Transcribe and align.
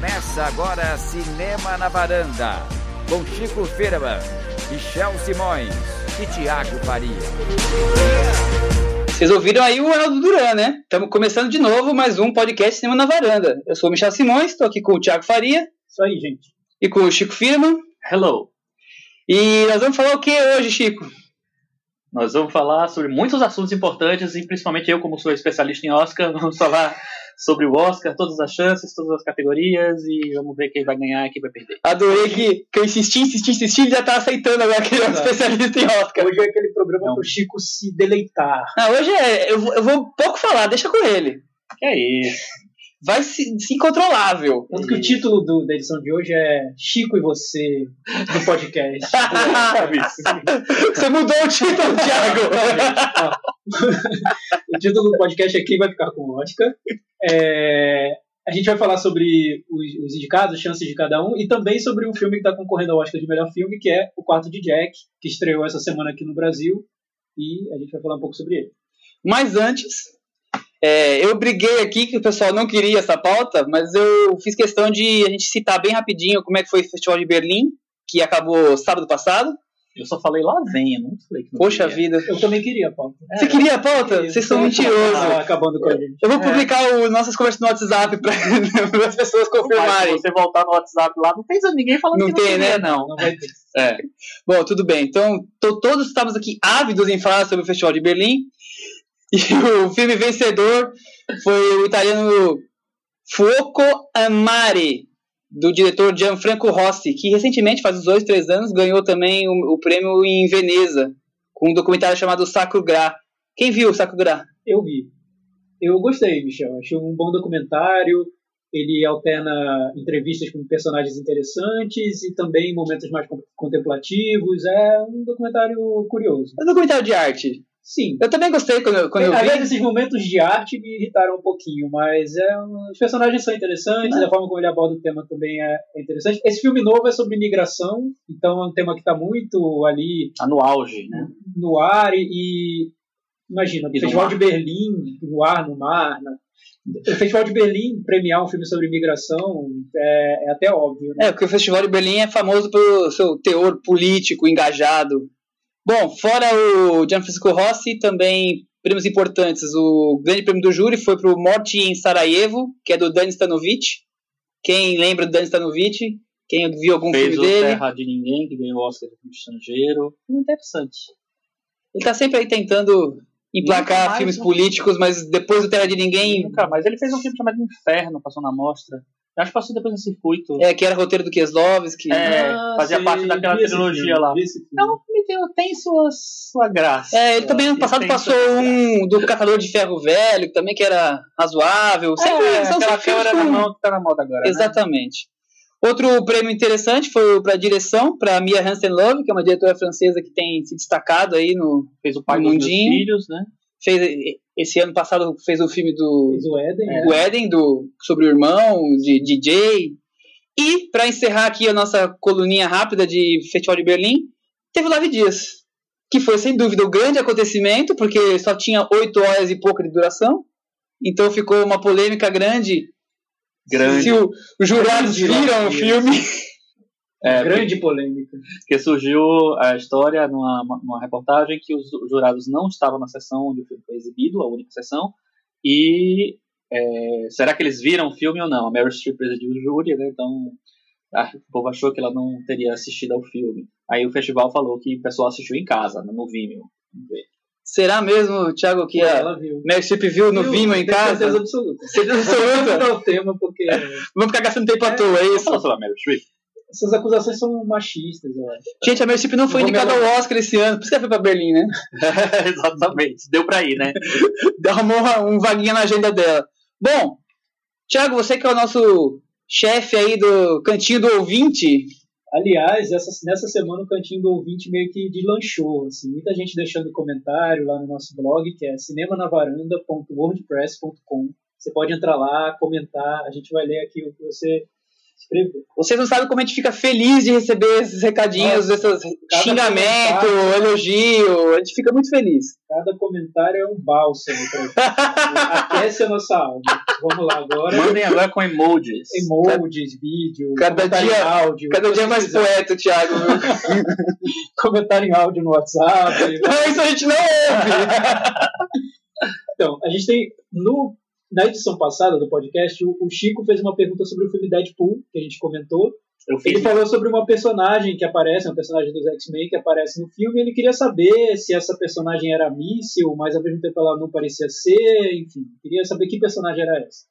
Começa 0.00 0.44
agora 0.44 0.96
Cinema 0.96 1.76
na 1.76 1.88
Varanda, 1.88 2.52
com 3.10 3.26
Chico 3.34 3.64
Firman, 3.64 4.20
Michel 4.70 5.12
Simões 5.18 5.74
e 6.22 6.26
Tiago 6.32 6.78
Faria. 6.84 7.10
Vocês 9.08 9.28
ouviram 9.28 9.60
aí 9.60 9.80
o 9.80 9.88
Ronaldo 9.88 10.20
Duran, 10.20 10.54
né? 10.54 10.78
Estamos 10.84 11.10
começando 11.10 11.50
de 11.50 11.58
novo 11.58 11.92
mais 11.92 12.20
um 12.20 12.32
podcast 12.32 12.78
Cinema 12.78 12.94
na 12.94 13.06
Varanda. 13.06 13.60
Eu 13.66 13.74
sou 13.74 13.88
o 13.88 13.90
Michel 13.90 14.12
Simões, 14.12 14.52
estou 14.52 14.68
aqui 14.68 14.80
com 14.80 14.92
o 14.92 15.00
Tiago 15.00 15.24
Faria. 15.24 15.66
Isso 15.88 16.00
aí, 16.04 16.12
gente. 16.20 16.46
E 16.80 16.88
com 16.88 17.00
o 17.00 17.10
Chico 17.10 17.32
Firman. 17.32 17.78
Hello. 18.08 18.52
E 19.28 19.66
nós 19.66 19.80
vamos 19.80 19.96
falar 19.96 20.14
o 20.14 20.20
que 20.20 20.30
hoje, 20.30 20.70
Chico? 20.70 21.10
Nós 22.12 22.34
vamos 22.34 22.52
falar 22.52 22.86
sobre 22.86 23.12
muitos 23.12 23.42
assuntos 23.42 23.72
importantes 23.72 24.36
e 24.36 24.46
principalmente 24.46 24.88
eu, 24.88 25.00
como 25.00 25.18
sou 25.18 25.32
especialista 25.32 25.84
em 25.84 25.90
Oscar, 25.90 26.30
vamos 26.38 26.56
falar 26.56 26.96
sobre 27.38 27.66
o 27.66 27.72
Oscar, 27.72 28.16
todas 28.16 28.40
as 28.40 28.50
chances, 28.52 28.92
todas 28.94 29.12
as 29.12 29.22
categorias 29.22 30.02
e 30.04 30.34
vamos 30.34 30.56
ver 30.56 30.70
quem 30.70 30.84
vai 30.84 30.96
ganhar 30.98 31.24
e 31.26 31.30
quem 31.30 31.40
vai 31.40 31.52
perder. 31.52 31.78
Adorei 31.84 32.28
que, 32.28 32.64
que 32.72 32.78
eu 32.80 32.84
insisti, 32.84 33.20
insisti, 33.20 33.52
insisti 33.52 33.82
e 33.86 33.90
já 33.90 34.02
tá 34.02 34.16
aceitando 34.16 34.64
agora 34.64 34.82
que 34.82 34.94
ele 34.96 35.04
é 35.04 35.08
um 35.08 35.12
especialista 35.12 35.78
em 35.78 35.84
Oscar. 35.86 36.26
Hoje 36.26 36.40
é 36.40 36.44
aquele 36.44 36.72
programa 36.72 37.14
para 37.14 37.20
o 37.20 37.24
Chico 37.24 37.60
se 37.60 37.94
deleitar. 37.96 38.64
Ah, 38.76 38.90
hoje 38.90 39.10
é. 39.10 39.52
Eu, 39.52 39.60
vou- 39.60 39.72
eu 39.74 39.82
vou 39.84 40.12
pouco 40.16 40.36
falar, 40.38 40.66
deixa 40.66 40.88
com 40.90 41.04
ele. 41.06 41.42
Que 41.78 41.86
é 41.86 41.96
isso? 42.28 42.44
Vai 43.00 43.22
se, 43.22 43.44
se 43.60 43.74
incontrolável. 43.74 44.66
Tanto 44.68 44.88
que 44.88 44.94
o 44.94 45.00
título 45.00 45.40
do- 45.44 45.64
da 45.64 45.74
edição 45.74 46.00
de 46.02 46.12
hoje 46.12 46.32
é 46.32 46.62
Chico 46.76 47.16
e 47.16 47.20
você 47.20 47.84
do 48.32 48.44
podcast. 48.44 49.06
Você 50.92 51.08
mudou 51.08 51.44
o 51.44 51.48
título, 51.48 51.94
Thiago. 51.94 52.40
o 54.74 54.78
título 54.78 55.10
do 55.10 55.18
podcast 55.18 55.64
Quem 55.64 55.78
vai 55.78 55.88
ficar 55.88 56.10
com 56.12 56.22
o 56.22 56.40
Oscar. 56.40 56.72
É, 57.30 58.12
a 58.46 58.52
gente 58.52 58.66
vai 58.66 58.76
falar 58.76 58.96
sobre 58.96 59.64
os, 59.70 60.04
os 60.04 60.14
indicados, 60.14 60.54
as 60.54 60.60
chances 60.60 60.86
de 60.86 60.94
cada 60.94 61.22
um, 61.24 61.36
e 61.36 61.46
também 61.46 61.78
sobre 61.78 62.08
um 62.08 62.14
filme 62.14 62.40
que 62.40 62.48
está 62.48 62.56
concorrendo 62.56 62.92
ao 62.92 62.98
Oscar 62.98 63.20
de 63.20 63.26
melhor 63.26 63.50
filme, 63.52 63.78
que 63.78 63.90
é 63.90 64.10
O 64.16 64.22
Quarto 64.22 64.50
de 64.50 64.60
Jack, 64.60 64.92
que 65.20 65.28
estreou 65.28 65.64
essa 65.64 65.78
semana 65.78 66.10
aqui 66.10 66.24
no 66.24 66.34
Brasil. 66.34 66.84
E 67.36 67.72
a 67.74 67.78
gente 67.78 67.90
vai 67.90 68.00
falar 68.00 68.16
um 68.16 68.20
pouco 68.20 68.34
sobre 68.34 68.56
ele. 68.56 68.70
Mas 69.24 69.56
antes, 69.56 70.04
é, 70.82 71.24
eu 71.24 71.36
briguei 71.38 71.80
aqui 71.80 72.06
que 72.06 72.16
o 72.16 72.22
pessoal 72.22 72.52
não 72.52 72.66
queria 72.66 72.98
essa 72.98 73.16
pauta, 73.16 73.66
mas 73.68 73.92
eu 73.94 74.38
fiz 74.40 74.54
questão 74.54 74.90
de 74.90 75.24
a 75.26 75.30
gente 75.30 75.44
citar 75.44 75.80
bem 75.80 75.92
rapidinho 75.92 76.42
como 76.42 76.58
é 76.58 76.62
que 76.62 76.70
foi 76.70 76.80
o 76.80 76.88
Festival 76.88 77.18
de 77.18 77.26
Berlim, 77.26 77.70
que 78.06 78.22
acabou 78.22 78.76
sábado 78.76 79.06
passado. 79.06 79.52
Eu 79.96 80.06
só 80.06 80.20
falei 80.20 80.42
lá 80.44 80.54
vem, 80.72 80.94
eu 80.94 81.00
não 81.02 81.10
falei 81.28 81.42
que 81.44 81.50
não 81.52 81.58
Poxa 81.58 81.88
queria. 81.88 81.96
vida. 81.96 82.24
Eu 82.28 82.38
também 82.38 82.62
queria, 82.62 82.92
Paulo. 82.92 83.14
Você 83.36 83.46
queria 83.48 83.74
a 83.74 83.78
pauta? 83.80 84.22
Vocês 84.22 84.44
são 84.46 84.60
mentirosos. 84.60 85.14
Ah, 85.16 85.40
acabando 85.40 85.80
com 85.80 85.88
a 85.88 85.92
gente. 85.96 86.14
Eu 86.22 86.28
vou 86.28 86.40
publicar 86.40 86.78
as 87.02 87.10
nossas 87.10 87.34
conversas 87.34 87.60
no 87.60 87.66
WhatsApp 87.66 88.16
para 88.22 88.30
as 89.08 89.16
pessoas 89.16 89.48
Mas 89.50 89.60
confirmarem. 89.60 90.16
se 90.16 90.22
você 90.22 90.30
voltar 90.30 90.64
no 90.64 90.70
WhatsApp 90.72 91.12
lá, 91.18 91.32
não 91.36 91.42
tem 91.42 91.58
ninguém 91.74 91.98
falando 91.98 92.20
Não 92.20 92.26
que 92.28 92.34
tem, 92.34 92.52
não 92.52 92.58
né? 92.58 92.72
queria, 92.72 92.78
não. 92.78 93.06
Não 93.08 93.16
vai 93.16 93.32
ter. 93.36 93.46
É. 93.76 93.96
Bom, 94.46 94.64
tudo 94.64 94.84
bem. 94.86 95.04
Então, 95.04 95.40
to- 95.60 95.80
todos 95.80 96.06
estamos 96.06 96.36
aqui 96.36 96.58
ávidos 96.62 97.08
em 97.08 97.18
falar 97.18 97.44
sobre 97.46 97.64
o 97.64 97.66
Festival 97.66 97.92
de 97.92 98.00
Berlim. 98.00 98.36
E 99.30 99.36
o 99.84 99.90
filme 99.92 100.16
vencedor 100.16 100.90
foi 101.44 101.76
o 101.78 101.84
italiano 101.84 102.56
Fuoco 103.30 103.82
Amare, 104.14 105.07
do 105.50 105.72
diretor 105.72 106.16
Gianfranco 106.16 106.70
Rossi, 106.70 107.14
que 107.14 107.30
recentemente, 107.30 107.80
faz 107.82 107.98
uns 107.98 108.04
dois, 108.04 108.24
três 108.24 108.48
anos, 108.48 108.72
ganhou 108.72 109.02
também 109.02 109.48
o, 109.48 109.52
o 109.74 109.78
prêmio 109.78 110.24
em 110.24 110.46
Veneza, 110.46 111.14
com 111.54 111.70
um 111.70 111.74
documentário 111.74 112.16
chamado 112.16 112.46
Sacro 112.46 112.82
Gra. 112.84 113.14
Quem 113.56 113.70
viu 113.70 113.90
o 113.90 113.94
Sacro 113.94 114.16
Gra? 114.16 114.44
Eu 114.66 114.82
vi. 114.82 115.08
Eu 115.80 115.98
gostei, 116.00 116.44
Michel. 116.44 116.76
Achei 116.78 116.96
um 116.98 117.14
bom 117.16 117.30
documentário. 117.32 118.26
Ele 118.72 119.04
alterna 119.06 119.50
entrevistas 119.96 120.50
com 120.50 120.66
personagens 120.66 121.16
interessantes 121.16 122.22
e 122.22 122.34
também 122.34 122.74
momentos 122.74 123.08
mais 123.10 123.26
con- 123.26 123.40
contemplativos. 123.56 124.64
É 124.66 125.02
um 125.08 125.24
documentário 125.24 125.78
curioso. 126.08 126.52
É 126.60 126.62
um 126.64 126.66
documentário 126.66 127.04
de 127.04 127.14
arte. 127.14 127.64
Sim. 127.90 128.18
Eu 128.20 128.28
também 128.28 128.50
gostei 128.50 128.82
quando, 128.82 128.96
eu- 128.96 129.08
quando 129.08 129.24
eu 129.24 129.32
Às 129.32 129.40
vi. 129.40 129.48
vezes 129.48 129.62
esses 129.72 129.80
momentos 129.80 130.22
de 130.22 130.38
arte 130.38 130.78
me 130.78 130.96
irritaram 131.00 131.36
um 131.36 131.40
pouquinho, 131.40 131.88
mas 131.90 132.36
é 132.36 132.58
um- 132.60 132.90
os 132.92 132.98
personagens 132.98 133.42
são 133.42 133.54
interessantes, 133.54 134.14
a 134.18 134.28
forma 134.28 134.46
como 134.46 134.58
ele 134.60 134.66
aborda 134.66 134.94
o 134.94 135.00
tema 135.00 135.24
também 135.26 135.58
é, 135.62 135.78
é 135.96 136.02
interessante. 136.02 136.38
Esse 136.44 136.60
filme 136.60 136.82
novo 136.82 137.08
é 137.08 137.12
sobre 137.12 137.36
imigração, 137.36 138.02
então 138.28 138.62
é 138.62 138.66
um 138.68 138.72
tema 138.74 138.92
que 138.92 139.00
está 139.00 139.16
muito 139.16 139.86
ali 139.86 140.30
Tá 140.36 140.46
no 140.46 140.60
auge, 140.60 141.08
né? 141.08 141.28
no 141.56 141.78
ar 141.78 142.12
e, 142.14 142.90
imagina, 143.50 143.88
o 143.88 143.90
E 143.90 143.94
no 143.94 144.00
Festival 144.02 144.28
de 144.28 144.36
Berlim, 144.36 144.90
no 145.22 145.42
ar, 145.42 145.66
no 145.66 145.78
mar. 145.78 146.20
na- 146.22 146.36
o 147.10 147.16
Festival 147.16 147.44
de 147.44 147.52
Berlim 147.54 148.02
premiar 148.04 148.44
um 148.44 148.48
filme 148.48 148.66
sobre 148.66 148.86
imigração 148.86 149.66
é, 149.96 150.48
é 150.48 150.52
até 150.52 150.70
óbvio, 150.70 151.14
né? 151.16 151.28
É, 151.28 151.32
porque 151.32 151.46
o 151.46 151.48
Festival 151.48 151.80
de 151.82 151.88
Berlim 151.88 152.18
é 152.18 152.26
famoso 152.26 152.70
pelo 152.70 153.10
seu 153.10 153.38
teor 153.38 153.80
político 153.82 154.46
engajado. 154.46 155.30
Bom, 155.88 156.14
fora 156.18 156.46
o 156.54 157.08
Gianfranco 157.08 157.50
Rossi, 157.58 157.98
também 157.98 158.66
prêmios 158.82 159.06
importantes. 159.06 159.62
O 159.74 160.20
grande 160.22 160.42
prêmio 160.42 160.60
do 160.60 160.70
júri 160.70 160.98
foi 160.98 161.16
para 161.16 161.32
o 161.32 161.40
Morte 161.40 161.78
em 161.78 161.94
Sarajevo, 161.94 162.74
que 162.84 162.92
é 162.92 162.98
do 162.98 163.10
Dani 163.10 163.30
Stanovic. 163.30 163.86
Quem 164.62 164.98
lembra 164.98 165.24
do 165.24 165.32
Dani 165.32 165.46
Stanovic? 165.46 166.20
Quem 166.46 166.70
viu 166.72 166.92
algum 166.92 167.10
Fez 167.10 167.28
filme 167.28 167.38
o 167.38 167.40
dele? 167.40 167.66
Terra 167.68 167.90
de 167.92 168.04
Ninguém, 168.04 168.46
que 168.48 168.58
ganhou 168.58 168.80
o 168.80 168.86
Oscar 168.86 169.08
do 169.08 169.30
estrangeiro. 169.30 170.14
Interessante. 170.28 170.98
Ele 171.94 172.04
tá 172.04 172.12
sempre 172.12 172.40
aí 172.40 172.46
tentando 172.46 173.22
emplacar 173.54 174.18
filmes 174.18 174.36
né? 174.36 174.42
políticos, 174.42 174.98
mas 174.98 175.26
depois 175.30 175.62
do 175.62 175.70
Terra 175.70 175.86
de 175.86 175.96
Ninguém, 175.96 176.42
Nunca 176.42 176.68
mais. 176.68 176.84
Ele 176.84 176.98
fez 176.98 177.14
um 177.14 177.18
filme 177.18 177.34
chamado 177.34 177.56
Inferno, 177.62 178.20
passou 178.20 178.42
na 178.42 178.52
mostra. 178.52 179.02
Acho 179.38 179.50
que 179.50 179.54
passou 179.54 179.74
depois 179.74 179.92
no 179.92 179.98
circuito. 179.98 180.58
é, 180.60 180.74
que 180.74 180.84
era 180.84 180.94
roteiro 180.94 181.22
do 181.24 181.30
Kieslowski. 181.30 182.12
É. 182.12 182.52
fazia 182.76 183.02
parte 183.02 183.26
daquela 183.26 183.56
trilogia 183.56 184.02
filme, 184.14 184.20
lá. 184.20 184.34
deu- 184.34 185.48
tem 185.54 185.74
sua, 185.74 186.08
sua 186.10 186.68
graça. 186.68 187.16
É, 187.16 187.36
ele 187.36 187.46
também 187.46 187.68
ano 187.68 187.78
passado 187.78 188.06
passou 188.06 188.32
sua 188.34 188.44
graça. 188.54 188.68
um 188.68 189.06
do 189.08 189.26
Catador 189.26 189.58
de 189.58 189.68
Ferro 189.70 190.00
Velho, 190.00 190.46
que 190.46 190.52
também 190.52 190.74
que 190.74 190.82
era 190.82 191.20
razoável. 191.38 192.16
Sempre, 192.16 192.46
É, 192.46 192.64
são 192.64 192.76
aquela 192.78 192.98
câmera 192.98 193.32
na 193.34 193.44
mão 193.44 193.74
que 193.74 193.80
tá 193.80 193.90
na 193.90 194.00
moda 194.00 194.22
agora. 194.22 194.40
né? 194.42 194.48
Exatamente. 194.50 195.28
Outro 195.80 196.24
prêmio 196.24 196.50
interessante 196.50 197.08
foi 197.10 197.40
para 197.40 197.54
direção, 197.54 198.18
para 198.18 198.40
Mia 198.40 198.60
Hansen 198.68 198.90
Love, 198.90 199.22
que 199.22 199.30
é 199.30 199.34
uma 199.34 199.44
diretora 199.44 199.76
francesa 199.76 200.20
que 200.20 200.30
tem 200.32 200.64
se 200.64 200.74
destacado 200.74 201.36
aí 201.36 201.54
no 201.54 201.86
Fez 202.02 202.16
o 202.16 202.24
pai 202.24 202.38
No 202.38 202.44
dos 202.46 202.52
meus 202.54 202.64
mundinho. 202.64 202.92
filhos, 202.92 203.26
né? 203.28 203.44
Fez 203.82 204.36
esse 204.56 204.80
ano 204.80 204.92
passado 204.92 205.34
fez 205.44 205.60
o 205.60 205.68
filme 205.68 205.94
do 205.94 206.30
Fez 206.32 206.44
o 206.46 206.58
Éden, 206.58 206.86
né? 206.86 207.04
o 207.06 207.12
Eden 207.14 207.48
do 207.48 207.88
sobre 208.02 208.26
o 208.26 208.28
irmão 208.28 208.82
de 208.96 209.22
DJ. 209.22 209.92
E 210.58 210.88
para 210.90 211.06
encerrar 211.06 211.46
aqui 211.46 211.68
a 211.68 211.72
nossa 211.72 212.08
coluninha 212.20 212.66
rápida 212.66 213.06
de 213.06 213.38
Festival 213.52 213.76
de 213.76 213.84
Berlim, 213.84 214.16
teve 214.72 214.88
o 214.88 214.90
Live 214.90 215.08
Dias, 215.08 215.64
que 216.10 216.18
foi 216.18 216.36
sem 216.38 216.56
dúvida 216.56 216.82
o 216.84 216.90
grande 216.90 217.18
acontecimento, 217.18 217.94
porque 217.94 218.38
só 218.40 218.56
tinha 218.56 218.86
oito 218.92 219.20
horas 219.20 219.50
e 219.50 219.60
pouco 219.60 219.82
de 219.82 219.90
duração. 219.92 220.44
Então 221.04 221.30
ficou 221.30 221.64
uma 221.64 221.80
polêmica 221.80 222.28
grande 222.28 222.88
Grande. 223.70 224.02
se 224.02 224.10
o- 224.12 224.28
os 224.60 224.68
jurados 224.68 225.14
viram 225.16 225.68
o 225.68 225.70
filme. 225.70 226.10
É, 227.22 227.42
Grande 227.42 227.76
polêmica. 227.76 228.36
Porque 228.60 228.78
surgiu 228.78 229.20
a 229.58 229.76
história 229.76 230.26
numa, 230.28 230.64
numa 230.82 231.00
reportagem 231.00 231.58
que 231.62 231.74
os 231.74 231.88
jurados 232.08 232.46
não 232.48 232.68
estavam 232.68 232.98
na 232.98 233.08
sessão 233.08 233.46
onde 233.48 233.62
o 233.62 233.66
filme 233.66 233.82
foi 233.84 233.96
exibido, 233.96 234.40
a 234.42 234.48
única 234.48 234.70
sessão, 234.70 235.12
e 235.64 236.36
é, 236.72 237.26
será 237.30 237.54
que 237.54 237.62
eles 237.62 237.80
viram 237.80 238.08
o 238.08 238.14
filme 238.14 238.40
ou 238.40 238.48
não? 238.48 238.68
A 238.68 238.70
Meryl 238.70 238.90
Streep 238.90 239.16
presidiu 239.16 239.50
o 239.50 239.60
júri, 239.60 239.96
né? 239.96 240.08
Então 240.12 240.52
ah, 241.14 241.30
o 241.34 241.52
povo 241.52 241.68
achou 241.68 241.92
que 241.92 242.00
ela 242.00 242.12
não 242.12 242.38
teria 242.46 242.72
assistido 242.72 243.12
ao 243.12 243.22
filme. 243.24 243.66
Aí 243.90 244.06
o 244.06 244.12
festival 244.12 244.52
falou 244.52 244.78
que 244.78 244.96
o 244.96 245.02
pessoal 245.02 245.28
assistiu 245.28 245.56
em 245.56 245.64
casa, 245.64 246.02
no 246.02 246.26
Vimeo. 246.28 246.64
Vamos. 246.92 247.08
Será 247.64 248.00
mesmo, 248.00 248.54
Thiago, 248.54 248.86
que 248.86 249.02
a 249.02 249.08
Ela 249.18 249.38
viu. 249.38 249.60
Meryl 249.64 249.82
Streep 249.82 250.02
viu 250.10 250.32
no 250.32 250.42
Viu, 250.42 250.52
Vimeo 250.52 250.74
em 250.76 250.86
casa? 250.86 251.16
certeza 251.18 251.38
absoluta. 251.38 251.86
Certeza 251.86 252.14
Vamos 252.14 252.28
absoluta. 252.32 252.72
mudar 252.72 252.92
o 252.94 253.00
tema, 253.02 253.38
porque 253.38 253.66
Vamos 254.16 254.32
ficar 254.32 254.40
gastando 254.44 254.66
tempo 254.66 254.84
à 254.86 254.94
toa, 254.94 255.06
é 255.18 255.22
Vamos 255.22 255.34
isso? 255.36 255.44
falar 255.44 255.60
sobre 255.60 255.76
a 255.76 255.80
Meryl 255.80 255.96
Streep? 255.98 256.22
Essas 256.70 256.92
acusações 256.92 257.38
são 257.38 257.64
machistas, 257.64 258.36
eu 258.36 258.48
acho. 258.50 258.62
Gente, 258.84 259.02
a 259.02 259.06
Meryl 259.06 259.18
Streep 259.18 259.36
não 259.36 259.48
foi 259.48 259.62
indicada 259.62 259.92
ao 259.92 260.18
Oscar 260.18 260.38
esse 260.38 260.56
ano, 260.56 260.76
por 260.76 260.82
isso 260.82 260.90
que 260.90 260.94
ela 260.94 261.00
foi 261.00 261.08
pra 261.08 261.18
Berlim, 261.18 261.52
né? 261.52 261.66
Exatamente. 262.46 263.28
Deu 263.30 263.46
pra 263.46 263.62
ir, 263.62 263.76
né? 263.76 263.92
Arrumou 264.68 264.98
uma- 264.98 265.20
um 265.24 265.38
vaguinha 265.38 265.72
na 265.72 265.80
agenda 265.80 266.12
dela. 266.12 266.46
Bom, 266.80 267.16
Thiago, 267.88 268.16
você 268.16 268.36
que 268.36 268.46
é 268.46 268.50
o 268.50 268.54
nosso 268.54 269.20
chefe 269.48 269.96
aí 269.96 270.18
do 270.18 270.62
cantinho 270.62 271.00
do 271.00 271.08
ouvinte, 271.14 271.86
Aliás, 272.30 272.92
essa, 272.92 273.10
nessa 273.24 273.48
semana 273.48 273.84
o 273.84 273.86
Cantinho 273.86 274.20
do 274.20 274.28
Ouvinte 274.30 274.70
meio 274.70 274.90
que 274.90 275.08
deslanchou. 275.08 275.86
Assim, 275.86 276.10
muita 276.10 276.34
gente 276.34 276.54
deixando 276.54 276.92
comentário 276.92 277.64
lá 277.64 277.80
no 277.80 277.86
nosso 277.86 278.14
blog, 278.14 278.54
que 278.54 278.66
é 278.66 278.76
cinemanavaranda.wordpress.com. 278.76 281.30
Você 281.58 281.72
pode 281.72 281.94
entrar 281.94 282.16
lá, 282.16 282.54
comentar, 282.60 283.24
a 283.26 283.30
gente 283.30 283.50
vai 283.50 283.64
ler 283.66 283.82
aqui 283.86 284.06
o 284.06 284.12
que 284.12 284.22
você 284.24 284.66
Escreveu. 285.18 285.62
Vocês 285.76 285.98
não 285.98 286.06
sabem 286.06 286.28
como 286.28 286.40
a 286.40 286.44
gente 286.44 286.54
fica 286.54 286.70
feliz 286.72 287.24
de 287.24 287.32
receber 287.32 287.82
esses 287.82 288.02
recadinhos, 288.02 288.68
Nossa, 288.68 288.88
esses 288.94 289.02
cada 289.30 289.42
xingamento, 289.42 290.26
elogio. 290.56 291.54
A 291.54 291.58
gente 291.58 291.74
fica 291.74 291.92
muito 291.92 292.08
feliz. 292.08 292.56
Cada 292.68 292.96
comentário 292.96 293.60
é 293.60 293.66
um 293.66 293.76
bálsamo 293.78 294.38
pra 294.50 294.60
gente. 294.62 294.74
Aquece 294.76 296.02
a 296.04 296.08
nossa 296.08 296.36
alma. 296.36 296.60
Vamos 297.02 297.26
lá 297.26 297.38
agora. 297.40 297.76
Mandem 297.76 298.04
agora 298.04 298.28
com 298.30 298.42
emojis. 298.42 299.08
Emojis, 299.14 299.98
vídeo, 300.00 300.54
Cada 300.56 300.74
comentário 300.76 301.08
dia- 301.08 301.18
em 301.18 301.22
áudio. 301.22 301.68
Cada 301.70 301.92
dia 301.92 302.02
é 302.02 302.06
mais 302.06 302.24
quiser. 302.24 302.40
poeta, 302.40 302.76
Thiago. 302.76 303.14
Comentário 304.56 305.08
em 305.08 305.14
áudio 305.14 305.42
no 305.42 305.50
WhatsApp. 305.50 306.40
Não, 306.42 306.70
isso 306.70 306.80
a 306.80 306.84
gente 306.86 307.06
não 307.06 307.16
ouve. 307.16 307.70
Então, 309.54 309.78
a 309.84 309.90
gente 309.90 310.06
tem 310.06 310.28
no 310.52 310.96
na 311.30 311.46
edição 311.46 311.76
passada 311.76 312.18
do 312.18 312.28
podcast, 312.28 312.82
o, 312.84 313.08
Chico 313.10 313.44
fez 313.44 313.60
uma 313.60 313.76
pergunta 313.76 314.04
sobre 314.04 314.26
o 314.26 314.30
filme 314.30 314.48
Deadpool, 314.48 315.02
que 315.12 315.18
a 315.18 315.22
gente 315.22 315.38
comentou. 315.38 315.92
Eu 316.26 316.38
fiz 316.38 316.52
Ele 316.52 316.62
falou 316.62 316.86
sobre 316.86 317.08
uma 317.08 317.24
personagem 317.24 317.96
que 317.96 318.04
aparece, 318.04 318.48
uma 318.48 318.54
personagem 318.54 318.92
dos 318.92 319.06
X-Men 319.06 319.48
que 319.48 319.56
aparece 319.56 320.00
no 320.00 320.08
filme, 320.08 320.38
e 320.38 320.42
ele 320.42 320.52
queria 320.52 320.72
saber 320.72 321.36
se 321.36 321.54
essa 321.54 321.76
personagem 321.78 322.32
era 322.32 322.50
míssil, 322.50 323.14
mas 323.16 323.36
ao 323.36 323.42
mesmo 323.42 323.60
tempo 323.60 323.78
ela 323.80 323.98
não 323.98 324.10
parecia 324.10 324.48
ser, 324.48 325.14
enfim, 325.14 325.44
queria 325.62 325.84
saber 325.84 326.06
que 326.06 326.18
personagem 326.18 326.62
era 326.62 326.80
essa. 326.80 327.06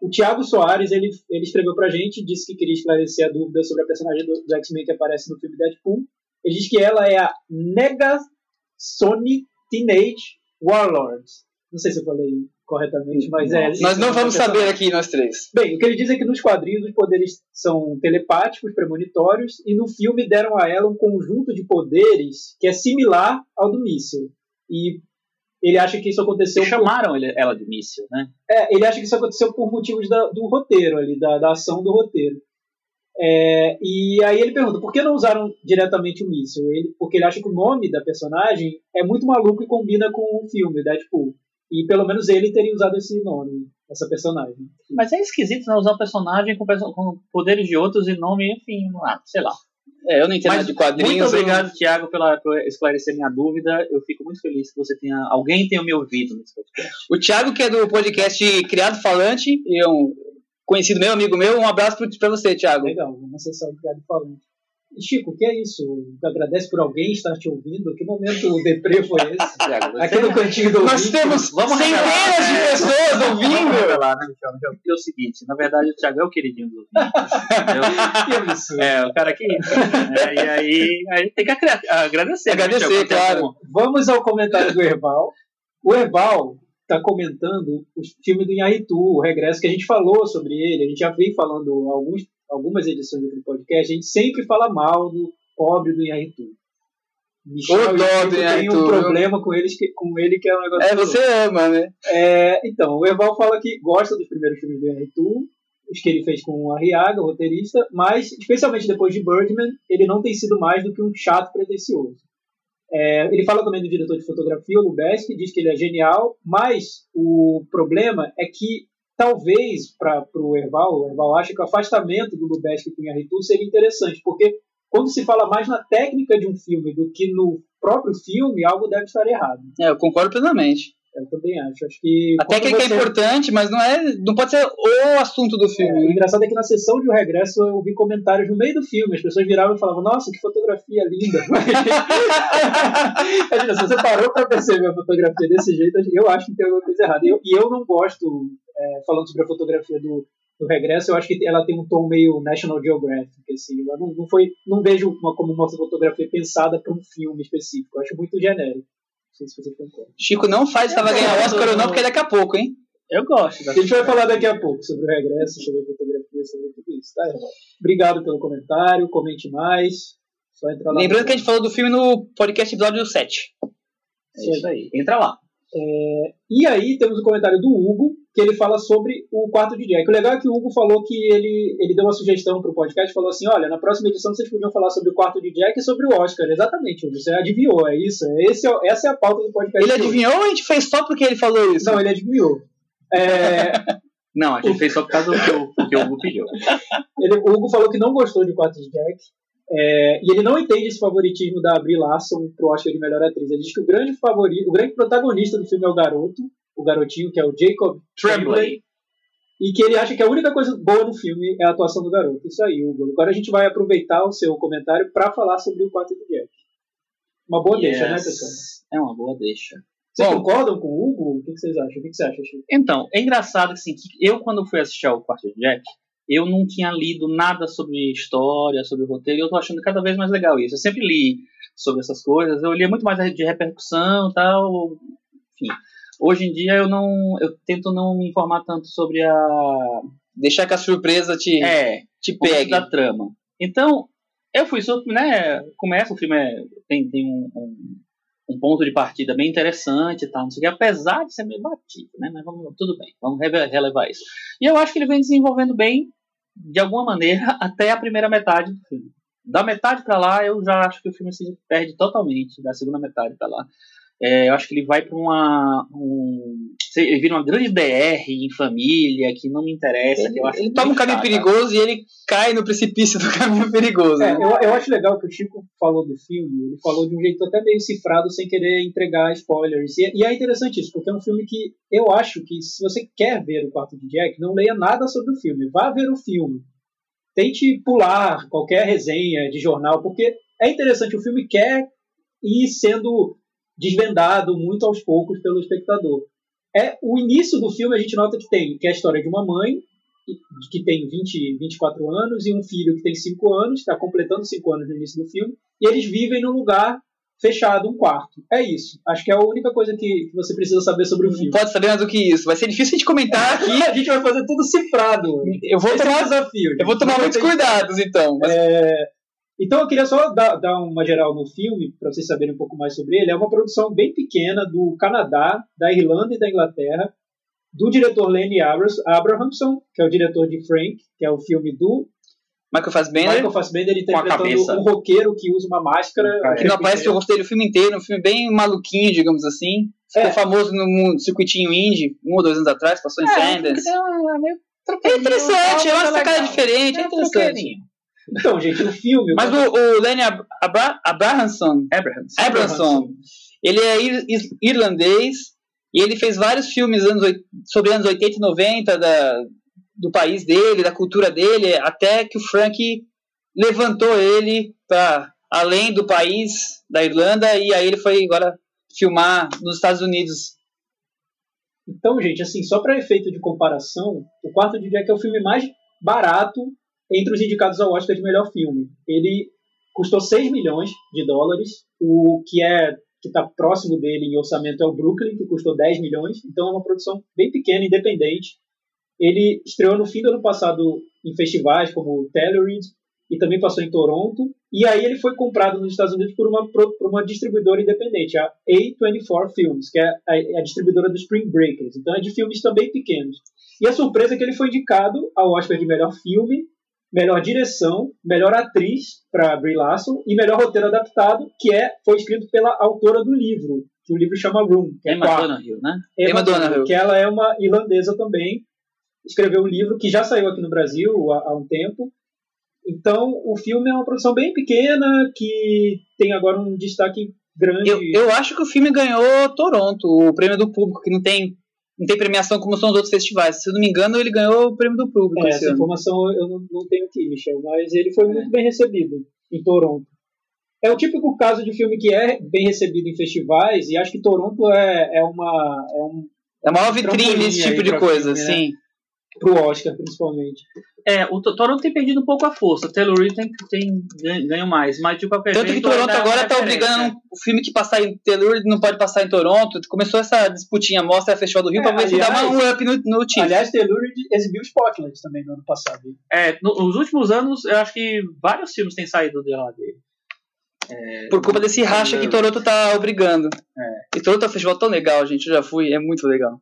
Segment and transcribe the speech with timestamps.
[0.00, 3.84] O Thiago Soares, ele, ele escreveu pra gente, disse que queria esclarecer a dúvida sobre
[3.84, 6.04] a personagem do, do X-Men que aparece no filme Deadpool.
[6.44, 11.24] Ele diz que ela é a Negasonic Teenage Warlord.
[11.70, 13.68] Não sei se eu falei corretamente, mas é.
[13.82, 15.50] Nós não vamos essa saber aqui, nós três.
[15.54, 19.74] Bem, o que ele diz é que nos quadrinhos os poderes são telepáticos, premonitórios, e
[19.76, 24.30] no filme deram a ela um conjunto de poderes que é similar ao do míssil.
[24.70, 25.00] E
[25.62, 26.62] ele acha que isso aconteceu.
[26.62, 28.26] por- chamaram ele- ela de míssil, né?
[28.50, 31.82] é, ele acha que isso aconteceu por motivos da- do roteiro ali, da, da ação
[31.82, 32.36] do roteiro.
[33.20, 36.64] É, e aí ele pergunta, por que não usaram diretamente o míssil?
[36.72, 40.22] Ele, porque ele acha que o nome da personagem é muito maluco e combina com
[40.22, 41.34] o filme, Deadpool.
[41.72, 44.68] E pelo menos ele teria usado esse nome, essa personagem.
[44.90, 48.82] Mas é esquisito né, usar um personagem com, com poderes de outros e nome, enfim,
[49.06, 49.52] ah, sei lá.
[50.06, 51.12] É, eu não entendo Mas de quadrinhos.
[51.12, 53.86] muito eu- obrigado, Thiago, pela, por esclarecer minha dúvida.
[53.90, 55.16] Eu fico muito feliz que você tenha.
[55.30, 56.92] Alguém tenha me ouvido nesse podcast.
[57.10, 60.12] O Thiago, que é do podcast Criado Falante, e é um
[60.66, 62.84] conhecido meu, amigo meu, um abraço pra você, Thiago.
[62.86, 64.42] Legal, vamos acessar o Criado Falante.
[65.00, 65.82] Chico, o que é isso?
[66.24, 67.94] Agradece por alguém estar te ouvindo?
[67.96, 69.56] Que momento o deprê foi esse?
[69.58, 71.12] Thiago, Aqui no cantinho do Nós ouvinte.
[71.12, 72.70] temos Vamos centenas revelar, de né?
[72.70, 73.70] pessoas Vamos ouvindo.
[73.72, 74.52] revelar, né, Michel?
[74.52, 74.70] Michel?
[74.72, 78.82] Porque é o seguinte, na verdade o Thiago é o queridinho do ouvinte, Que?
[78.82, 79.44] É, o cara que.
[79.44, 81.50] é, e aí, aí tem que
[81.88, 82.50] agradecer.
[82.50, 83.54] né, Agradecer, Michel, é claro.
[83.70, 85.32] Vamos ao comentário do Herbal.
[85.84, 90.52] O Herbal está comentando o filme do Inharitu, o regresso que a gente falou sobre
[90.54, 90.84] ele.
[90.84, 92.22] A gente já vem falando alguns,
[92.52, 93.92] algumas edições aqui do podcast.
[93.92, 96.44] A gente sempre fala mal do pobre do Inharitu.
[97.44, 100.62] Michel e dó do tem um problema com, eles, que- com ele que é um
[100.62, 100.88] negócio.
[100.88, 101.18] É, você
[101.48, 101.88] ama, né?
[102.06, 105.48] É, então, o Eval fala que gosta dos primeiros filmes do Inharitu,
[105.90, 110.06] os que ele fez com o Arriaga, o roteirista, mas, especialmente depois de Birdman, ele
[110.06, 112.16] não tem sido mais do que um chato pretencioso.
[112.92, 116.36] É, ele fala também do diretor de fotografia, o Lubeski, diz que ele é genial,
[116.44, 118.86] mas o problema é que
[119.22, 123.40] talvez para o Erval, o Erval acha que o afastamento do Lubeski com o Inharitu
[123.40, 124.58] seria interessante, porque
[124.90, 128.88] quando se fala mais na técnica de um filme do que no próprio filme, algo
[128.88, 129.62] deve estar errado.
[129.80, 130.94] É, eu concordo plenamente.
[131.14, 131.84] Eu também acho.
[131.84, 132.36] Acho que.
[132.40, 135.66] A quando técnica você- é importante, mas não, é, não pode ser o assunto do
[135.66, 135.92] É, filme.
[135.92, 136.12] o né?
[136.12, 139.14] engraçado é que na sessão de O Regresso eu vi comentários no meio do filme.
[139.16, 141.38] As pessoas viravam e falavam: Nossa, que fotografia linda.
[143.52, 146.82] Imagina, se você parou pra perceber a fotografia desse jeito, eu acho que tem alguma
[146.82, 147.20] coisa errada.
[147.24, 148.26] E eu, e eu não gosto,
[148.76, 150.26] é, falando sobre a fotografia do,
[150.58, 153.32] do Regresso, eu acho que ela tem um tom meio National Geographic.
[153.52, 157.42] Assim, eu não, não, foi, não vejo uma, como uma fotografia pensada para um filme
[157.42, 157.98] específico.
[157.98, 158.86] Eu acho muito genérico.
[159.32, 160.12] Não sei se você concorda.
[160.18, 162.56] Chico não faz se ela vai ganhar Oscar ou não, porque é daqui a pouco,
[162.56, 162.76] hein?
[163.10, 163.68] Eu gosto.
[163.68, 166.98] A gente vai falar daqui a pouco sobre o regresso, sobre a fotografia, sobre tudo
[166.98, 167.48] isso, tá, irmão?
[167.80, 170.18] Obrigado pelo comentário, comente mais.
[170.52, 171.00] Só entrar lá.
[171.00, 173.54] Lembrando que a gente falou do filme no podcast episódio 7.
[174.36, 174.90] É isso aí.
[174.94, 175.38] Entra lá.
[176.50, 180.08] E aí temos o comentário do Hugo, que ele fala sobre o quarto de Jack.
[180.08, 183.12] O legal é que o Hugo falou que ele, ele deu uma sugestão pro podcast,
[183.12, 185.82] falou assim, olha, na próxima edição vocês podiam falar sobre o quarto de Jack e
[185.82, 186.46] sobre o Oscar.
[186.50, 188.24] Exatamente, Hugo, você adivinhou, é isso.
[188.48, 189.82] Esse é, essa é a pauta do podcast.
[189.90, 191.90] Ele adivinhou ou a gente fez só porque ele falou isso?
[191.90, 192.58] Não, ele adivinhou.
[193.12, 193.72] É,
[194.34, 196.46] Não, a gente fez só por causa do que o, porque o Hugo pediu.
[197.20, 199.18] Ele- o Hugo falou que não gostou de Quarto de Jack.
[199.70, 203.50] É, e ele não entende esse favoritismo da Brie Larson pro Oscar de melhor atriz.
[203.50, 206.42] Ele diz que o grande favorito, o grande protagonista do filme é o garoto,
[206.76, 208.82] o garotinho que é o Jacob Tremblay.
[209.60, 212.10] e que ele acha que a única coisa boa no filme é a atuação do
[212.10, 212.46] garoto.
[212.46, 213.10] Isso aí, Hugo.
[213.12, 216.48] Agora a gente vai aproveitar o seu comentário para falar sobre o Quarto de Jack.
[217.48, 218.24] Uma boa deixa, né, Yes.
[218.24, 218.50] pessoal?
[218.92, 219.76] É uma boa deixa.
[220.12, 220.36] Vocês Bom.
[220.42, 221.38] concordam com o Hugo?
[221.38, 221.88] O que vocês acham?
[221.98, 222.64] O que você acha, Chico?
[222.70, 225.82] Então, é engraçado que, assim, que eu, quando fui assistir ao Quarto de Jack,
[226.28, 230.16] eu não tinha lido nada sobre história, sobre roteiro, e eu tô achando cada vez
[230.16, 230.74] mais legal isso.
[230.74, 231.38] Eu sempre li
[231.74, 234.92] sobre essas coisas, eu lia muito mais de repercussão e tal,
[235.54, 235.74] enfim.
[236.20, 240.00] Hoje em dia eu não, eu tento não me informar tanto sobre a,
[240.34, 242.70] Deixar que a surpresa te, é, te pegue.
[242.70, 243.30] da trama.
[243.60, 244.08] Então,
[244.54, 245.62] eu fui né?
[245.76, 247.96] Começa, o filme é- tem, tem um, um,
[248.48, 251.44] um ponto de partida bem interessante e tal, não sei o que, apesar de ser
[251.44, 252.30] meio batido, né?
[252.32, 254.22] Mas vamos, tudo bem, vamos relevar isso.
[254.60, 256.08] E eu acho que ele vem desenvolvendo bem
[256.54, 259.10] de alguma maneira, até a primeira metade do filme.
[259.44, 262.98] Da metade para lá, eu já acho que o filme se perde totalmente, da segunda
[262.98, 263.66] metade para lá.
[264.22, 265.84] É, eu acho que ele vai para uma.
[265.92, 270.22] Um, ele vira uma grande DR em família, que não me interessa.
[270.22, 273.26] Ele, que eu acho ele toma um caminho perigoso e ele cai no precipício do
[273.36, 274.22] caminho perigoso.
[274.22, 277.20] É, eu, eu acho legal que o Chico falou do filme, ele falou de um
[277.20, 279.98] jeito até meio cifrado, sem querer entregar spoilers.
[279.98, 283.08] E, e é interessante isso, porque é um filme que eu acho que, se você
[283.16, 285.68] quer ver o quarto de Jack, não leia nada sobre o filme.
[285.72, 286.60] Vá ver o filme.
[287.34, 291.88] Tente pular qualquer resenha de jornal, porque é interessante, o filme quer
[292.40, 293.36] ir sendo
[293.82, 296.22] desvendado muito aos poucos pelo espectador.
[296.74, 299.28] É o início do filme a gente nota que tem que é a história de
[299.28, 299.76] uma mãe
[300.70, 304.72] que tem 20, 24 anos e um filho que tem 5 anos, está completando 5
[304.72, 306.96] anos no início do filme, e eles vivem num lugar
[307.40, 308.40] fechado, um quarto.
[308.52, 309.00] É isso.
[309.08, 311.50] Acho que é a única coisa que você precisa saber sobre o filme.
[311.50, 312.44] Pode saber mais do que isso.
[312.44, 313.82] Vai ser difícil gente comentar aqui.
[313.82, 315.42] a gente vai fazer tudo cifrado.
[315.64, 316.76] Eu vou Esse tomar, é o desafio.
[316.78, 318.38] eu vou tomar muitos cuidados, então.
[318.40, 319.08] Mas É,
[319.60, 322.76] Então eu queria só dar, dar uma geral no filme, para vocês saberem um pouco
[322.76, 323.30] mais sobre ele.
[323.30, 327.12] É uma produção bem pequena do Canadá, da Irlanda e da Inglaterra,
[327.72, 328.60] do diretor Lenny
[329.06, 332.08] Abrahamson, que é o diretor de Frank, que é o filme do
[332.74, 336.28] Michael Fassbender, Michael Fassbender, interpretando um roqueiro que usa uma máscara.
[336.56, 339.90] que não aparece que eu gostei do filme inteiro, um filme bem maluquinho, digamos assim.
[340.10, 340.32] Ficou É.
[340.32, 343.88] famoso no mundo- circuitinho indie, um ou dois anos atrás, passou em Sundance.
[345.04, 347.76] É interessante, é uma sacada diferente, é interessante.
[348.38, 349.34] Então, gente, o filme...
[349.34, 352.34] Mas o, o Lenny Ab- Abra Abrahamson, Abrahams.
[352.38, 353.08] Abramson,
[353.62, 355.36] ele é ir- ir- irlandês
[355.94, 357.30] e ele fez vários filmes anos,
[357.66, 359.34] sobre anos 80 e 90 da,
[359.94, 362.76] do país dele, da cultura dele, até que o Frank
[363.54, 368.58] levantou ele para além do país da Irlanda e aí ele foi agora
[368.96, 370.56] filmar nos Estados Unidos.
[371.86, 375.42] Então, gente, assim, só para efeito de comparação, o Quarto de Jack é o filme
[375.42, 375.64] mais
[376.00, 376.60] barato
[377.10, 378.88] entre os indicados ao Oscar de melhor filme.
[379.06, 379.50] Ele
[379.94, 384.86] custou 6 milhões de dólares, o que é que está próximo dele em orçamento é
[384.86, 388.56] o Brooklyn, que custou 10 milhões, então é uma produção bem pequena, independente.
[389.18, 392.88] Ele estreou no fim do ano passado em festivais como Telluride
[393.30, 394.52] e também passou em Toronto.
[394.72, 398.50] E aí ele foi comprado nos Estados Unidos por uma, por uma distribuidora independente, a
[398.68, 401.96] A24 Films, que é a, é a distribuidora do Spring Breakers.
[401.96, 403.36] Então é de filmes também pequenos.
[403.80, 406.64] E a surpresa é que ele foi indicado ao Oscar de melhor filme,
[407.12, 412.46] melhor direção, melhor atriz para Brie Larson e melhor roteiro adaptado, que é foi escrito
[412.50, 415.26] pela autora do livro, que o livro chama Room, que é Emma.
[415.26, 415.96] Donoghue, né?
[416.18, 416.84] Emma Emma Donoghue.
[416.84, 418.62] que ela é uma irlandesa também,
[419.24, 422.10] escreveu um livro que já saiu aqui no Brasil há, há um tempo.
[422.86, 427.88] Então, o filme é uma produção bem pequena, que tem agora um destaque grande.
[427.88, 429.22] Eu, eu acho que o filme ganhou
[429.54, 431.56] Toronto, o prêmio do público, que não tem,
[432.02, 433.62] não tem premiação como são os outros festivais.
[433.62, 435.74] Se eu não me engano, ele ganhou o prêmio do público É, essa ano.
[435.74, 439.16] informação eu não, não tenho aqui, Michel, mas ele foi muito bem recebido
[439.52, 440.04] em Toronto.
[440.82, 444.20] É o típico caso de filme que é bem recebido em festivais, e acho que
[444.20, 445.86] Toronto é, é uma.
[445.96, 446.26] É um,
[446.66, 448.56] É a maior vitrine trampolim esse tipo de coisa, filme, né?
[448.56, 448.72] sim.
[449.40, 450.62] Pro Oscar, principalmente.
[451.06, 452.88] É, o To- Toronto tem perdido um pouco a força.
[452.92, 456.58] Taylor Reed tem, tem ganho, mais, mas de qualquer Tanto que Toronto é agora tá
[456.58, 459.80] obrigando o filme que passar em Taylor não pode passar em Toronto.
[459.88, 462.70] Começou essa disputinha, mostra a Festival do Rio É, pra ver se dá uma- um
[462.70, 463.46] up no, no time.
[463.46, 463.98] Aliás, Taylor
[464.30, 466.00] exibiu Spotlight também no ano passado.
[466.32, 469.98] É, no- nos últimos anos, eu acho que vários filmes têm saído de lá dele.
[471.30, 473.48] Por culpa desse racha que Toronto tá obrigando.
[474.14, 475.46] E Toronto é um festival tão legal, gente.
[475.48, 476.60] Eu já fui, é muito legal.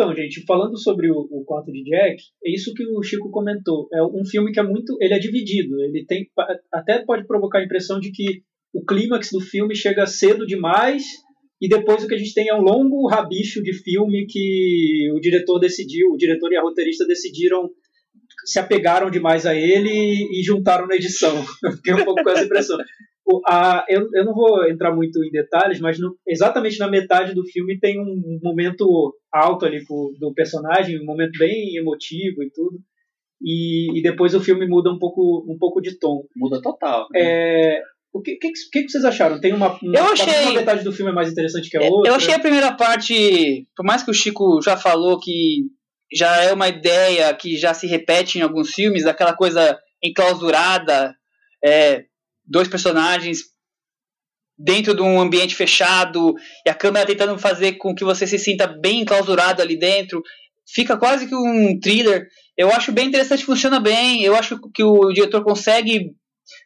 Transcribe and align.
Então, 0.00 0.16
gente, 0.16 0.42
falando 0.46 0.78
sobre 0.78 1.10
o, 1.10 1.28
o 1.30 1.44
quarto 1.44 1.70
de 1.70 1.84
Jack, 1.84 2.22
é 2.42 2.50
isso 2.50 2.72
que 2.72 2.82
o 2.86 3.02
Chico 3.02 3.30
comentou. 3.30 3.86
É 3.92 4.02
um 4.02 4.24
filme 4.24 4.50
que 4.50 4.58
é 4.58 4.62
muito. 4.62 4.96
Ele 4.98 5.12
é 5.12 5.18
dividido. 5.18 5.78
Ele 5.78 6.06
tem. 6.06 6.26
Até 6.72 7.04
pode 7.04 7.26
provocar 7.26 7.58
a 7.58 7.64
impressão 7.64 8.00
de 8.00 8.10
que 8.10 8.40
o 8.72 8.82
clímax 8.82 9.28
do 9.30 9.40
filme 9.40 9.76
chega 9.76 10.06
cedo 10.06 10.46
demais. 10.46 11.04
E 11.60 11.68
depois 11.68 12.02
o 12.02 12.08
que 12.08 12.14
a 12.14 12.16
gente 12.16 12.32
tem 12.32 12.48
é 12.48 12.54
um 12.54 12.62
longo 12.62 13.06
rabicho 13.08 13.62
de 13.62 13.74
filme 13.74 14.24
que 14.26 15.10
o 15.14 15.20
diretor 15.20 15.58
decidiu, 15.58 16.08
o 16.08 16.16
diretor 16.16 16.50
e 16.50 16.56
a 16.56 16.62
roteirista 16.62 17.06
decidiram, 17.06 17.68
se 18.46 18.58
apegaram 18.58 19.10
demais 19.10 19.44
a 19.44 19.54
ele 19.54 19.90
e 20.32 20.42
juntaram 20.42 20.86
na 20.86 20.96
edição. 20.96 21.44
Eu 21.62 21.72
fiquei 21.76 21.92
um 21.92 22.06
pouco 22.06 22.22
com 22.22 22.30
essa 22.30 22.44
impressão. 22.44 22.78
O- 23.30 23.40
a- 23.46 23.84
eu, 23.88 24.06
eu 24.14 24.24
não 24.24 24.34
vou 24.34 24.66
entrar 24.68 24.94
muito 24.94 25.22
em 25.24 25.30
detalhes, 25.30 25.78
mas 25.80 25.98
no- 25.98 26.16
exatamente 26.26 26.78
na 26.78 26.88
metade 26.88 27.34
do 27.34 27.44
filme 27.46 27.78
tem 27.78 28.00
um 28.00 28.38
momento 28.42 29.14
alto 29.32 29.64
ali 29.66 29.84
pro- 29.84 30.14
do 30.18 30.32
personagem, 30.34 31.00
um 31.00 31.04
momento 31.04 31.38
bem 31.38 31.76
emotivo 31.76 32.42
e 32.42 32.50
tudo. 32.50 32.78
E, 33.42 33.98
e 33.98 34.02
depois 34.02 34.34
o 34.34 34.40
filme 34.40 34.66
muda 34.66 34.90
um 34.90 34.98
pouco, 34.98 35.44
um 35.48 35.56
pouco 35.58 35.80
de 35.80 35.98
tom. 35.98 36.24
Muda 36.36 36.60
total. 36.60 37.06
né? 37.12 37.20
É, 37.22 37.82
o 38.12 38.20
que, 38.20 38.36
que, 38.36 38.50
que 38.52 38.88
vocês 38.88 39.04
acharam? 39.04 39.40
Tem 39.40 39.52
uma, 39.52 39.78
uma, 39.80 39.96
Eu 39.98 40.04
achei- 40.12 40.42
uma 40.42 40.52
metade 40.52 40.82
do 40.84 40.92
filme 40.92 41.10
é 41.12 41.14
mais 41.14 41.30
interessante 41.30 41.70
que 41.70 41.76
a 41.78 41.82
outra? 41.82 42.10
Eu 42.10 42.16
achei 42.16 42.34
a 42.34 42.38
primeira 42.40 42.72
parte, 42.72 43.66
por 43.76 43.84
mais 43.86 44.02
que 44.02 44.10
o 44.10 44.14
Chico 44.14 44.60
já 44.62 44.76
falou 44.76 45.18
que 45.18 45.62
já 46.12 46.42
é 46.42 46.52
uma 46.52 46.68
ideia 46.68 47.32
que 47.34 47.56
já 47.56 47.72
se 47.72 47.86
repete 47.86 48.38
em 48.38 48.42
alguns 48.42 48.70
filmes, 48.70 49.06
aquela 49.06 49.32
coisa 49.32 49.78
enclausurada, 50.02 51.14
é, 51.64 52.04
dois 52.50 52.68
personagens 52.68 53.38
dentro 54.58 54.94
de 54.94 55.00
um 55.00 55.20
ambiente 55.20 55.54
fechado 55.54 56.34
e 56.66 56.70
a 56.70 56.74
câmera 56.74 57.06
tentando 57.06 57.38
fazer 57.38 57.74
com 57.74 57.94
que 57.94 58.04
você 58.04 58.26
se 58.26 58.38
sinta 58.38 58.66
bem 58.66 59.00
enclausurado 59.00 59.62
ali 59.62 59.78
dentro. 59.78 60.22
Fica 60.68 60.98
quase 60.98 61.26
que 61.26 61.34
um 61.34 61.78
thriller. 61.80 62.26
Eu 62.56 62.70
acho 62.70 62.92
bem 62.92 63.06
interessante, 63.08 63.44
funciona 63.44 63.80
bem. 63.80 64.22
Eu 64.22 64.34
acho 64.34 64.60
que 64.74 64.82
o 64.82 65.12
diretor 65.12 65.42
consegue 65.42 66.10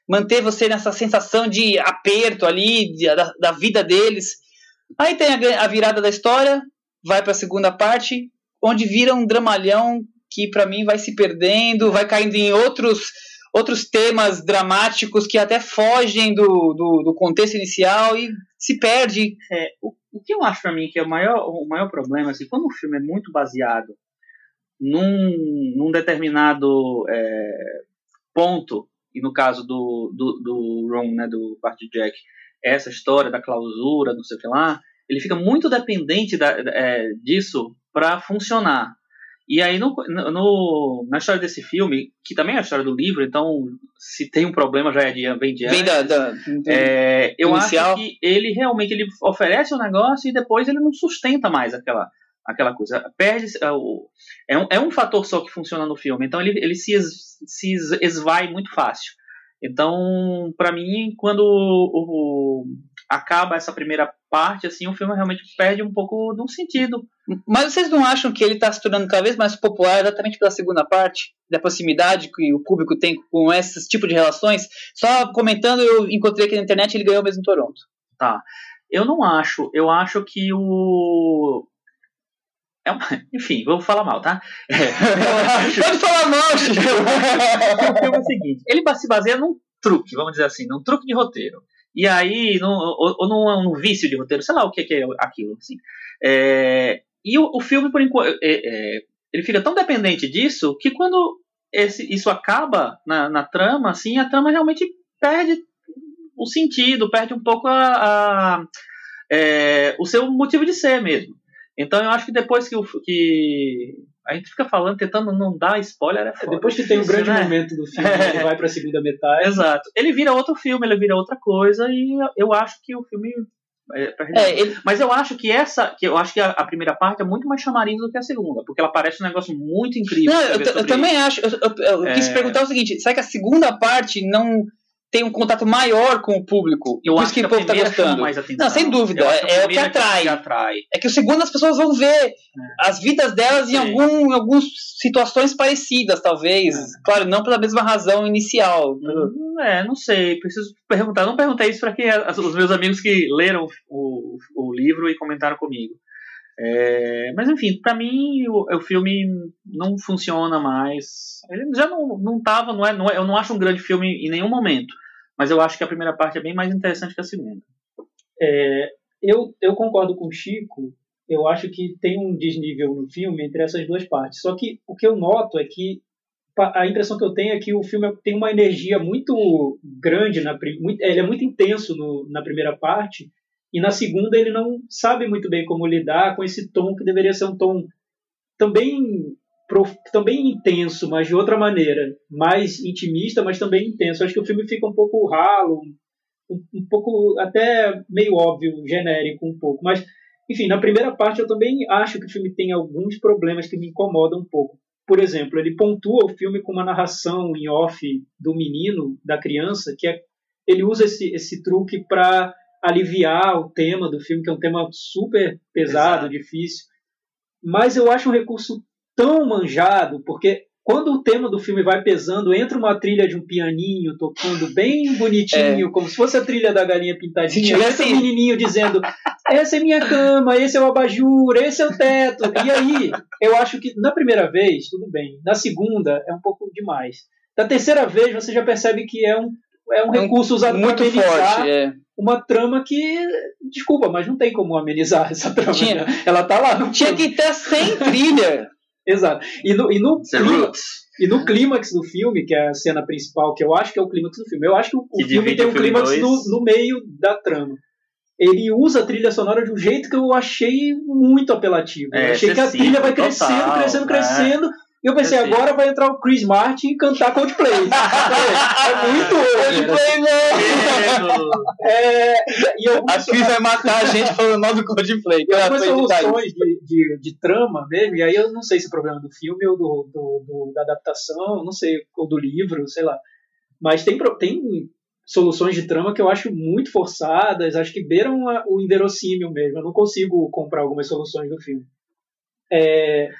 manter 0.08 0.42
você 0.42 0.68
nessa 0.68 0.90
sensação 0.90 1.46
de 1.46 1.78
aperto 1.78 2.46
ali, 2.46 2.92
de- 2.94 3.14
da, 3.14 3.32
da 3.40 3.52
vida 3.52 3.84
deles. 3.84 4.30
Aí 4.98 5.14
tem 5.14 5.28
a, 5.28 5.62
a 5.62 5.66
virada 5.68 6.00
da 6.00 6.08
história, 6.08 6.60
vai 7.04 7.22
para 7.22 7.32
a 7.32 7.34
segunda 7.34 7.70
parte, 7.70 8.30
onde 8.62 8.86
vira 8.86 9.14
um 9.14 9.26
dramalhão 9.26 10.00
que 10.30 10.48
para 10.50 10.66
mim 10.66 10.84
vai 10.84 10.98
se 10.98 11.14
perdendo, 11.14 11.92
vai 11.92 12.06
caindo 12.08 12.34
em 12.34 12.52
outros 12.52 13.10
outros 13.54 13.88
temas 13.88 14.44
dramáticos 14.44 15.28
que 15.28 15.38
até 15.38 15.60
fogem 15.60 16.34
do, 16.34 16.44
do, 16.44 17.02
do 17.04 17.14
contexto 17.14 17.54
inicial 17.54 18.16
e 18.16 18.28
se 18.58 18.80
perde. 18.80 19.36
É, 19.52 19.68
o, 19.80 19.94
o 20.12 20.20
que 20.20 20.34
eu 20.34 20.42
acho 20.42 20.60
para 20.60 20.72
mim 20.72 20.88
que 20.90 20.98
é 20.98 21.02
o 21.02 21.08
maior, 21.08 21.46
o 21.48 21.64
maior 21.68 21.88
problema, 21.88 22.32
assim, 22.32 22.48
quando 22.48 22.66
o 22.66 22.72
filme 22.72 22.96
é 22.96 23.00
muito 23.00 23.30
baseado 23.30 23.94
num, 24.80 25.74
num 25.76 25.92
determinado 25.92 27.04
é, 27.08 27.50
ponto, 28.34 28.88
e 29.14 29.20
no 29.20 29.32
caso 29.32 29.64
do, 29.64 30.12
do, 30.16 30.40
do 30.42 30.88
Ron, 30.92 31.14
né, 31.14 31.28
do 31.28 31.56
Bart 31.62 31.78
Jack, 31.92 32.16
essa 32.62 32.90
história 32.90 33.30
da 33.30 33.40
clausura, 33.40 34.14
não 34.14 34.24
sei 34.24 34.36
o 34.36 34.40
que 34.40 34.48
lá, 34.48 34.80
ele 35.08 35.20
fica 35.20 35.36
muito 35.36 35.70
dependente 35.70 36.36
da, 36.36 36.50
é, 36.50 37.12
disso 37.22 37.76
para 37.92 38.20
funcionar. 38.20 38.92
E 39.48 39.60
aí, 39.60 39.78
no, 39.78 39.94
no, 40.08 41.06
na 41.10 41.18
história 41.18 41.40
desse 41.40 41.62
filme, 41.62 42.08
que 42.24 42.34
também 42.34 42.54
é 42.54 42.58
a 42.58 42.62
história 42.62 42.84
do 42.84 42.94
livro, 42.94 43.22
então, 43.22 43.60
se 43.98 44.30
tem 44.30 44.46
um 44.46 44.52
problema, 44.52 44.90
já 44.92 45.02
é 45.02 45.12
de, 45.12 45.22
vem 45.38 45.54
de 45.54 45.66
Vem 45.68 45.84
da, 45.84 46.00
da, 46.02 46.32
é, 46.66 47.34
eu 47.38 47.50
inicial. 47.50 47.92
acho 47.94 48.02
que 48.02 48.16
ele 48.22 48.52
realmente 48.52 48.92
ele 48.94 49.04
oferece 49.22 49.74
o 49.74 49.78
negócio 49.78 50.30
e 50.30 50.32
depois 50.32 50.66
ele 50.66 50.80
não 50.80 50.92
sustenta 50.94 51.50
mais 51.50 51.74
aquela, 51.74 52.08
aquela 52.46 52.74
coisa. 52.74 53.04
Perde. 53.18 53.46
é, 53.62 53.66
É 54.54 54.56
um, 54.58 54.66
é 54.70 54.80
um 54.80 54.90
fator 54.90 55.26
só 55.26 55.40
que 55.44 55.50
funciona 55.50 55.84
no 55.84 55.94
filme, 55.96 56.24
então 56.26 56.40
ele, 56.40 56.58
ele 56.58 56.74
se, 56.74 56.94
es- 56.94 57.36
se 57.46 57.74
es- 57.74 57.98
esvai 58.00 58.50
muito 58.50 58.72
fácil. 58.74 59.12
Então, 59.62 60.52
pra 60.56 60.72
mim, 60.72 61.12
quando 61.18 61.40
o, 61.40 62.62
o- 62.62 62.64
acaba 63.10 63.56
essa 63.56 63.72
primeira 63.72 64.10
parte, 64.34 64.66
assim, 64.66 64.88
o 64.88 64.94
filme 64.94 65.14
realmente 65.14 65.44
perde 65.56 65.80
um 65.80 65.92
pouco 65.92 66.34
do 66.34 66.48
sentido. 66.50 67.06
Mas 67.46 67.72
vocês 67.72 67.88
não 67.88 68.04
acham 68.04 68.32
que 68.32 68.42
ele 68.42 68.54
está 68.54 68.72
se 68.72 68.82
tornando 68.82 69.06
cada 69.06 69.22
vez 69.22 69.36
mais 69.36 69.54
popular 69.54 70.00
exatamente 70.00 70.40
pela 70.40 70.50
segunda 70.50 70.84
parte? 70.84 71.32
Da 71.48 71.60
proximidade 71.60 72.32
que 72.34 72.52
o 72.52 72.60
público 72.60 72.98
tem 72.98 73.14
com 73.30 73.52
esse 73.52 73.86
tipo 73.88 74.08
de 74.08 74.14
relações? 74.14 74.66
Só 74.92 75.32
comentando, 75.32 75.82
eu 75.82 76.10
encontrei 76.10 76.46
aqui 76.46 76.56
na 76.56 76.62
internet 76.62 76.96
ele 76.96 77.04
ganhou 77.04 77.22
mesmo 77.22 77.38
em 77.38 77.44
Toronto. 77.44 77.80
Tá. 78.18 78.42
Eu 78.90 79.04
não 79.04 79.22
acho. 79.22 79.70
Eu 79.72 79.88
acho 79.88 80.24
que 80.24 80.52
o. 80.52 81.64
É 82.84 82.90
uma... 82.90 83.06
Enfim, 83.32 83.62
vou 83.62 83.80
falar 83.80 84.02
mal, 84.02 84.20
tá? 84.20 84.42
É, 84.68 85.80
Pode 85.80 85.98
falar 85.98 86.28
mal, 86.28 86.50
Chico! 86.58 86.80
o 86.80 87.98
filme 88.00 88.16
é 88.16 88.20
o 88.20 88.24
seguinte: 88.24 88.64
ele 88.66 88.82
se 88.96 89.06
baseia 89.06 89.36
num 89.36 89.54
truque, 89.80 90.16
vamos 90.16 90.32
dizer 90.32 90.46
assim, 90.46 90.66
num 90.66 90.82
truque 90.82 91.06
de 91.06 91.14
roteiro. 91.14 91.62
E 91.94 92.06
aí, 92.08 92.58
num, 92.60 92.70
ou, 92.70 93.14
ou 93.18 93.28
num, 93.28 93.62
num 93.64 93.80
vício 93.80 94.08
de 94.08 94.16
roteiro, 94.16 94.42
sei 94.42 94.54
lá 94.54 94.64
o 94.64 94.70
que, 94.70 94.84
que 94.84 94.94
é 94.94 95.04
aquilo. 95.20 95.56
Assim. 95.58 95.76
É, 96.22 97.02
e 97.24 97.38
o, 97.38 97.50
o 97.54 97.60
filme, 97.60 97.90
por 97.90 98.00
enquanto, 98.02 98.36
é, 98.42 98.54
é, 98.64 99.00
ele 99.32 99.42
fica 99.42 99.60
tão 99.62 99.74
dependente 99.74 100.28
disso 100.30 100.76
que 100.78 100.90
quando 100.90 101.38
esse, 101.72 102.12
isso 102.12 102.30
acaba 102.30 102.98
na, 103.06 103.28
na 103.28 103.42
trama, 103.44 103.90
assim, 103.90 104.18
a 104.18 104.28
trama 104.28 104.50
realmente 104.50 104.84
perde 105.20 105.58
o 106.36 106.46
sentido, 106.46 107.10
perde 107.10 107.34
um 107.34 107.42
pouco 107.42 107.66
a, 107.68 108.56
a- 108.58 108.64
é, 109.32 109.96
o 109.98 110.06
seu 110.06 110.30
motivo 110.30 110.64
de 110.64 110.72
ser 110.72 111.00
mesmo. 111.00 111.34
Então 111.78 112.02
eu 112.02 112.10
acho 112.10 112.26
que 112.26 112.32
depois 112.32 112.68
que, 112.68 112.76
o, 112.76 112.84
que 113.02 113.94
a 114.26 114.34
gente 114.34 114.48
fica 114.50 114.64
falando, 114.64 114.96
tentando 114.96 115.32
não 115.32 115.56
dar 115.58 115.78
spoiler, 115.80 116.26
é 116.26 116.30
É, 116.30 116.36
foda. 116.36 116.52
depois 116.56 116.74
que 116.74 116.86
tem 116.86 116.98
o 116.98 117.02
Isso, 117.02 117.10
grande 117.12 117.30
né? 117.30 117.42
momento 117.42 117.76
do 117.76 117.86
filme, 117.86 118.08
É. 118.08 118.30
ele 118.30 118.38
vai 118.44 118.56
pra 118.56 118.68
segunda 118.68 119.00
metade. 119.02 119.48
Exato. 119.48 119.90
Ele 119.96 120.12
vira 120.12 120.32
outro 120.32 120.54
filme, 120.54 120.86
ele 120.86 120.96
vira 120.98 121.14
outra 121.16 121.36
coisa 121.40 121.86
e 121.90 122.16
eu 122.36 122.52
acho 122.52 122.76
que 122.82 122.96
o 122.96 123.02
filme 123.04 123.30
é, 123.94 124.14
É, 124.34 124.58
ele, 124.60 124.74
mas 124.82 124.98
eu 124.98 125.12
acho 125.12 125.36
que 125.36 125.50
essa, 125.50 125.94
que 125.98 126.06
eu 126.08 126.16
acho 126.16 126.32
que 126.32 126.40
a, 126.40 126.50
a 126.52 126.64
primeira 126.64 126.94
parte 126.96 127.20
é 127.20 127.24
muito 127.24 127.46
mais 127.46 127.60
chamariz 127.60 127.98
do 127.98 128.10
que 128.10 128.16
a 128.16 128.22
segunda, 128.22 128.62
porque 128.64 128.80
ela 128.80 128.90
parece 128.90 129.22
um 129.22 129.26
negócio 129.26 129.54
muito 129.54 129.98
incrível. 129.98 130.32
não, 130.32 130.40
eu, 130.40 130.60
eu 130.60 130.86
também 130.86 131.16
acho. 131.18 131.42
Eu, 131.42 131.50
eu- 131.50 132.04
eu 132.06 132.14
quis 132.14 132.28
É. 132.28 132.32
perguntar 132.32 132.62
o 132.62 132.66
seguinte: 132.66 132.98
será 132.98 133.12
que 133.14 133.20
a 133.20 133.24
segunda 133.24 133.76
parte 133.78 134.26
não 134.26 134.62
tem 135.14 135.22
um 135.22 135.30
contato 135.30 135.64
maior 135.64 136.20
com 136.20 136.32
o 136.32 136.44
público? 136.44 137.00
Eu 137.04 137.14
Por 137.14 137.20
acho 137.22 137.26
isso 137.30 137.34
que 137.34 137.46
o 137.46 137.48
povo 137.48 137.60
chama 137.62 137.72
gostando. 137.88 138.22
Não, 138.64 138.70
sem 138.70 138.90
dúvida, 138.90 139.22
que 139.22 139.28
é- 139.46 139.54
é 139.60 139.64
o 139.64 139.68
que 139.68 139.78
atrai. 139.78 140.22
que 140.22 140.28
atrai. 140.28 140.74
É 140.92 140.98
que 140.98 141.06
o 141.06 141.10
segundo 141.10 141.40
as 141.42 141.50
pessoas 141.52 141.76
vão 141.76 141.92
ver 141.92 142.32
as 142.80 142.98
vidas 143.00 143.32
delas 143.32 143.70
em 143.70 143.76
algum, 143.76 144.30
em 144.30 144.34
algumas 144.34 144.64
situações 145.00 145.54
parecidas, 145.54 146.20
talvez. 146.20 146.74
É. 146.74 146.80
Claro, 147.04 147.26
não 147.26 147.44
pela 147.44 147.58
mesma 147.58 147.80
razão 147.82 148.26
inicial. 148.26 148.94
Hum, 148.96 149.54
É, 149.60 149.84
não 149.86 149.94
sei, 149.94 150.36
preciso 150.40 150.74
perguntar. 150.88 151.24
Não 151.24 151.36
perguntei 151.36 151.70
isso 151.70 151.78
para 151.80 151.92
que 151.94 152.02
as- 152.02 152.36
os 152.36 152.54
meus 152.56 152.72
amigos 152.72 153.00
que 153.00 153.28
leram 153.36 153.68
o, 153.88 154.36
o 154.56 154.74
livro 154.74 155.08
e 155.08 155.16
comentaram 155.16 155.56
comigo. 155.56 155.94
É, 156.58 157.32
mas 157.36 157.48
enfim, 157.48 157.80
para 157.82 157.94
mim 157.94 158.46
o, 158.48 158.76
o 158.76 158.80
filme 158.80 159.24
não 159.66 159.96
funciona 159.98 160.58
mais. 160.60 161.40
Ele 161.50 161.64
já 161.76 161.86
não, 161.88 162.16
não 162.18 162.40
tava, 162.42 162.72
não 162.72 162.86
é, 162.86 162.92
não 162.92 163.06
é- 163.08 163.16
eu 163.16 163.24
não 163.24 163.36
acho 163.36 163.52
um 163.52 163.58
grande 163.58 163.80
filme 163.80 164.08
em 164.26 164.30
nenhum 164.30 164.48
momento. 164.48 164.94
Mas 165.36 165.50
eu 165.50 165.60
acho 165.60 165.76
que 165.76 165.84
a 165.84 165.88
primeira 165.88 166.12
parte 166.16 166.38
é 166.38 166.42
bem 166.42 166.54
mais 166.54 166.72
interessante 166.74 167.14
que 167.14 167.20
a 167.20 167.24
segunda. 167.24 167.60
É, 168.40 168.90
eu, 169.22 169.54
eu 169.60 169.74
concordo 169.74 170.14
com 170.16 170.26
o 170.26 170.32
Chico. 170.32 170.92
Eu 171.28 171.48
acho 171.48 171.70
que 171.70 171.96
tem 172.00 172.18
um 172.18 172.36
desnível 172.36 172.94
no 172.94 173.08
filme 173.08 173.44
entre 173.44 173.62
essas 173.62 173.86
duas 173.86 174.04
partes. 174.04 174.40
Só 174.40 174.54
que 174.54 174.80
o 174.86 174.94
que 174.94 175.06
eu 175.06 175.16
noto 175.16 175.58
é 175.58 175.64
que 175.64 176.02
a 176.56 176.86
impressão 176.86 177.18
que 177.18 177.24
eu 177.24 177.32
tenho 177.34 177.54
é 177.54 177.58
que 177.58 177.74
o 177.74 177.82
filme 177.82 178.14
tem 178.22 178.36
uma 178.36 178.50
energia 178.50 178.98
muito 178.98 179.78
grande, 179.82 180.40
na, 180.40 180.56
muito, 180.80 181.00
ele 181.02 181.18
é 181.18 181.26
muito 181.26 181.42
intenso 181.42 181.96
no- 181.96 182.28
na 182.30 182.42
primeira 182.42 182.76
parte, 182.76 183.30
e 183.72 183.80
na 183.80 183.90
segunda 183.90 184.38
ele 184.38 184.50
não 184.50 184.80
sabe 184.88 185.26
muito 185.26 185.50
bem 185.50 185.64
como 185.64 185.86
lidar 185.86 186.36
com 186.36 186.44
esse 186.44 186.70
tom 186.70 186.94
que 186.94 187.02
deveria 187.04 187.32
ser 187.32 187.46
um 187.46 187.56
tom 187.56 187.86
também, 188.56 189.36
também 190.12 190.50
intenso, 190.50 191.08
mas 191.08 191.26
de 191.26 191.34
outra 191.34 191.56
maneira. 191.56 192.14
Mais 192.30 192.82
intimista, 192.84 193.42
mas 193.42 193.58
também 193.58 193.88
intenso. 193.88 194.24
Acho 194.24 194.34
que 194.34 194.40
o 194.40 194.44
filme 194.44 194.68
fica 194.68 194.86
um 194.86 194.94
pouco 194.94 195.26
ralo, 195.28 195.80
um, 196.50 196.62
um 196.74 196.86
pouco 196.88 197.38
até 197.38 198.02
meio 198.08 198.34
óbvio, 198.34 198.72
genérico 198.86 199.46
um 199.46 199.58
pouco. 199.58 199.82
Mas, 199.82 200.04
enfim, 200.50 200.66
na 200.66 200.78
primeira 200.78 201.14
parte 201.14 201.40
eu 201.40 201.46
também 201.46 201.86
acho 201.90 202.18
que 202.18 202.26
o 202.26 202.30
filme 202.30 202.54
tem 202.54 202.72
alguns 202.72 203.18
problemas 203.18 203.66
que 203.66 203.76
me 203.76 203.88
incomodam 203.88 204.40
um 204.40 204.46
pouco. 204.48 204.78
Por 205.06 205.20
exemplo, 205.20 205.58
ele 205.58 205.76
pontua 205.76 206.24
o 206.24 206.36
filme 206.36 206.62
com 206.62 206.72
uma 206.72 206.84
narração 206.84 207.54
em 207.54 207.68
off 207.68 208.00
do 208.40 208.54
menino, 208.54 209.18
da 209.24 209.38
criança, 209.38 209.94
que 209.98 210.06
é 210.06 210.20
ele 210.66 210.82
usa 210.82 211.04
esse, 211.04 211.30
esse 211.34 211.62
truque 211.62 212.04
para 212.08 212.54
aliviar 212.82 213.58
o 213.58 213.70
tema 213.70 214.10
do 214.10 214.20
filme, 214.20 214.42
que 214.42 214.50
é 214.50 214.52
um 214.52 214.58
tema 214.58 214.88
super 214.92 215.60
pesado, 215.72 216.26
Exato. 216.26 216.30
difícil. 216.30 216.86
Mas 217.62 217.96
eu 217.96 218.10
acho 218.10 218.28
um 218.28 218.32
recurso 218.32 218.82
tão 219.16 219.46
manjado, 219.46 220.22
porque 220.24 220.62
quando 220.82 221.12
o 221.12 221.22
tema 221.22 221.50
do 221.50 221.58
filme 221.58 221.82
vai 221.82 222.02
pesando, 222.02 222.52
entra 222.52 222.76
uma 222.76 222.98
trilha 223.00 223.26
de 223.26 223.36
um 223.36 223.46
pianinho 223.46 224.16
tocando 224.18 224.72
bem 224.74 225.14
bonitinho, 225.16 225.90
como 225.90 226.06
se 226.08 226.14
fosse 226.14 226.36
a 226.36 226.44
trilha 226.44 226.72
da 226.74 226.84
galinha 226.84 227.16
pintadinha. 227.18 227.64
tivesse- 227.64 228.02
Entra 228.02 228.16
um 228.16 228.20
menininho 228.20 228.56
dizendo: 228.56 229.00
essa 229.48 229.76
é 229.76 229.80
minha 229.80 230.00
cama, 230.00 230.56
esse 230.56 230.76
é 230.76 230.80
o 230.80 230.86
abajur, 230.86 231.56
esse 231.56 231.80
é 231.80 231.86
o 231.86 231.96
teto. 231.96 232.44
E 232.66 232.70
aí, 232.70 233.10
eu 233.40 233.56
acho 233.56 233.80
que 233.80 233.94
na 233.96 234.12
primeira 234.12 234.50
vez, 234.50 234.88
tudo 234.90 235.10
bem. 235.10 235.38
Na 235.44 235.54
segunda, 235.54 236.22
é 236.28 236.34
um 236.34 236.40
pouco 236.42 236.68
demais. 236.74 237.16
Da 237.56 237.66
terceira 237.66 238.04
vez, 238.06 238.34
você 238.34 238.52
já 238.52 238.62
percebe 238.62 239.06
que 239.06 239.24
é 239.24 239.38
um, 239.38 239.48
é 239.92 240.04
um 240.04 240.14
É 240.14 240.20
recurso 240.20 240.54
usado 240.54 240.76
para 240.78 240.86
Muito 240.86 241.02
amenizar 241.02 241.54
forte. 241.56 241.70
É. 241.70 241.92
uma 242.18 242.40
trama 242.42 242.82
que, 242.86 243.26
desculpa, 243.70 244.08
mas 244.10 244.26
não 244.26 244.36
tem 244.36 244.52
como 244.52 244.76
amenizar 244.76 245.30
essa 245.30 245.54
trama. 245.54 245.72
Tinha- 245.72 246.04
né? 246.04 246.22
Ela 246.26 246.42
tá 246.44 246.58
lá 246.60 246.90
Tinha 246.90 247.14
que 247.14 247.22
estar 247.26 247.54
sem 247.54 247.96
trilha. 247.96 248.68
Exato. 249.06 249.46
E 249.64 249.74
no, 249.74 249.92
e 249.92 249.98
no, 249.98 250.20
The 250.22 250.38
clima- 250.38 250.56
Roots. 250.66 250.82
e 251.20 251.26
no 251.26 251.44
clímax 251.44 251.90
do 251.92 252.02
filme, 252.02 252.44
que 252.44 252.54
é 252.54 252.68
a 252.68 252.74
cena 252.74 253.04
principal, 253.04 253.54
que 253.54 253.64
eu 253.64 253.74
acho 253.74 253.92
que 253.92 253.98
é 253.98 254.02
o 254.02 254.08
clímax 254.08 254.36
do 254.38 254.44
filme, 254.48 254.66
eu 254.66 254.74
acho 254.76 254.90
que 254.90 254.96
o, 254.96 255.06
Que 255.16 255.24
filme 255.24 255.56
tem 255.56 255.66
o 255.66 255.70
um 255.70 255.74
clímax 255.74 256.18
no, 256.18 256.42
no 256.50 256.62
meio 256.62 257.02
da 257.20 257.34
trama. 257.36 257.74
Ele 258.38 258.72
usa 258.72 259.00
a 259.00 259.06
trilha 259.06 259.30
sonora 259.30 259.64
de 259.64 259.70
um 259.72 259.76
jeito 259.76 260.08
que 260.10 260.16
eu 260.16 260.32
achei 260.32 260.92
muito 261.06 261.52
apelativo. 261.52 262.10
É, 262.14 262.30
eu 262.30 262.32
achei 262.32 262.52
que 262.52 262.60
a 262.60 262.64
excessivo, 262.64 262.82
trilha 262.84 263.00
vai 263.00 263.14
total, 263.14 263.24
crescendo, 263.26 263.72
crescendo, 263.74 264.06
né? 264.06 264.12
crescendo. 264.12 264.70
E 265.04 265.06
eu 265.10 265.14
pensei, 265.14 265.36
Excessivo. 265.36 265.56
agora 265.56 265.76
vai 265.76 265.88
entrar 265.90 266.06
o 266.06 266.18
Chris 266.18 266.42
Martin 266.44 266.88
e 266.88 266.96
cantar 266.96 267.34
Coldplay. 267.34 267.70
é 267.76 269.12
muito 269.12 269.34
hoje. 269.36 269.86
Coldplay 269.86 270.18
não! 270.18 271.50
É, 271.86 272.34
e 272.78 272.88
eu, 272.88 273.04
A 273.06 273.22
Cris 273.22 273.46
vai 273.46 273.60
matar 273.60 274.02
a 274.02 274.04
gente 274.06 274.32
falando 274.32 274.60
mal 274.60 274.74
do 274.74 274.82
Coldplay. 274.82 275.44
E 275.46 275.54
algumas 275.54 275.84
soluções 275.84 276.52
de, 276.54 276.73
de, 276.84 277.18
de 277.20 277.38
trama 277.38 277.86
mesmo, 277.88 278.16
e 278.16 278.22
aí 278.22 278.34
eu 278.34 278.52
não 278.52 278.62
sei 278.62 278.78
se 278.80 278.86
é 278.86 278.90
problema 278.90 279.20
do 279.20 279.30
filme 279.30 279.66
ou 279.66 279.76
do, 279.76 280.08
do, 280.12 280.44
do- 280.46 280.72
da 280.74 280.82
adaptação, 280.82 281.64
não 281.64 281.72
sei, 281.72 281.96
ou 282.16 282.28
do 282.28 282.38
livro, 282.38 282.86
sei 282.88 283.04
lá. 283.04 283.18
Mas 283.80 284.04
tem, 284.04 284.18
tem 284.38 284.90
soluções 285.26 285.74
de 285.74 285.86
trama 285.86 286.14
que 286.14 286.20
eu 286.22 286.28
acho 286.28 286.54
muito 286.54 286.90
forçadas, 286.92 287.74
acho 287.76 287.92
que 287.92 288.04
beiram 288.06 288.48
a- 288.48 288.64
o 288.68 288.80
inverossímil 288.80 289.50
mesmo. 289.50 289.78
Eu 289.78 289.84
não 289.84 289.92
consigo 289.92 290.48
comprar 290.50 290.82
algumas 290.82 291.08
soluções 291.08 291.48
do 291.50 291.60
filme. 291.60 291.84
É, 292.72 293.30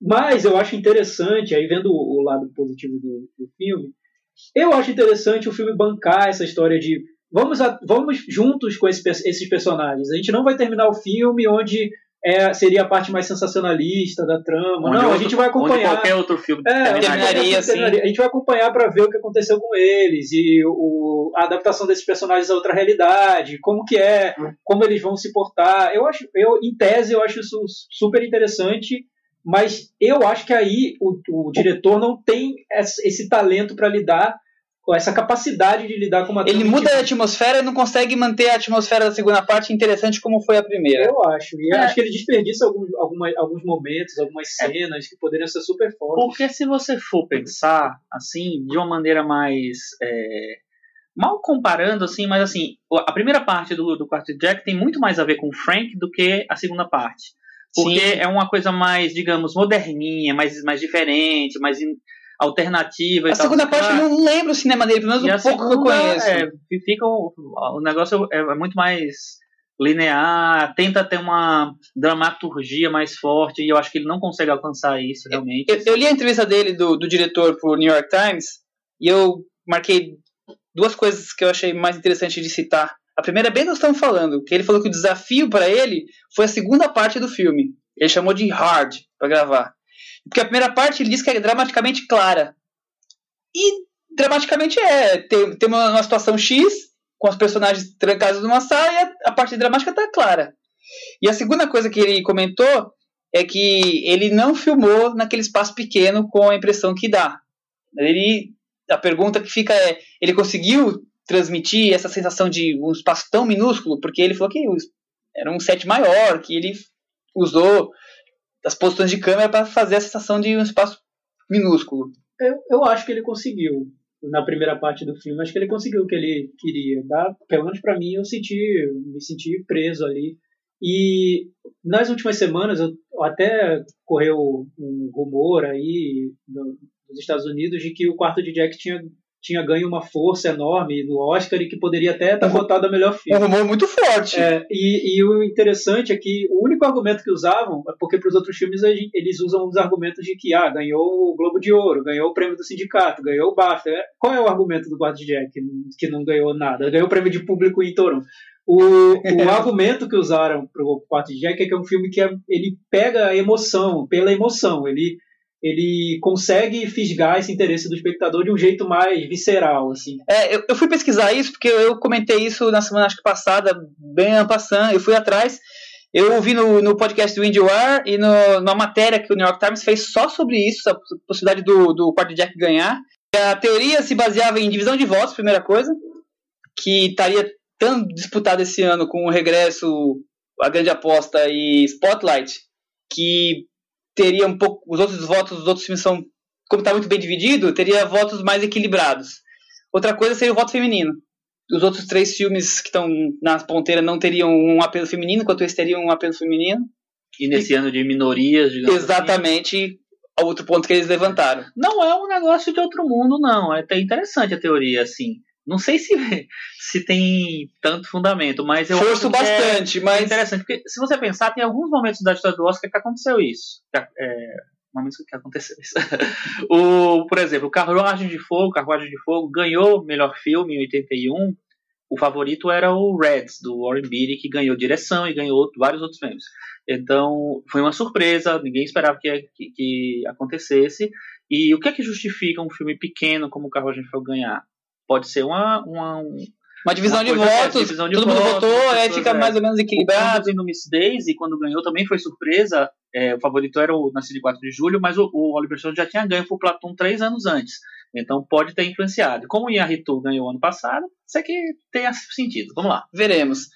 mas 0.00 0.44
eu 0.44 0.56
acho 0.56 0.74
interessante, 0.74 1.54
aí 1.54 1.66
vendo 1.66 1.92
o, 1.92 2.22
lado 2.22 2.50
positivo 2.54 2.98
do, 2.98 3.28
do 3.38 3.48
filme, 3.56 3.90
eu 4.54 4.72
acho 4.72 4.90
interessante 4.90 5.48
o 5.48 5.52
filme 5.52 5.76
bancar 5.76 6.28
essa 6.28 6.44
história 6.44 6.78
de 6.78 7.04
vamos, 7.30 7.60
a- 7.60 7.78
vamos 7.86 8.24
juntos 8.28 8.76
com 8.76 8.88
esse 8.88 9.08
esses 9.08 9.48
personagens. 9.48 10.10
A 10.10 10.16
gente 10.16 10.32
não 10.32 10.42
vai 10.44 10.56
terminar 10.56 10.88
o 10.88 10.94
filme 10.94 11.46
onde 11.46 11.90
é, 12.24 12.52
seria 12.54 12.82
a 12.82 12.88
parte 12.88 13.10
mais 13.10 13.26
sensacionalista 13.26 14.24
da 14.24 14.40
trama. 14.42 14.88
Onde 14.88 14.96
não, 14.96 15.00
a 15.00 15.06
outro- 15.08 15.22
gente 15.22 15.34
vai 15.34 15.48
acompanhar. 15.48 15.90
qualquer 15.94 16.14
outro 16.14 16.38
filme 16.38 16.62
É, 16.66 16.72
terminaria. 16.92 17.00
terminaria, 17.10 17.58
assim. 17.58 17.82
A 17.82 18.06
gente 18.06 18.16
vai 18.16 18.26
acompanhar 18.26 18.72
para 18.72 18.88
ver 18.88 19.02
o 19.02 19.10
que 19.10 19.16
aconteceu 19.16 19.60
com 19.60 19.74
eles 19.74 20.30
e 20.32 20.62
o, 20.66 21.32
a 21.36 21.44
adaptação 21.44 21.86
desses 21.86 22.04
personagens 22.04 22.48
a 22.50 22.54
outra 22.54 22.72
realidade, 22.74 23.58
como 23.60 23.84
que 23.84 23.96
é, 23.96 24.34
como 24.62 24.84
eles 24.84 25.02
vão 25.02 25.16
se 25.16 25.32
portar. 25.32 25.92
Eu 25.94 26.06
acho, 26.06 26.28
eu 26.34 26.58
em 26.62 26.74
tese 26.76 27.12
eu 27.12 27.22
acho 27.22 27.40
isso 27.40 27.58
super 27.90 28.22
interessante, 28.22 29.04
mas 29.44 29.92
eu 30.00 30.24
acho 30.26 30.46
que 30.46 30.52
aí 30.52 30.94
o, 31.00 31.18
o 31.48 31.50
diretor 31.50 31.98
não 31.98 32.16
tem 32.22 32.54
esse 33.04 33.28
talento 33.28 33.74
para 33.74 33.88
lidar 33.88 34.36
com 34.92 34.96
essa 34.96 35.10
capacidade 35.10 35.86
de 35.88 35.96
lidar 35.98 36.26
com 36.26 36.32
uma 36.32 36.44
Ele 36.46 36.64
muda 36.64 36.90
a 36.94 37.00
atmosfera 37.00 37.60
e 37.60 37.62
não 37.62 37.72
consegue 37.72 38.14
manter 38.14 38.50
a 38.50 38.56
atmosfera 38.56 39.06
da 39.06 39.10
segunda 39.10 39.40
parte 39.40 39.72
interessante 39.72 40.20
como 40.20 40.44
foi 40.44 40.58
a 40.58 40.62
primeira. 40.62 41.06
Eu 41.06 41.24
acho. 41.30 41.56
E 41.58 41.74
eu 41.74 41.78
É. 41.78 41.84
acho 41.84 41.94
que 41.94 42.02
ele 42.02 42.10
desperdiça 42.10 42.66
alguns, 42.66 42.92
alguma, 42.96 43.32
alguns 43.38 43.64
momentos, 43.64 44.18
algumas 44.18 44.54
cenas 44.54 45.08
que 45.08 45.16
poderiam 45.18 45.46
ser 45.48 45.62
super 45.62 45.96
fortes. 45.96 46.22
Porque 46.26 46.46
se 46.50 46.66
você 46.66 46.98
for 46.98 47.26
pensar, 47.26 47.96
assim, 48.12 48.66
de 48.66 48.76
uma 48.76 48.86
maneira 48.86 49.24
mais. 49.24 49.78
é, 50.02 50.56
mal 51.16 51.40
comparando, 51.40 52.04
assim, 52.04 52.26
mas 52.26 52.42
assim, 52.42 52.76
a 52.94 53.12
primeira 53.12 53.40
parte 53.40 53.74
do, 53.74 53.96
do 53.96 54.06
quarto 54.06 54.26
de 54.26 54.36
Jack 54.38 54.62
tem 54.62 54.76
muito 54.76 55.00
mais 55.00 55.18
a 55.18 55.24
ver 55.24 55.36
com 55.36 55.48
o 55.48 55.54
Frank 55.54 55.88
do 55.98 56.10
que 56.10 56.44
a 56.50 56.56
segunda 56.56 56.86
parte. 56.86 57.28
Porque 57.74 57.98
Sim. 57.98 58.18
é 58.20 58.28
uma 58.28 58.46
coisa 58.46 58.70
mais, 58.70 59.14
digamos, 59.14 59.54
moderninha, 59.54 60.34
mais, 60.34 60.62
mais 60.62 60.80
diferente, 60.80 61.58
mais 61.60 61.80
in- 61.80 61.96
alternativa 62.42 63.28
e 63.28 63.32
A 63.32 63.34
tal. 63.34 63.42
segunda 63.44 63.66
parte 63.66 63.88
eu 63.90 64.08
não 64.08 64.24
lembro 64.24 64.52
o 64.52 64.54
cinema 64.54 64.86
dele, 64.86 65.00
pelo 65.00 65.12
menos 65.20 65.24
um 65.24 65.42
pouco 65.42 65.58
que 65.58 65.64
eu 65.64 65.70
segunda, 65.70 66.02
conheço. 66.02 66.26
é, 66.28 66.50
fica 66.84 67.06
o, 67.06 67.32
o 67.76 67.80
negócio 67.80 68.26
é, 68.32 68.38
é 68.38 68.54
muito 68.54 68.74
mais 68.74 69.14
linear, 69.80 70.74
tenta 70.74 71.02
ter 71.04 71.18
uma 71.18 71.74
dramaturgia 71.96 72.90
mais 72.90 73.16
forte, 73.16 73.62
e 73.62 73.68
eu 73.68 73.76
acho 73.76 73.90
que 73.90 73.98
ele 73.98 74.06
não 74.06 74.20
consegue 74.20 74.50
alcançar 74.50 75.00
isso 75.02 75.28
realmente. 75.28 75.66
Eu, 75.68 75.82
eu 75.86 75.96
li 75.96 76.06
a 76.06 76.10
entrevista 76.10 76.46
dele, 76.46 76.72
do, 76.74 76.96
do 76.96 77.08
diretor, 77.08 77.56
pro 77.58 77.76
New 77.76 77.92
York 77.92 78.08
Times, 78.08 78.46
e 79.00 79.08
eu 79.08 79.38
marquei 79.66 80.16
duas 80.74 80.94
coisas 80.94 81.32
que 81.32 81.44
eu 81.44 81.50
achei 81.50 81.72
mais 81.72 81.96
interessante 81.96 82.40
de 82.40 82.48
citar. 82.48 82.94
A 83.16 83.22
primeira 83.22 83.48
é 83.48 83.50
bem 83.50 83.64
nós 83.64 83.74
estamos 83.74 83.98
falando, 83.98 84.42
que 84.44 84.54
ele 84.54 84.64
falou 84.64 84.80
que 84.80 84.88
o 84.88 84.92
desafio 84.92 85.50
para 85.50 85.68
ele 85.68 86.04
foi 86.34 86.44
a 86.44 86.48
segunda 86.48 86.88
parte 86.88 87.18
do 87.18 87.28
filme. 87.28 87.70
Ele 87.96 88.08
chamou 88.08 88.32
de 88.32 88.48
hard 88.48 88.94
para 89.18 89.28
gravar. 89.28 89.72
Porque 90.28 90.40
a 90.40 90.44
primeira 90.44 90.72
parte 90.72 91.02
ele 91.02 91.10
diz 91.10 91.22
que 91.22 91.30
é 91.30 91.40
dramaticamente 91.40 92.06
clara. 92.06 92.54
E 93.54 93.84
dramaticamente 94.14 94.78
é. 94.78 95.18
Tem, 95.18 95.56
tem 95.56 95.68
uma, 95.68 95.90
uma 95.90 96.02
situação 96.02 96.36
X, 96.38 96.72
com 97.18 97.28
os 97.28 97.36
personagens 97.36 97.94
trancados 97.96 98.42
numa 98.42 98.60
sala, 98.60 98.92
e 98.92 98.96
a, 98.96 99.12
a 99.26 99.32
parte 99.32 99.56
dramática 99.56 99.94
tá 99.94 100.10
clara. 100.12 100.54
E 101.20 101.28
a 101.28 101.32
segunda 101.32 101.68
coisa 101.68 101.88
que 101.88 102.00
ele 102.00 102.22
comentou 102.22 102.92
é 103.34 103.44
que 103.44 104.06
ele 104.06 104.30
não 104.30 104.54
filmou 104.54 105.14
naquele 105.14 105.42
espaço 105.42 105.74
pequeno 105.74 106.28
com 106.28 106.50
a 106.50 106.54
impressão 106.54 106.94
que 106.94 107.08
dá. 107.08 107.38
Ele, 107.96 108.50
a 108.90 108.98
pergunta 108.98 109.40
que 109.40 109.48
fica 109.48 109.72
é, 109.74 109.98
ele 110.20 110.34
conseguiu 110.34 111.02
transmitir 111.26 111.94
essa 111.94 112.08
sensação 112.08 112.48
de 112.48 112.78
um 112.78 112.92
espaço 112.92 113.26
tão 113.30 113.46
minúsculo? 113.46 114.00
Porque 114.00 114.20
ele 114.20 114.34
falou 114.34 114.50
que 114.50 114.64
era 115.34 115.50
um 115.50 115.58
set 115.58 115.86
maior, 115.86 116.40
que 116.42 116.54
ele 116.54 116.72
usou 117.34 117.90
as 118.64 118.74
posições 118.74 119.10
de 119.10 119.18
câmera 119.18 119.48
para 119.48 119.66
fazer 119.66 119.96
a 119.96 120.00
sensação 120.00 120.40
de 120.40 120.56
um 120.56 120.62
espaço 120.62 121.00
minúsculo. 121.50 122.10
Eu, 122.40 122.54
eu 122.70 122.84
acho 122.84 123.04
que 123.06 123.12
ele 123.12 123.22
conseguiu. 123.22 123.86
Na 124.22 124.44
primeira 124.44 124.78
parte 124.78 125.04
do 125.04 125.16
filme, 125.16 125.42
acho 125.42 125.52
que 125.52 125.58
ele 125.58 125.66
conseguiu 125.66 126.02
o 126.02 126.06
que 126.06 126.14
ele 126.14 126.52
queria. 126.58 127.02
Dá, 127.06 127.34
pelo 127.48 127.64
menos 127.64 127.80
pra 127.80 127.98
mim, 127.98 128.12
eu 128.12 128.24
senti, 128.24 128.56
me 129.06 129.20
senti 129.20 129.64
preso 129.66 130.04
ali. 130.06 130.36
E 130.80 131.48
nas 131.84 132.08
últimas 132.08 132.36
semanas, 132.36 132.78
eu, 132.80 132.92
até 133.22 133.84
correu 134.04 134.36
um 134.78 135.10
rumor 135.12 135.64
aí 135.64 136.32
no- 136.48 136.76
nos 137.08 137.18
Estados 137.18 137.44
Unidos 137.46 137.82
de 137.82 137.92
que 137.92 138.08
o 138.08 138.14
quarto 138.16 138.42
de 138.42 138.52
Jack 138.52 138.76
tinha, 138.78 139.00
tinha 139.42 139.60
ganho 139.66 139.88
uma 139.88 140.00
força 140.00 140.48
enorme 140.50 141.04
no 141.04 141.18
Oscar 141.18 141.60
e 141.60 141.68
que 141.68 141.76
poderia 141.78 142.12
até 142.12 142.34
estar 142.34 142.46
Uhum. 142.46 142.52
votado 142.52 142.86
a 142.86 142.90
melhor 142.90 143.10
Um 143.12 143.18
filme. 143.18 143.44
rumor 143.44 143.64
muito 143.64 143.86
forte. 143.88 144.38
É, 144.40 144.64
e, 144.70 145.18
e 145.18 145.24
o 145.24 145.42
interessante 145.42 146.12
é 146.12 146.16
que 146.16 146.46
o 146.50 146.64
único 146.64 146.84
argumento 146.86 147.22
que 147.24 147.30
usavam 147.32 147.82
é 147.88 147.92
porque 147.98 148.18
para 148.18 148.28
os 148.28 148.34
outros 148.34 148.56
filmes 148.56 148.82
eles 148.82 149.40
usam 149.40 149.66
os 149.66 149.76
argumentos 149.76 150.24
de 150.24 150.36
que 150.36 150.54
ah, 150.54 150.70
ganhou 150.70 151.00
o 151.02 151.34
Globo 151.36 151.58
de 151.58 151.72
Ouro, 151.72 152.02
ganhou 152.04 152.28
o 152.30 152.34
prêmio 152.34 152.56
do 152.56 152.64
sindicato, 152.64 153.22
ganhou 153.22 153.50
o 153.50 153.54
BAFTA. 153.54 153.90
É, 153.90 154.02
Qual 154.18 154.32
é 154.32 154.40
o 154.40 154.46
argumento 154.46 154.88
do 154.88 154.96
Guarda 154.96 155.16
de 155.18 155.26
Jack 155.26 155.50
que, 155.52 155.60
que 155.98 156.08
não 156.08 156.24
ganhou 156.24 156.54
nada? 156.56 156.88
Ganhou 156.90 157.06
o 157.06 157.10
prêmio 157.10 157.30
de 157.30 157.44
público 157.44 157.82
em 157.82 157.92
Toronto. 157.94 158.24
O, 158.64 158.76
o 158.80 159.48
argumento 159.50 160.08
que 160.08 160.16
usaram 160.16 160.68
para 160.72 160.84
o 160.84 161.02
Quarto 161.08 161.32
de 161.32 161.40
Jack 161.40 161.60
é 161.60 161.66
que 161.66 161.74
é 161.74 161.76
um 161.76 161.84
filme 161.84 162.10
que 162.10 162.20
é- 162.20 162.30
ele 162.48 162.76
pega 162.90 163.26
a 163.26 163.36
emoção, 163.36 164.06
pela 164.06 164.32
emoção. 164.32 164.86
Ele, 164.86 165.16
ele 165.62 166.18
consegue 166.20 166.86
fisgar 166.88 167.38
esse 167.38 167.52
interesse 167.52 167.88
do 167.88 167.94
espectador 167.94 168.44
de 168.44 168.50
um 168.50 168.56
jeito 168.56 168.86
mais 168.88 169.28
visceral, 169.28 169.92
assim. 169.92 170.18
É, 170.28 170.56
eu, 170.56 170.64
eu 170.68 170.74
fui 170.74 170.88
pesquisar 170.88 171.32
isso 171.32 171.52
porque 171.52 171.68
eu 171.68 171.96
comentei 171.98 172.38
isso 172.38 172.70
na 172.70 172.82
semana 172.82 173.06
acho 173.06 173.16
que 173.16 173.22
passada, 173.22 173.72
bem 173.96 174.34
en 174.34 174.46
passant, 174.46 174.92
eu 174.92 174.98
fui 174.98 175.14
atrás. 175.14 175.60
Eu 176.12 176.34
ouvi 176.34 176.52
no, 176.52 176.82
no 176.82 176.96
podcast 176.96 177.34
do 177.34 177.44
IndieWire 177.44 178.02
e 178.04 178.18
no, 178.18 178.60
numa 178.60 178.74
matéria 178.74 179.22
que 179.22 179.32
o 179.32 179.36
New 179.36 179.46
York 179.46 179.64
Times 179.64 179.82
fez 179.82 180.12
só 180.12 180.28
sobre 180.28 180.58
isso, 180.58 180.90
a 180.90 180.96
possibilidade 181.26 181.64
do, 181.64 181.92
do 181.94 182.12
quarto 182.12 182.34
Jack 182.34 182.54
ganhar. 182.56 183.00
A 183.34 183.56
teoria 183.56 184.02
se 184.02 184.14
baseava 184.14 184.60
em 184.60 184.68
divisão 184.68 184.94
de 184.94 185.06
votos, 185.06 185.32
primeira 185.32 185.62
coisa, 185.62 185.94
que 186.76 187.06
estaria 187.06 187.50
tão 187.78 188.06
disputado 188.06 188.60
esse 188.60 188.82
ano 188.82 189.08
com 189.08 189.24
o 189.24 189.30
regresso, 189.30 190.20
a 190.60 190.68
grande 190.68 190.90
aposta 190.90 191.48
e 191.48 191.84
Spotlight, 191.84 192.60
que 193.10 193.64
teria 194.14 194.46
um 194.46 194.56
pouco. 194.56 194.82
Os 194.86 195.00
outros 195.00 195.24
votos 195.24 195.58
dos 195.58 195.66
outros 195.66 195.86
filmes 195.86 196.02
são. 196.02 196.24
Como 196.68 196.80
está 196.80 196.92
muito 196.92 197.08
bem 197.08 197.18
dividido, 197.18 197.74
teria 197.74 198.06
votos 198.06 198.42
mais 198.42 198.62
equilibrados. 198.62 199.42
Outra 199.92 200.14
coisa 200.14 200.34
seria 200.34 200.52
o 200.52 200.56
voto 200.56 200.72
feminino. 200.72 201.12
Os 201.70 201.82
outros 201.82 202.06
três 202.06 202.34
filmes 202.34 202.80
que 202.80 202.88
estão 202.88 203.08
na 203.42 203.58
ponteira 203.58 204.00
não 204.00 204.18
teriam 204.18 204.50
um 204.50 204.82
apelo 204.82 205.06
feminino, 205.06 205.42
enquanto 205.42 205.62
esse 205.62 205.76
teriam 205.76 206.02
um 206.02 206.10
apelo 206.10 206.32
feminino. 206.32 206.80
E 207.38 207.48
nesse 207.48 207.74
ano 207.74 207.90
de 207.90 208.04
minorias, 208.04 208.72
digamos 208.72 208.96
assim. 208.96 209.04
Exatamente 209.04 210.00
outro 210.40 210.64
ponto 210.64 210.86
que 210.86 210.94
eles 210.94 211.06
levantaram. 211.06 211.64
Não 211.76 212.02
é 212.02 212.14
um 212.14 212.26
negócio 212.26 212.72
de 212.72 212.80
outro 212.80 213.04
mundo, 213.04 213.38
não. 213.40 213.74
É 213.74 213.80
até 213.80 213.98
interessante 213.98 214.54
a 214.54 214.60
teoria, 214.60 215.02
assim. 215.02 215.36
Não 215.66 215.78
sei 215.78 215.98
se, 215.98 216.12
se 216.78 217.04
tem 217.04 217.68
tanto 217.80 218.08
fundamento, 218.08 218.64
mas 218.64 218.90
eu 218.90 218.98
Forço 218.98 219.28
acho 219.28 219.30
que 219.30 219.36
é- 219.36 219.40
bastante, 219.58 219.98
É 219.98 220.02
mas 220.02 220.24
interessante, 220.24 220.60
porque 220.60 220.82
se 220.86 221.00
você 221.00 221.16
pensar, 221.16 221.52
tem 221.52 221.62
alguns 221.64 221.88
momentos 221.88 222.20
da 222.22 222.32
história 222.32 222.56
do 222.56 222.64
Oscar 222.64 222.90
que 222.90 222.96
aconteceu 222.98 223.40
isso. 223.40 223.80
É, 223.94 224.56
momentos 224.94 225.16
que 225.26 225.36
aconteceu 225.36 225.76
isso. 225.80 225.94
o, 226.70 227.26
por 227.26 227.38
exemplo, 227.38 227.68
o 227.68 227.70
Carruagem 227.70 228.28
de 228.28 228.38
Fogo, 228.38 228.72
Carruagem 228.72 229.08
de 229.08 229.18
Fogo 229.22 229.50
ganhou 229.50 230.00
o 230.00 230.04
melhor 230.04 230.34
filme 230.36 230.74
em 230.74 230.80
81. 230.80 231.54
O 232.10 232.18
favorito 232.18 232.70
era 232.70 232.92
o 232.92 233.16
Reds, 233.16 233.58
do 233.62 233.80
Warren 233.86 234.02
Beatty, 234.02 234.36
que 234.36 234.48
ganhou 234.48 234.76
direção 234.76 235.26
e 235.26 235.32
ganhou 235.32 235.56
outro- 235.56 235.78
vários 235.78 236.02
outros 236.02 236.18
prêmios. 236.20 236.44
Então, 236.86 237.62
foi 237.70 237.80
uma 237.80 237.92
surpresa, 237.92 238.60
ninguém 238.62 238.84
esperava 238.84 239.18
que, 239.18 239.48
que, 239.54 239.70
que 239.74 240.22
acontecesse. 240.26 241.10
E 241.50 241.74
o 241.74 241.78
que 241.80 241.88
é 241.88 241.92
que 241.92 242.02
justifica 242.02 242.60
um 242.60 242.68
filme 242.70 242.98
pequeno 242.98 243.48
como 243.48 243.68
o 243.68 243.70
Carruagem 243.70 244.02
de 244.02 244.10
Fogo 244.10 244.24
ganhar? 244.24 244.62
Pode 245.12 245.28
ser 245.28 245.44
uma, 245.44 245.84
uma, 245.84 246.20
um, 246.20 246.36
uma 246.86 246.94
divisão 246.94 247.18
uma 247.18 247.24
de 247.24 247.34
votos, 247.34 247.82
divisão 247.82 248.08
de 248.08 248.14
todo 248.14 248.26
mundo 248.26 248.40
votos, 248.40 248.66
votou, 248.66 248.90
as 248.92 248.96
aí 248.96 249.12
fica 249.12 249.28
é. 249.28 249.34
mais 249.34 249.54
ou 249.54 249.60
menos 249.60 249.76
o 249.76 249.82
equilibrado. 249.82 250.36
Conduzindo 250.36 250.56
do 250.56 250.64
Miss 250.64 250.88
Daisy, 250.90 251.34
quando 251.34 251.58
ganhou, 251.58 251.82
também 251.82 252.06
foi 252.06 252.18
surpresa. 252.18 252.90
É, 253.14 253.34
o 253.34 253.40
favorito 253.40 253.78
era 253.78 253.94
o 253.94 254.10
Nascido 254.10 254.36
de 254.36 254.40
4 254.40 254.58
de 254.58 254.70
Julho, 254.70 254.98
mas 255.02 255.18
o, 255.18 255.30
o 255.34 255.54
Oliver 255.58 255.78
Stone 255.78 255.94
já 255.94 256.06
tinha 256.06 256.26
ganho 256.26 256.46
por 256.46 256.58
Platum 256.58 256.94
três 256.96 257.20
anos 257.20 257.44
antes. 257.44 257.74
Então 258.16 258.42
pode 258.48 258.74
ter 258.74 258.84
influenciado. 258.84 259.46
Como 259.48 259.66
o 259.66 259.70
Inharritu 259.70 260.18
ganhou 260.22 260.48
ano 260.48 260.58
passado, 260.58 261.04
isso 261.28 261.38
aqui 261.38 261.62
tem 261.92 262.10
sentido. 262.30 262.72
Vamos 262.74 262.90
lá. 262.90 263.04
Veremos. 263.12 263.68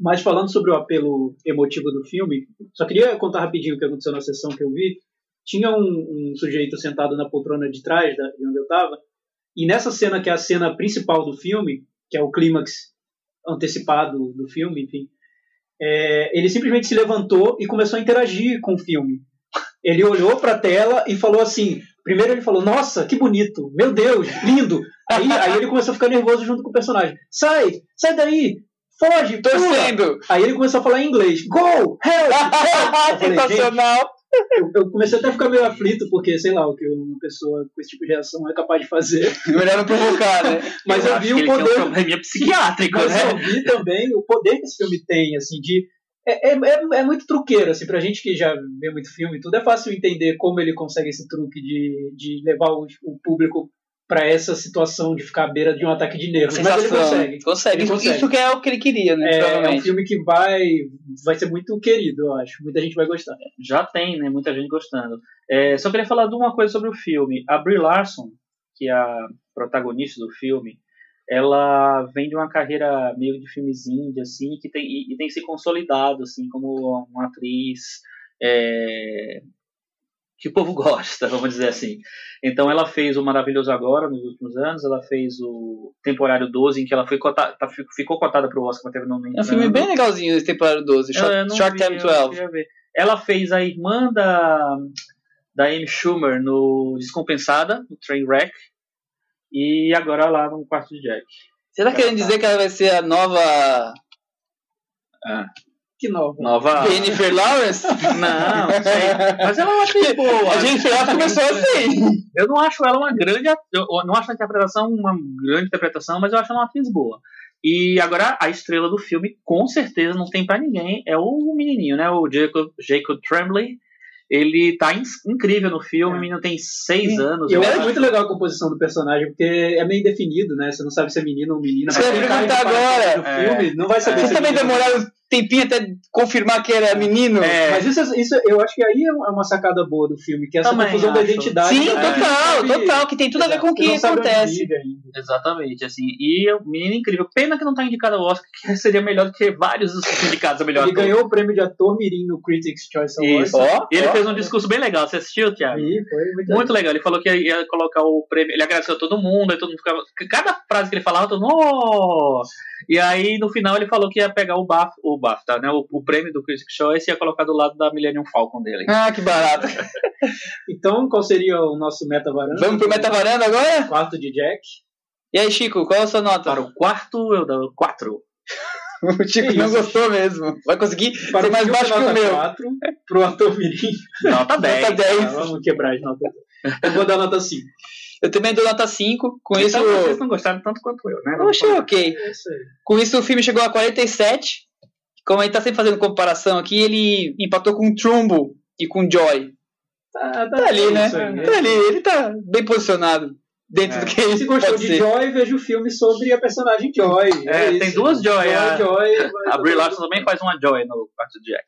Mas 0.00 0.22
falando 0.22 0.50
sobre 0.50 0.70
o 0.70 0.74
apelo 0.74 1.36
emotivo 1.44 1.90
do 1.90 2.02
filme, 2.06 2.46
só 2.72 2.86
queria 2.86 3.14
contar 3.18 3.40
rapidinho 3.40 3.74
o 3.74 3.78
que 3.78 3.84
aconteceu 3.84 4.10
na 4.10 4.22
sessão 4.22 4.50
que 4.56 4.64
eu 4.64 4.70
vi. 4.70 5.00
Tinha 5.44 5.68
um, 5.70 5.76
um 5.76 6.32
sujeito 6.34 6.78
sentado 6.78 7.14
na 7.14 7.28
poltrona 7.28 7.68
de 7.68 7.82
trás 7.82 8.16
da, 8.16 8.24
de 8.30 8.46
onde 8.46 8.58
eu 8.58 8.62
estava, 8.62 8.96
e 9.56 9.66
nessa 9.66 9.90
cena 9.90 10.20
que 10.20 10.30
é 10.30 10.32
a 10.32 10.38
cena 10.38 10.76
principal 10.76 11.24
do 11.24 11.36
filme, 11.36 11.84
que 12.10 12.16
é 12.16 12.22
o 12.22 12.30
clímax 12.30 12.92
antecipado 13.46 14.32
do 14.34 14.48
filme, 14.48 14.84
enfim, 14.84 15.08
é, 15.80 16.38
ele 16.38 16.48
simplesmente 16.48 16.86
se 16.86 16.94
levantou 16.94 17.56
e 17.60 17.66
começou 17.66 17.98
a 17.98 18.02
interagir 18.02 18.60
com 18.60 18.74
o 18.74 18.78
filme. 18.78 19.20
Ele 19.82 20.04
olhou 20.04 20.36
para 20.36 20.52
a 20.52 20.58
tela 20.58 21.04
e 21.08 21.16
falou 21.16 21.40
assim: 21.40 21.80
primeiro 22.04 22.32
ele 22.32 22.40
falou, 22.40 22.62
nossa, 22.62 23.04
que 23.04 23.16
bonito, 23.16 23.70
meu 23.74 23.92
Deus, 23.92 24.28
lindo. 24.44 24.80
Aí, 25.10 25.30
aí 25.30 25.56
ele 25.56 25.66
começou 25.66 25.92
a 25.92 25.94
ficar 25.94 26.08
nervoso 26.08 26.44
junto 26.44 26.62
com 26.62 26.70
o 26.70 26.72
personagem. 26.72 27.16
Sai, 27.30 27.80
sai 27.96 28.14
daí, 28.14 28.58
foge. 28.98 29.42
Torcendo. 29.42 30.18
Aí 30.28 30.42
ele 30.42 30.54
começou 30.54 30.80
a 30.80 30.82
falar 30.82 31.02
em 31.02 31.08
inglês. 31.08 31.46
Go! 31.48 31.58
Help! 31.58 32.00
help! 32.04 33.20
Falei, 33.20 33.38
Sensacional. 33.38 34.10
Eu, 34.52 34.70
eu 34.74 34.90
comecei 34.90 35.18
até 35.18 35.28
a 35.28 35.32
ficar 35.32 35.48
meio 35.48 35.64
aflito, 35.64 36.08
porque, 36.10 36.38
sei 36.38 36.52
lá, 36.52 36.66
o 36.66 36.74
que 36.74 36.88
uma 36.88 37.18
pessoa 37.18 37.64
com 37.74 37.80
esse 37.80 37.90
tipo 37.90 38.04
de 38.04 38.12
reação 38.12 38.48
é 38.48 38.54
capaz 38.54 38.82
de 38.82 38.88
fazer. 38.88 39.30
Melhor 39.46 39.76
não 39.76 39.84
provocar, 39.84 40.44
né? 40.44 40.60
Mas 40.86 41.04
eu, 41.04 41.14
acho 41.14 41.26
vi 41.26 41.34
o 41.34 41.38
ele 41.38 41.46
tem 41.46 41.54
um 41.54 41.58
poder. 41.58 41.74
probleminha 41.74 42.20
psiquiátrico, 42.20 42.98
Mas 42.98 43.12
né? 43.12 43.32
eu 43.32 43.36
vi 43.38 43.64
também 43.64 44.14
o 44.14 44.22
poder 44.22 44.58
que 44.58 44.64
esse 44.64 44.76
filme 44.76 45.04
tem, 45.04 45.36
assim, 45.36 45.60
de 45.60 45.86
É, 46.26 46.50
é, 46.50 46.54
é, 46.54 47.00
é 47.00 47.04
muito 47.04 47.26
truqueiro, 47.26 47.70
assim, 47.70 47.86
pra 47.86 48.00
gente 48.00 48.22
que 48.22 48.34
já 48.34 48.54
vê 48.80 48.90
muito 48.90 49.12
filme 49.14 49.36
e 49.38 49.40
tudo, 49.40 49.56
é 49.56 49.64
fácil 49.64 49.92
entender 49.92 50.36
como 50.36 50.60
ele 50.60 50.74
consegue 50.74 51.08
esse 51.08 51.26
truque 51.28 51.60
de, 51.60 52.12
de 52.16 52.42
levar 52.44 52.70
o, 52.70 52.86
o 53.04 53.18
público 53.22 53.70
pra 54.12 54.26
essa 54.26 54.54
situação 54.54 55.14
de 55.14 55.22
ficar 55.22 55.44
à 55.44 55.50
beira 55.50 55.74
de 55.74 55.86
um 55.86 55.88
ataque 55.88 56.18
de 56.18 56.30
nervos. 56.30 56.58
Mas 56.58 56.84
ele 56.84 56.88
consegue. 56.90 57.42
Consegue. 57.42 57.76
Ele 57.76 57.84
Isso- 57.84 57.92
consegue. 57.94 58.16
Isso 58.16 58.28
que 58.28 58.36
é 58.36 58.50
o 58.50 58.60
que 58.60 58.68
ele 58.68 58.78
queria, 58.78 59.16
né? 59.16 59.30
É, 59.32 59.38
é 59.38 59.70
um 59.70 59.80
filme 59.80 60.04
que 60.04 60.22
vai, 60.22 60.60
vai 61.24 61.34
ser 61.34 61.48
muito 61.48 61.80
querido, 61.80 62.26
eu 62.26 62.34
acho. 62.34 62.62
Muita 62.62 62.82
gente 62.82 62.94
vai 62.94 63.06
gostar. 63.06 63.34
Já 63.58 63.86
tem, 63.86 64.18
né? 64.18 64.28
Muita 64.28 64.52
gente 64.52 64.68
gostando. 64.68 65.18
É, 65.50 65.78
só 65.78 65.90
queria 65.90 66.04
falar 66.04 66.26
de 66.26 66.34
uma 66.34 66.54
coisa 66.54 66.70
sobre 66.70 66.90
o 66.90 66.94
filme. 66.94 67.42
A 67.48 67.56
Brie 67.56 67.78
Larson, 67.78 68.28
que 68.76 68.86
é 68.86 68.92
a 68.92 69.28
protagonista 69.54 70.20
do 70.22 70.30
filme, 70.32 70.78
ela 71.26 72.02
vem 72.14 72.28
de 72.28 72.36
uma 72.36 72.50
carreira 72.50 73.14
meio 73.16 73.40
de 73.40 73.50
filmes 73.50 73.86
indie, 73.86 74.20
assim, 74.20 74.58
que 74.60 74.68
tem, 74.68 74.82
e, 74.84 75.14
e 75.14 75.16
tem 75.16 75.30
se 75.30 75.40
consolidado, 75.40 76.22
assim, 76.22 76.50
como 76.50 77.06
uma 77.10 77.28
atriz 77.28 77.80
é, 78.42 79.40
que 80.42 80.48
o 80.48 80.52
povo 80.52 80.74
gosta, 80.74 81.28
vamos 81.28 81.50
dizer 81.50 81.68
assim. 81.68 82.00
Então 82.42 82.68
ela 82.68 82.84
fez 82.84 83.16
o 83.16 83.22
Maravilhoso 83.24 83.70
Agora, 83.70 84.10
nos 84.10 84.24
últimos 84.24 84.56
anos, 84.56 84.84
ela 84.84 85.00
fez 85.04 85.40
o 85.40 85.94
Temporário 86.02 86.50
12, 86.50 86.82
em 86.82 86.84
que 86.84 86.92
ela 86.92 87.06
foi 87.06 87.16
tá- 87.32 87.56
ficou 87.94 88.18
cotada 88.18 88.48
para 88.48 88.58
o 88.58 88.64
Oscar, 88.64 88.86
mas 88.86 88.92
teve 88.92 89.06
não 89.06 89.22
É 89.36 89.40
um 89.40 89.44
filme 89.44 89.70
bem 89.70 89.86
legalzinho 89.86 90.36
esse 90.36 90.44
temporada 90.44 90.82
12, 90.82 91.14
Short, 91.14 91.32
eu 91.32 91.56
Short 91.56 91.72
vi, 91.78 91.84
Time 91.84 91.96
eu 91.96 92.02
12. 92.02 92.30
queria 92.30 92.50
ver. 92.50 92.66
Ela 92.94 93.16
fez 93.16 93.52
a 93.52 93.62
irmã 93.62 94.12
da, 94.12 94.76
da 95.54 95.66
Amy 95.66 95.86
Schumer 95.86 96.42
no 96.42 96.96
Descompensada, 96.98 97.86
no 97.88 97.96
Trainwreck, 97.96 98.52
e 99.52 99.94
agora 99.94 100.28
lá 100.28 100.50
no 100.50 100.66
Quarto 100.66 100.88
de 100.94 101.00
Jack. 101.00 101.24
Você 101.70 101.84
tá 101.84 101.92
querendo 101.94 102.16
dizer 102.16 102.38
que 102.38 102.44
ela 102.44 102.58
vai 102.58 102.68
ser 102.68 102.90
a 102.90 103.00
nova 103.00 103.94
Que 106.02 106.08
nova. 106.08 106.36
Nova. 106.40 106.90
Jennifer 106.90 107.32
Lawrence? 107.32 107.86
Não, 107.86 108.66
não 108.66 108.82
sei. 108.82 109.36
Mas 109.38 109.56
ela 109.56 109.70
é 109.70 109.74
uma 109.74 109.84
atriz 109.84 110.16
boa. 110.16 110.52
A 110.52 110.58
Jennifer 110.58 110.90
Lawrence 110.90 111.12
começou 111.12 111.42
assim. 111.44 112.00
Eu 112.36 112.48
não 112.48 112.56
acho 112.58 112.84
ela 112.84 112.98
uma 112.98 113.12
grande. 113.14 113.48
Eu 113.72 113.86
não 114.04 114.14
acho 114.16 114.28
a 114.32 114.34
interpretação 114.34 114.88
uma 114.88 115.16
grande 115.46 115.66
interpretação, 115.66 116.18
mas 116.20 116.32
eu 116.32 116.40
acho 116.40 116.50
ela 116.50 116.62
uma 116.62 116.66
atriz 116.66 116.90
boa. 116.92 117.20
E 117.62 118.00
agora 118.00 118.36
a 118.42 118.50
estrela 118.50 118.90
do 118.90 118.98
filme, 118.98 119.36
com 119.44 119.64
certeza, 119.68 120.18
não 120.18 120.24
tem 120.28 120.44
pra 120.44 120.58
ninguém, 120.58 121.04
é 121.06 121.16
o 121.16 121.54
menininho, 121.56 121.96
né? 121.96 122.10
O 122.10 122.28
Jacob, 122.28 122.70
Jacob 122.80 123.20
Tremblay. 123.22 123.76
Ele 124.30 124.78
tá 124.78 124.94
in- 124.94 125.02
incrível 125.28 125.68
no 125.70 125.78
filme, 125.82 126.14
É. 126.14 126.16
o 126.16 126.20
menino 126.20 126.40
tem 126.40 126.56
seis 126.58 127.18
anos. 127.18 127.52
E 127.52 127.54
eu 127.54 127.60
acho 127.60 127.70
acho. 127.72 127.82
muito 127.82 128.00
legal 128.00 128.22
a 128.22 128.28
composição 128.28 128.70
do 128.70 128.78
personagem, 128.78 129.26
porque 129.28 129.44
é 129.44 129.84
meio 129.84 130.00
indefinido, 130.00 130.56
né? 130.56 130.72
Você 130.72 130.82
não 130.82 130.90
sabe 130.90 131.12
se 131.12 131.20
é 131.20 131.22
menino 131.22 131.54
ou 131.54 131.60
menina. 131.60 131.92
Mas 131.94 131.98
quem 131.98 132.20
cai 132.26 132.46
perguntar 132.46 132.60
agora. 132.66 133.44
Filme, 133.58 133.74
não 133.76 133.86
vai 133.86 134.00
saber 134.00 134.20
Vocês 134.20 134.30
se 134.30 134.34
é 134.34 134.36
também 134.38 134.54
demoraram 134.54 135.06
tempinho 135.40 135.64
até 135.64 135.86
confirmar 136.10 136.62
que 136.62 136.72
era 136.72 136.94
menino? 136.94 137.42
É. 137.42 137.70
Mas 137.70 137.86
isso, 137.86 138.00
isso 138.18 138.38
eu 138.46 138.60
acho 138.60 138.74
que 138.74 138.84
aí 138.84 139.02
é 139.08 139.12
uma 139.30 139.42
sacada 139.44 139.84
boa 139.88 140.08
do 140.08 140.16
filme, 140.18 140.46
que 140.48 140.58
é 140.58 140.60
essa 140.60 140.70
Também 140.70 140.86
confusão 140.88 141.12
da 141.12 141.20
acho. 141.20 141.30
identidade. 141.30 141.68
Sim, 141.70 141.84
né? 141.86 141.90
total, 141.94 142.56
sabe- 142.56 142.68
total, 142.72 143.06
que 143.06 143.16
tem 143.16 143.30
tudo 143.30 143.44
a 143.44 143.48
ver 143.48 143.58
com 143.60 143.68
o 143.70 143.74
que 143.74 143.94
acontece. 143.96 144.66
Exatamente, 145.16 145.84
assim. 145.84 146.04
E 146.18 146.52
o 146.52 146.60
menino 146.64 146.94
incrível. 146.94 147.26
Pena 147.34 147.58
que 147.58 147.64
não 147.64 147.74
tá 147.74 147.84
indicado 147.84 148.16
ao 148.16 148.22
Oscar, 148.22 148.46
que 148.64 148.76
seria 148.76 149.00
melhor 149.00 149.26
do 149.26 149.32
que 149.32 149.50
vários 149.52 149.92
dos 149.92 150.04
indicados 150.24 150.60
a 150.60 150.64
melhor 150.64 150.82
Ele 150.84 150.92
ator. 150.92 151.04
ganhou 151.04 151.20
o 151.22 151.28
prêmio 151.28 151.54
de 151.54 151.60
ator 151.60 151.96
mirim 151.96 152.26
no 152.26 152.40
Critics' 152.40 152.88
Choice 152.92 153.16
Awards. 153.24 153.52
E 153.90 153.96
ele 153.96 154.06
ó. 154.08 154.12
fez 154.12 154.26
um 154.26 154.34
discurso 154.34 154.68
bem 154.68 154.78
legal. 154.78 155.06
Você 155.08 155.16
assistiu, 155.16 155.54
Thiago? 155.54 155.80
Foi 155.80 156.24
muito, 156.34 156.54
Muito 156.54 156.72
legal. 156.72 156.92
Ele 156.92 157.02
falou 157.02 157.20
que 157.20 157.30
ia 157.34 157.66
colocar 157.68 158.02
o 158.02 158.26
prêmio. 158.28 158.52
Ele 158.52 158.62
agradeceu 158.62 158.94
a 158.94 158.98
todo 158.98 159.16
mundo, 159.20 159.50
aí 159.52 159.58
todo 159.58 159.70
mundo 159.70 159.78
ficava. 159.78 159.98
Cada 160.30 160.60
frase 160.68 160.90
que 160.90 160.96
ele 160.96 161.02
falava, 161.02 161.28
todo 161.28 161.40
mundo. 161.40 161.52
"Oh!" 161.54 162.42
E 162.88 162.98
aí, 162.98 163.38
no 163.38 163.48
final, 163.50 163.76
ele 163.76 163.86
falou 163.86 164.08
que 164.08 164.20
ia 164.20 164.32
pegar 164.32 164.56
o 164.56 164.66
BAFTA, 164.66 165.00
o 165.02 165.18
BAFTA 165.18 165.58
né? 165.58 165.70
O, 165.70 165.86
o 165.90 166.04
prêmio 166.04 166.32
do 166.32 166.42
Critics' 166.42 166.74
Choice 166.74 167.10
e 167.10 167.12
ia 167.12 167.18
colocar 167.18 167.44
do 167.44 167.52
lado 167.52 167.76
da 167.76 167.92
Millennium 167.92 168.24
Falcon 168.30 168.62
dele. 168.62 168.84
Ah, 168.88 169.10
que 169.12 169.20
barato. 169.20 169.66
Então, 170.70 171.08
qual 171.08 171.20
seria 171.20 171.60
o 171.60 171.76
nosso 171.76 172.06
meta 172.06 172.32
varanda? 172.32 172.60
Vamos 172.60 172.78
pro 172.78 172.88
Meta 172.88 173.10
Varanda 173.10 173.44
agora? 173.44 173.88
Quarto 173.88 174.16
de 174.16 174.30
Jack. 174.30 174.60
E 175.34 175.38
aí, 175.38 175.50
Chico, 175.50 175.84
qual 175.84 175.98
é 175.98 176.02
a 176.04 176.06
sua 176.06 176.20
nota? 176.20 176.52
Para 176.52 176.60
o 176.60 176.72
quarto, 176.72 177.34
eu 177.34 177.44
dou 177.44 177.72
quatro. 177.74 178.20
O 179.02 179.26
Chico 179.26 179.52
não 179.54 179.68
gostou 179.68 180.08
mesmo. 180.10 180.54
Vai 180.64 180.76
conseguir 180.76 181.10
Para 181.32 181.46
ser 181.46 181.50
mais 181.50 181.66
baixo 181.66 181.92
que 181.92 181.98
o 181.98 182.12
meu. 182.12 182.30
4. 182.30 182.66
Pro 183.08 183.24
ator 183.24 183.58
mirim, 183.58 183.90
Nota 184.22 184.56
10. 184.56 184.80
Nota 184.82 184.94
10. 184.94 185.20
Ah, 185.20 185.26
vamos 185.26 185.60
quebrar 185.60 185.92
as 185.92 186.00
notas. 186.00 186.32
Eu 186.84 186.92
vou 186.92 187.04
dar 187.04 187.16
nota 187.16 187.40
5. 187.40 187.66
Eu 188.22 188.30
também 188.30 188.54
dou 188.54 188.64
nota 188.64 188.86
5. 188.86 189.40
Com 189.42 189.58
isso, 189.58 189.76
Então, 189.76 190.02
vocês 190.02 190.18
não 190.18 190.28
gostaram 190.28 190.62
tanto 190.62 190.80
quanto 190.80 191.10
eu, 191.10 191.20
né? 191.24 191.36
eu 191.38 191.48
achei 191.48 191.72
ok. 191.72 192.16
É 192.16 192.30
isso. 192.30 192.48
Com 192.84 192.98
isso, 192.98 193.18
o 193.18 193.22
filme 193.22 193.42
chegou 193.42 193.62
a 193.62 193.68
47. 193.70 194.62
Como 195.26 195.40
a 195.40 195.44
gente 195.44 195.52
tá 195.52 195.60
sempre 195.60 195.76
fazendo 195.76 195.98
comparação 195.98 196.58
aqui, 196.58 196.80
ele 196.80 197.34
empatou 197.38 197.74
com 197.76 197.94
Trumbo 197.94 198.54
e 198.78 198.86
com 198.86 199.08
Joy. 199.10 199.52
Tá, 200.12 200.48
Tá 200.50 200.66
ali, 200.68 200.90
né? 200.90 201.06
isso 201.06 201.16
aí. 201.16 201.42
Tá 201.42 201.58
ali, 201.58 201.68
ele 201.68 202.00
tá 202.00 202.34
bem 202.44 202.64
posicionado 202.64 203.30
dentro 203.68 203.98
É. 203.98 204.00
do 204.00 204.06
que 204.06 204.20
ele 204.20 204.36
Se 204.36 204.44
gostou 204.44 204.70
pode 204.72 204.82
de 204.82 204.88
ser. 204.88 204.98
Joy, 204.98 205.30
veja 205.32 205.56
o 205.56 205.58
filme 205.58 205.90
sobre 205.90 206.32
a 206.32 206.38
personagem 206.40 206.92
Joy. 206.94 207.30
É, 207.46 207.70
isso. 207.70 207.78
tem 207.78 207.90
duas 207.92 208.22
Joy, 208.22 208.34
Joy, 208.44 208.54
a- 208.54 208.76
Joy, 208.76 209.30
A 209.46 209.58
Brie 209.58 209.74
Larson 209.74 210.02
também 210.02 210.22
faz 210.22 210.40
uma 210.42 210.58
Joy 210.60 210.84
no 210.84 211.08
quarto 211.16 211.40
Jack. 211.42 211.64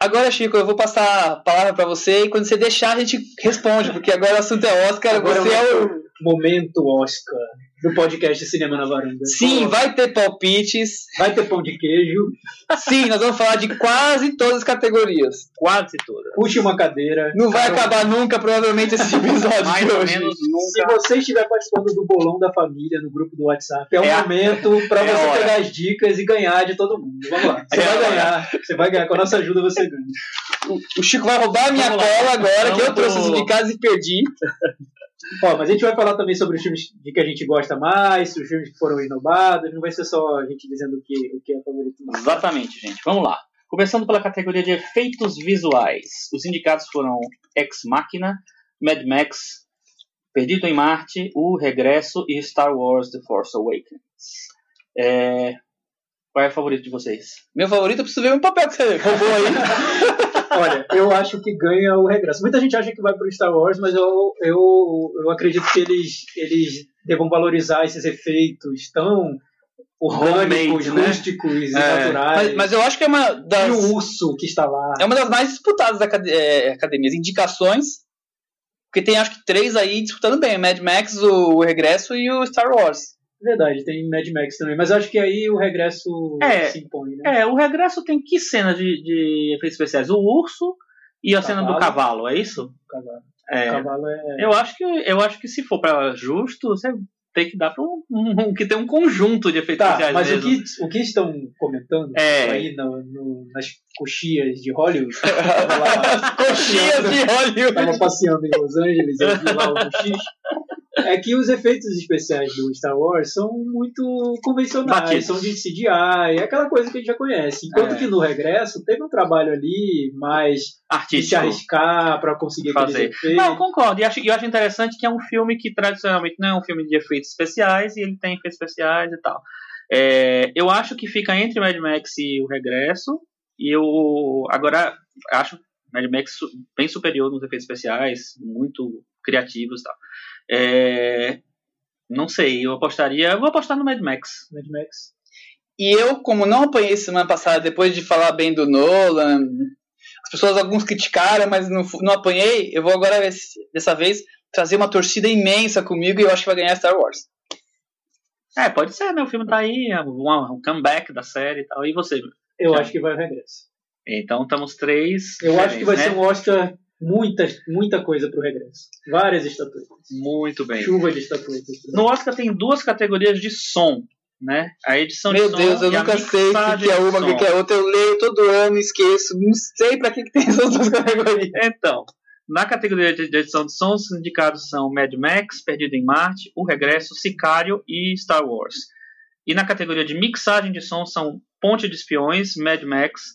Agora, 0.00 0.30
Chico, 0.30 0.56
eu 0.56 0.66
vou 0.66 0.76
passar 0.76 1.32
a 1.32 1.36
palavra 1.36 1.72
pra 1.74 1.86
você 1.86 2.24
e 2.24 2.28
quando 2.28 2.44
você 2.46 2.56
deixar, 2.56 2.96
a 2.96 3.00
gente 3.00 3.18
responde, 3.42 3.92
porque 3.92 4.12
agora 4.12 4.34
o 4.34 4.38
assunto 4.38 4.64
é 4.66 4.90
Oscar, 4.90 5.14
Agora 5.16 5.40
você 5.40 5.48
é 5.48 5.70
é 5.70 5.74
o 5.74 5.86
o. 5.86 6.02
momento 6.20 6.86
Oscar 7.02 7.38
do 7.82 7.92
podcast 7.94 8.44
Cinema 8.46 8.76
na 8.76 8.86
Varanda. 8.86 9.24
Sim, 9.26 9.66
vai 9.68 9.94
ter 9.94 10.08
palpites. 10.12 11.04
vai 11.18 11.34
ter 11.34 11.44
pão 11.46 11.62
de 11.62 11.76
queijo, 11.76 12.32
Sim, 12.78 13.06
nós 13.06 13.20
vamos 13.20 13.36
falar 13.36 13.56
de 13.56 13.68
quase 13.76 14.36
todas 14.36 14.56
as 14.58 14.64
categorias. 14.64 15.50
Quase 15.56 15.96
toda. 16.06 16.30
puxe 16.34 16.58
uma 16.58 16.76
cadeira. 16.76 17.32
Não 17.36 17.50
vai 17.50 17.70
Caramba. 17.70 17.80
acabar 17.80 18.04
nunca, 18.06 18.38
provavelmente, 18.38 18.94
esse 18.94 19.14
episódio 19.16 19.64
Mais 19.66 19.84
de 19.86 19.92
ou 19.92 20.00
hoje. 20.00 20.18
menos 20.18 20.36
Se 20.38 20.50
nunca. 20.50 20.94
você 20.94 21.16
estiver 21.18 21.46
participando 21.48 21.84
do 21.94 22.04
bolão 22.06 22.38
da 22.38 22.52
família 22.52 23.00
no 23.00 23.10
grupo 23.10 23.36
do 23.36 23.44
WhatsApp, 23.44 23.86
é 23.94 24.00
o 24.00 24.04
É 24.04 24.12
a- 24.12 24.22
momento 24.22 24.88
para 24.88 25.02
é 25.04 25.10
a 25.12 25.16
você 25.16 25.26
hora. 25.26 25.38
pegar 25.40 25.56
as 25.56 25.70
dicas 25.72 26.18
e 26.18 26.24
ganhar 26.24 26.64
de 26.64 26.76
todo 26.76 26.98
mundo. 26.98 27.18
Vamos 27.30 27.46
lá. 27.46 27.66
Você 27.72 27.80
É 27.80 27.84
vai 27.84 27.98
ganhar. 28.10 28.50
Você 28.64 28.74
vai 28.76 28.90
ganhar. 28.90 29.06
Com 29.06 29.14
a 29.14 29.18
nossa 29.18 29.36
ajuda 29.36 29.60
você 29.62 29.88
ganha. 29.88 30.80
O 30.98 31.02
Chico 31.02 31.26
vai 31.26 31.38
roubar 31.38 31.68
a 31.68 31.72
minha 31.72 31.88
Vamos 31.90 32.02
lá. 32.04 32.08
cola 32.18 32.32
agora, 32.32 32.74
que 32.74 32.80
eu 32.82 32.94
trouxe 32.94 33.32
de 33.32 33.46
casa 33.46 33.72
e 33.72 33.78
perdi. 33.78 34.22
Ó, 35.42 35.56
mas 35.56 35.68
a 35.68 35.72
gente 35.72 35.82
vai 35.82 35.94
falar 35.94 36.16
também 36.16 36.34
sobre 36.34 36.56
os 36.56 36.62
filmes 36.62 36.92
de 37.02 37.12
que 37.12 37.20
a 37.20 37.24
gente 37.24 37.44
gosta 37.46 37.76
mais, 37.76 38.36
os 38.36 38.48
filmes 38.48 38.70
que 38.70 38.78
foram 38.78 39.00
inovados. 39.00 39.72
Não 39.72 39.80
vai 39.80 39.90
ser 39.90 40.04
só 40.04 40.38
a 40.38 40.46
gente 40.46 40.68
dizendo 40.68 40.96
o 40.96 41.02
que, 41.02 41.14
o 41.36 41.40
que 41.40 41.52
é 41.52 41.62
favorito. 41.62 42.04
Não. 42.04 42.18
Exatamente, 42.18 42.80
gente. 42.80 43.00
Vamos 43.04 43.24
lá. 43.24 43.38
Começando 43.68 44.06
pela 44.06 44.22
categoria 44.22 44.62
de 44.62 44.70
efeitos 44.70 45.36
visuais. 45.36 46.28
Os 46.32 46.44
indicados 46.44 46.86
foram 46.92 47.18
Ex 47.56 47.80
Machina, 47.84 48.38
Mad 48.80 49.04
Max, 49.06 49.66
Perdido 50.32 50.66
em 50.66 50.74
Marte, 50.74 51.30
O 51.34 51.58
Regresso 51.58 52.24
e 52.28 52.40
Star 52.42 52.76
Wars 52.76 53.10
The 53.10 53.20
Force 53.26 53.56
Awakens. 53.56 54.02
É, 54.96 55.54
Qual 56.32 56.44
é 56.44 56.48
o 56.48 56.52
favorito 56.52 56.84
de 56.84 56.90
vocês? 56.90 57.28
Meu 57.54 57.66
favorito, 57.66 58.00
eu 58.00 58.04
preciso 58.04 58.26
ver 58.26 58.34
um 58.34 58.38
papel 58.38 58.68
que 58.68 58.74
você 58.74 58.96
roubou 58.98 59.28
aí. 59.28 60.16
Olha, 60.50 60.86
eu 60.92 61.10
acho 61.12 61.40
que 61.40 61.56
ganha 61.56 61.96
o 61.96 62.06
regresso. 62.06 62.42
Muita 62.42 62.60
gente 62.60 62.76
acha 62.76 62.92
que 62.92 63.02
vai 63.02 63.14
pro 63.14 63.30
Star 63.32 63.52
Wars, 63.52 63.78
mas 63.78 63.94
eu, 63.94 64.32
eu, 64.42 65.12
eu 65.24 65.30
acredito 65.30 65.64
que 65.72 65.80
eles, 65.80 66.24
eles 66.36 66.86
devam 67.04 67.28
valorizar 67.28 67.84
esses 67.84 68.04
efeitos 68.04 68.90
tão 68.92 69.36
orgânicos, 70.00 70.86
né? 70.86 71.06
rústicos 71.06 71.52
e 71.70 71.76
É, 71.76 72.04
naturais. 72.04 72.36
mas, 72.48 72.54
mas 72.54 72.72
eu 72.72 72.82
acho 72.82 72.98
que 72.98 73.04
é 73.04 73.06
uma 73.06 73.30
E 73.30 73.48
das, 73.48 73.74
o 73.74 73.94
urso 73.94 74.36
que 74.38 74.46
está 74.46 74.66
lá. 74.66 74.94
é 75.00 75.04
uma 75.04 75.14
das 75.14 75.28
mais 75.28 75.48
disputadas 75.50 76.00
acad 76.00 76.26
é, 76.28 76.72
academias. 76.72 77.14
Indicações, 77.14 77.86
porque 78.92 79.02
tem 79.04 79.18
acho 79.18 79.32
que 79.34 79.44
três 79.44 79.74
aí 79.76 80.02
disputando 80.02 80.38
bem: 80.38 80.58
Mad 80.58 80.78
Max, 80.80 81.16
o 81.16 81.60
Regresso 81.60 82.14
e 82.14 82.30
o 82.30 82.44
Star 82.46 82.70
Wars. 82.72 83.15
Verdade, 83.42 83.84
tem 83.84 84.08
Mad 84.08 84.26
Max 84.32 84.56
também. 84.56 84.76
Mas 84.76 84.90
acho 84.90 85.10
que 85.10 85.18
aí 85.18 85.48
o 85.50 85.56
regresso 85.56 86.38
É, 86.42 86.64
se 86.66 86.78
impõe, 86.80 87.16
né? 87.16 87.40
É, 87.40 87.46
o 87.46 87.54
Regresso 87.54 88.02
tem 88.02 88.20
que 88.22 88.38
cena 88.40 88.74
de, 88.74 89.02
de 89.02 89.54
efeitos 89.56 89.72
especiais? 89.78 90.08
O 90.10 90.16
urso 90.18 90.74
e 91.22 91.34
a 91.36 91.42
cena 91.42 91.60
do 91.62 91.78
Cavalo. 91.78 91.80
cavalo, 91.80 92.28
é 92.28 92.34
isso? 92.36 92.64
O 92.64 92.88
cavalo, 92.88 93.22
É. 93.50 93.70
o 93.70 93.72
cavalo 93.74 94.08
é. 94.08 94.44
Eu 94.44 94.52
acho 94.52 94.76
que 94.76 94.84
eu 94.84 95.20
acho 95.20 95.38
que 95.40 95.48
se 95.48 95.62
for 95.62 95.80
pra 95.80 96.14
justo, 96.14 96.68
você 96.68 96.88
tem 97.34 97.50
que 97.50 97.58
dar 97.58 97.68
pra 97.70 97.84
um, 97.84 98.02
um- 98.10 98.54
que 98.54 98.64
tem 98.64 98.78
um 98.78 98.86
conjunto 98.86 99.52
de 99.52 99.58
efeitos 99.58 99.84
Tá, 99.86 99.90
especiais 99.92 100.14
mas 100.14 100.28
o 100.28 100.34
mesmo. 100.48 100.64
que, 100.64 100.84
o 100.84 100.88
que 100.88 100.98
estão 101.00 101.34
comentando 101.58 102.12
É. 102.16 102.50
aí 102.50 102.74
no, 102.74 102.96
no- 103.04 103.46
nas 103.52 103.66
coxias 103.98 104.60
de 104.60 104.72
Hollywood, 104.72 105.14
lá, 106.24 106.30
Coxinhas 106.36 107.10
de 107.10 107.24
Hollywood. 107.30 107.74
tava 107.74 107.98
passeando 107.98 108.40
em 108.46 108.50
Los 108.58 108.74
Angeles, 108.78 109.20
eu 109.20 109.36
vi 109.38 109.52
lá 109.52 109.70
o 109.72 109.78
X, 109.78 110.16
é 110.98 111.18
que 111.18 111.34
os 111.36 111.48
efeitos 111.48 111.86
especiais 111.96 112.54
do 112.56 112.74
Star 112.74 112.96
Wars 112.98 113.32
são 113.32 113.50
muito 113.52 114.34
convencionais, 114.42 115.00
Batidos. 115.00 115.26
são 115.26 115.38
de 115.40 115.52
CGI, 115.52 116.38
é 116.38 116.42
aquela 116.42 116.68
coisa 116.70 116.90
que 116.90 116.96
a 116.96 117.00
gente 117.00 117.06
já 117.08 117.14
conhece. 117.14 117.66
Enquanto 117.66 117.92
É. 117.94 117.98
que 117.98 118.06
no 118.06 118.18
Regresso 118.18 118.82
teve 118.84 119.02
um 119.04 119.08
trabalho 119.08 119.52
ali 119.52 120.10
mais 120.14 120.60
de 120.60 120.66
se 120.66 120.76
Artístico. 120.88 121.40
arriscar 121.40 122.20
para 122.20 122.38
conseguir 122.38 122.72
Fazer. 122.72 123.10
Não, 123.34 123.56
concordo. 123.56 124.00
E 124.00 124.04
acho, 124.04 124.20
eu 124.20 124.32
acho 124.32 124.46
interessante 124.46 124.96
que 124.98 125.06
é 125.06 125.10
um 125.10 125.20
filme 125.20 125.56
que 125.58 125.72
tradicionalmente 125.74 126.36
não 126.38 126.48
é 126.48 126.58
um 126.58 126.64
filme 126.64 126.84
de 126.86 126.96
efeitos 126.96 127.30
especiais 127.30 127.96
e 127.96 128.02
ele 128.02 128.16
tem 128.18 128.32
efeitos 128.34 128.54
especiais 128.54 129.12
e 129.12 129.20
tal. 129.20 129.40
É, 129.92 130.50
eu 130.56 130.68
acho 130.70 130.96
que 130.96 131.06
fica 131.06 131.36
entre 131.36 131.60
Mad 131.60 131.76
Max 131.76 132.16
e 132.18 132.42
o 132.42 132.46
Regresso. 132.46 133.20
E 133.58 133.74
eu 133.74 133.82
agora 134.50 134.94
acho 135.32 135.58
Mad 135.92 136.04
Max 136.10 136.36
bem 136.76 136.88
superior 136.88 137.30
nos 137.30 137.42
efeitos 137.42 137.64
especiais, 137.64 138.20
muito 138.40 139.02
criativos 139.24 139.80
e 139.80 139.84
tal. 139.84 139.94
É, 140.50 141.40
não 142.08 142.28
sei, 142.28 142.64
eu 142.64 142.72
apostaria. 142.72 143.32
Eu 143.32 143.40
vou 143.40 143.48
apostar 143.48 143.76
no 143.76 143.84
Mad 143.84 144.00
Max. 144.00 144.48
Mad 144.52 144.66
Max. 144.70 145.14
E 145.78 145.92
eu, 145.92 146.20
como 146.20 146.46
não 146.46 146.64
apanhei 146.64 146.96
semana 146.96 147.26
passada, 147.26 147.60
depois 147.60 147.94
de 147.94 148.02
falar 148.02 148.32
bem 148.32 148.54
do 148.54 148.66
Nolan, 148.66 149.40
as 150.24 150.30
pessoas, 150.30 150.56
alguns 150.56 150.84
criticaram, 150.84 151.48
mas 151.48 151.68
não, 151.68 151.82
não 152.00 152.14
apanhei, 152.14 152.70
eu 152.72 152.82
vou 152.82 152.92
agora, 152.92 153.20
dessa 153.72 153.94
vez, 153.94 154.22
trazer 154.52 154.76
uma 154.76 154.90
torcida 154.90 155.28
imensa 155.28 155.82
comigo 155.82 156.20
e 156.20 156.24
eu 156.24 156.30
acho 156.30 156.42
que 156.42 156.46
vai 156.46 156.56
ganhar 156.56 156.76
Star 156.76 156.96
Wars. 156.96 157.28
É, 158.56 158.70
pode 158.70 158.94
ser, 158.94 159.12
né? 159.12 159.22
O 159.22 159.26
filme 159.26 159.46
tá 159.46 159.58
aí, 159.58 159.90
é 159.92 160.00
um, 160.00 160.54
um 160.54 160.62
comeback 160.64 161.12
da 161.12 161.22
série 161.22 161.60
e 161.60 161.66
tal. 161.66 161.84
E 161.84 161.92
você? 161.92 162.20
Eu 162.58 162.74
acho 162.74 162.90
que 162.90 163.00
vai 163.00 163.12
o 163.12 163.16
regresso. 163.16 163.66
Então 164.08 164.44
estamos 164.44 164.76
três. 164.76 165.40
Eu 165.42 165.60
acho 165.60 165.76
que 165.76 165.84
vai 165.84 165.96
né? 165.96 166.04
ser 166.04 166.10
um 166.12 166.20
Oscar 166.20 166.74
muita, 167.00 167.46
muita 167.68 168.02
coisa 168.02 168.30
pro 168.30 168.40
regresso. 168.40 168.88
Várias 169.10 169.44
estatuetas. 169.44 169.88
Muito 170.10 170.66
bem. 170.66 170.82
Chuva 170.82 171.10
de 171.10 171.20
estatuetas. 171.20 171.76
No 171.92 172.04
Oscar 172.04 172.34
tem 172.34 172.54
duas 172.54 172.82
categorias 172.82 173.40
de 173.40 173.50
som, 173.50 174.02
né? 174.40 174.70
A 174.86 174.98
edição 174.98 175.32
Meu 175.32 175.46
de 175.46 175.50
som 175.50 175.56
Deus, 175.56 175.82
eu 175.82 175.90
nunca 175.90 176.18
sei 176.18 176.50
o 176.50 176.78
que, 176.78 176.90
é 176.90 176.96
uma, 176.98 177.18
o 177.18 177.36
que, 177.36 177.44
é 177.44 177.54
outra. 177.54 177.76
Eu 177.76 177.86
leio 177.86 178.18
todo 178.18 178.40
ano, 178.42 178.78
esqueço. 178.78 179.38
Não 179.38 179.52
sei 179.54 179.98
pra 179.98 180.10
que, 180.10 180.24
que 180.24 180.32
tem 180.32 180.48
essas 180.48 180.72
duas 180.72 180.88
categorias. 180.88 181.50
Então, 181.62 182.04
na 182.48 182.64
categoria 182.64 183.12
de 183.12 183.28
de 183.28 183.36
edição 183.36 183.66
de 183.66 183.74
som, 183.74 183.94
os 183.94 184.10
indicados 184.12 184.68
são 184.68 184.92
Mad 184.92 185.12
Max, 185.14 185.62
Perdido 185.64 185.94
em 185.94 186.04
Marte, 186.04 186.52
O 186.54 186.64
Regresso, 186.64 187.14
Sicário 187.14 187.82
e 187.88 188.14
Star 188.16 188.44
Wars. 188.44 188.76
E 189.46 189.54
na 189.54 189.64
categoria 189.64 190.04
de 190.04 190.18
mixagem 190.18 190.72
de 190.72 190.80
som 190.80 191.04
são 191.06 191.40
Ponte 191.60 191.88
de 191.88 191.94
Espiões, 191.94 192.54
Mad 192.56 192.82
Max, 192.82 193.34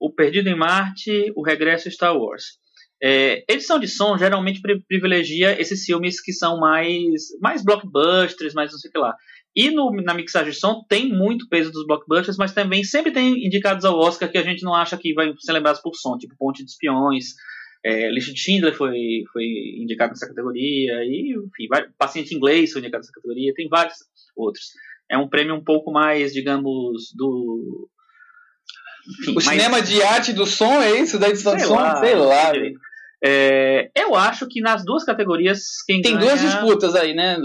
O 0.00 0.12
Perdido 0.12 0.48
em 0.48 0.56
Marte, 0.56 1.32
O 1.36 1.42
Regresso 1.44 1.88
e 1.88 1.92
Star 1.92 2.16
Wars. 2.16 2.58
É, 3.02 3.44
edição 3.48 3.78
de 3.78 3.86
som 3.86 4.18
geralmente 4.18 4.60
pri- 4.60 4.82
privilegia 4.88 5.60
esses 5.60 5.84
filmes 5.84 6.20
que 6.20 6.32
são 6.32 6.58
mais, 6.58 7.28
mais 7.40 7.62
blockbusters, 7.64 8.54
mais 8.54 8.72
não 8.72 8.78
sei 8.78 8.88
o 8.88 8.92
que 8.92 8.98
lá. 8.98 9.14
E 9.54 9.70
no- 9.70 9.90
na 10.02 10.14
mixagem 10.14 10.50
de 10.52 10.58
som 10.58 10.84
tem 10.88 11.08
muito 11.08 11.48
peso 11.48 11.70
dos 11.70 11.86
blockbusters, 11.86 12.36
mas 12.36 12.52
também 12.52 12.82
sempre 12.84 13.12
tem 13.12 13.44
indicados 13.46 13.84
ao 13.84 13.98
Oscar 13.98 14.30
que 14.30 14.38
a 14.38 14.42
gente 14.42 14.62
não 14.64 14.74
acha 14.74 14.96
que 14.96 15.14
vai 15.14 15.32
ser 15.38 15.52
lembrados 15.52 15.80
por 15.80 15.94
som, 15.94 16.16
tipo 16.18 16.34
Ponte 16.36 16.64
de 16.64 16.70
Espiões, 16.70 17.26
é, 17.84 18.10
Lista 18.10 18.32
de 18.32 18.40
Schindler 18.40 18.74
foi, 18.74 19.22
foi 19.32 19.44
indicado 19.80 20.10
nessa 20.10 20.26
categoria, 20.26 20.92
e 21.04 21.34
enfim, 21.36 21.68
vai- 21.68 21.86
Paciente 21.96 22.34
Inglês 22.34 22.72
foi 22.72 22.80
indicado 22.80 23.02
nessa 23.02 23.12
categoria, 23.12 23.54
tem 23.54 23.68
vários 23.68 23.96
outros. 24.36 24.64
É 25.10 25.16
um 25.16 25.28
prêmio 25.28 25.54
um 25.54 25.62
pouco 25.64 25.90
mais, 25.92 26.32
digamos, 26.32 27.12
do. 27.16 27.88
enfim, 29.20 29.30
O 29.30 29.34
mais- 29.34 29.46
cinema 29.48 29.80
de 29.80 30.02
arte 30.02 30.32
do 30.32 30.44
som 30.44 30.82
é 30.82 31.00
isso? 31.00 31.18
Da 31.18 31.28
edição 31.28 31.56
de 31.56 31.62
som? 31.62 31.96
sei 32.00 32.14
não 32.14 32.26
lá. 32.26 32.50
sei. 32.50 32.74
É, 33.24 33.90
eu 33.96 34.14
acho 34.14 34.46
que 34.48 34.60
nas 34.60 34.84
duas 34.84 35.04
categorias 35.04 35.60
quem 35.86 36.00
Tem 36.00 36.16
ganha... 36.16 36.26
duas 36.26 36.40
disputas 36.40 36.94
aí, 36.94 37.14
né? 37.14 37.36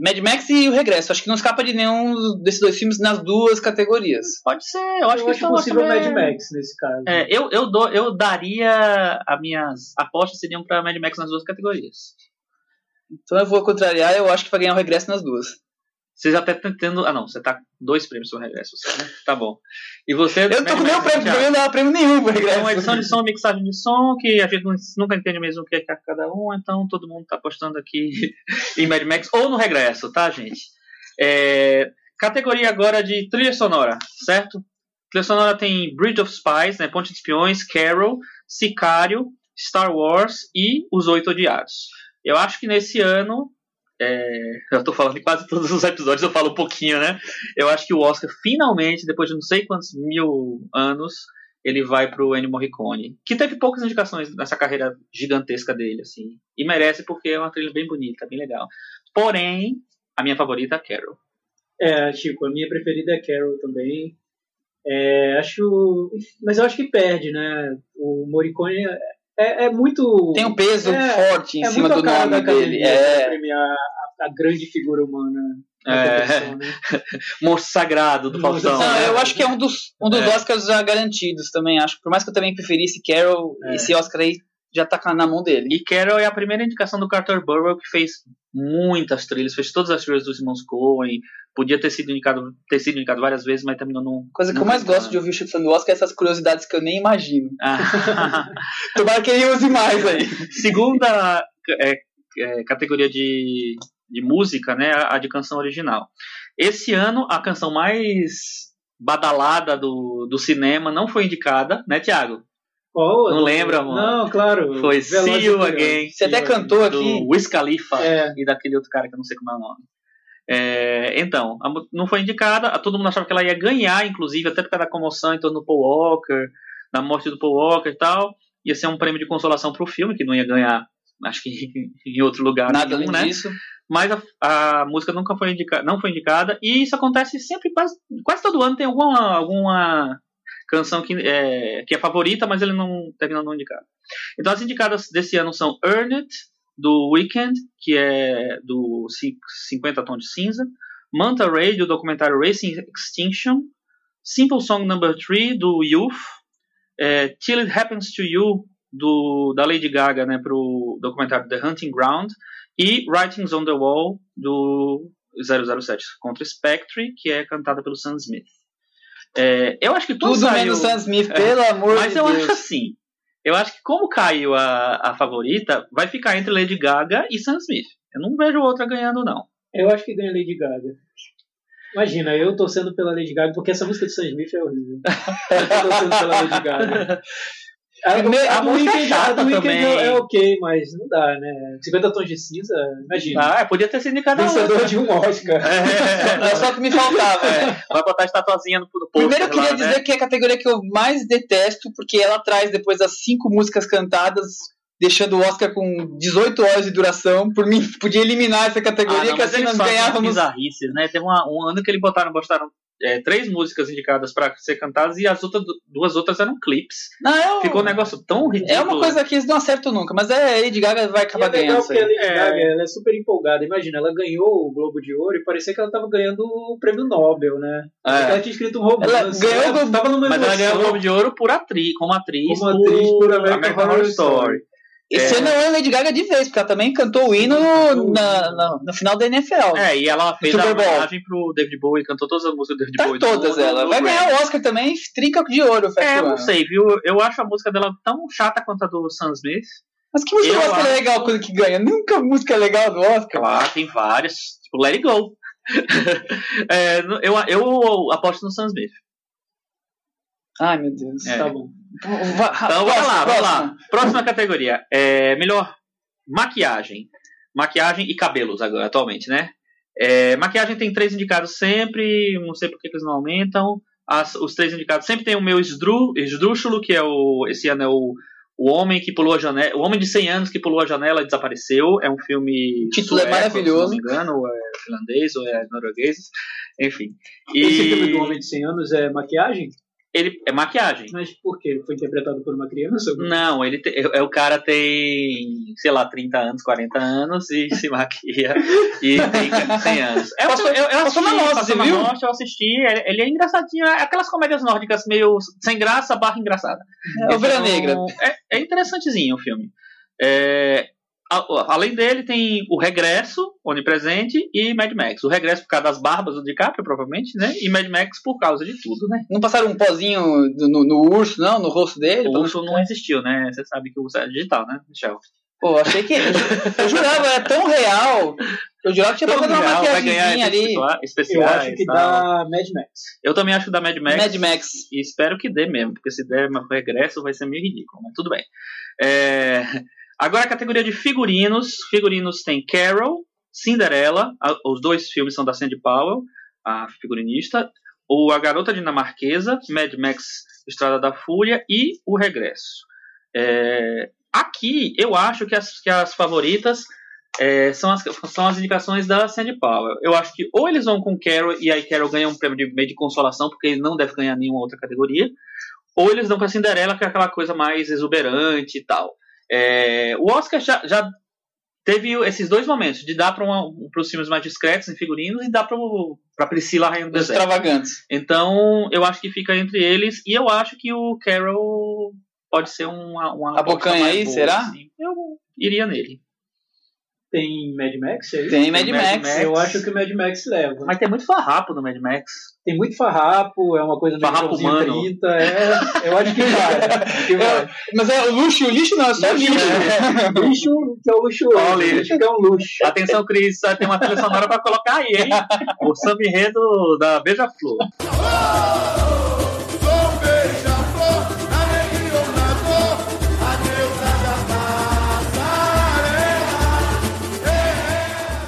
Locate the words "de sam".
184.06-184.26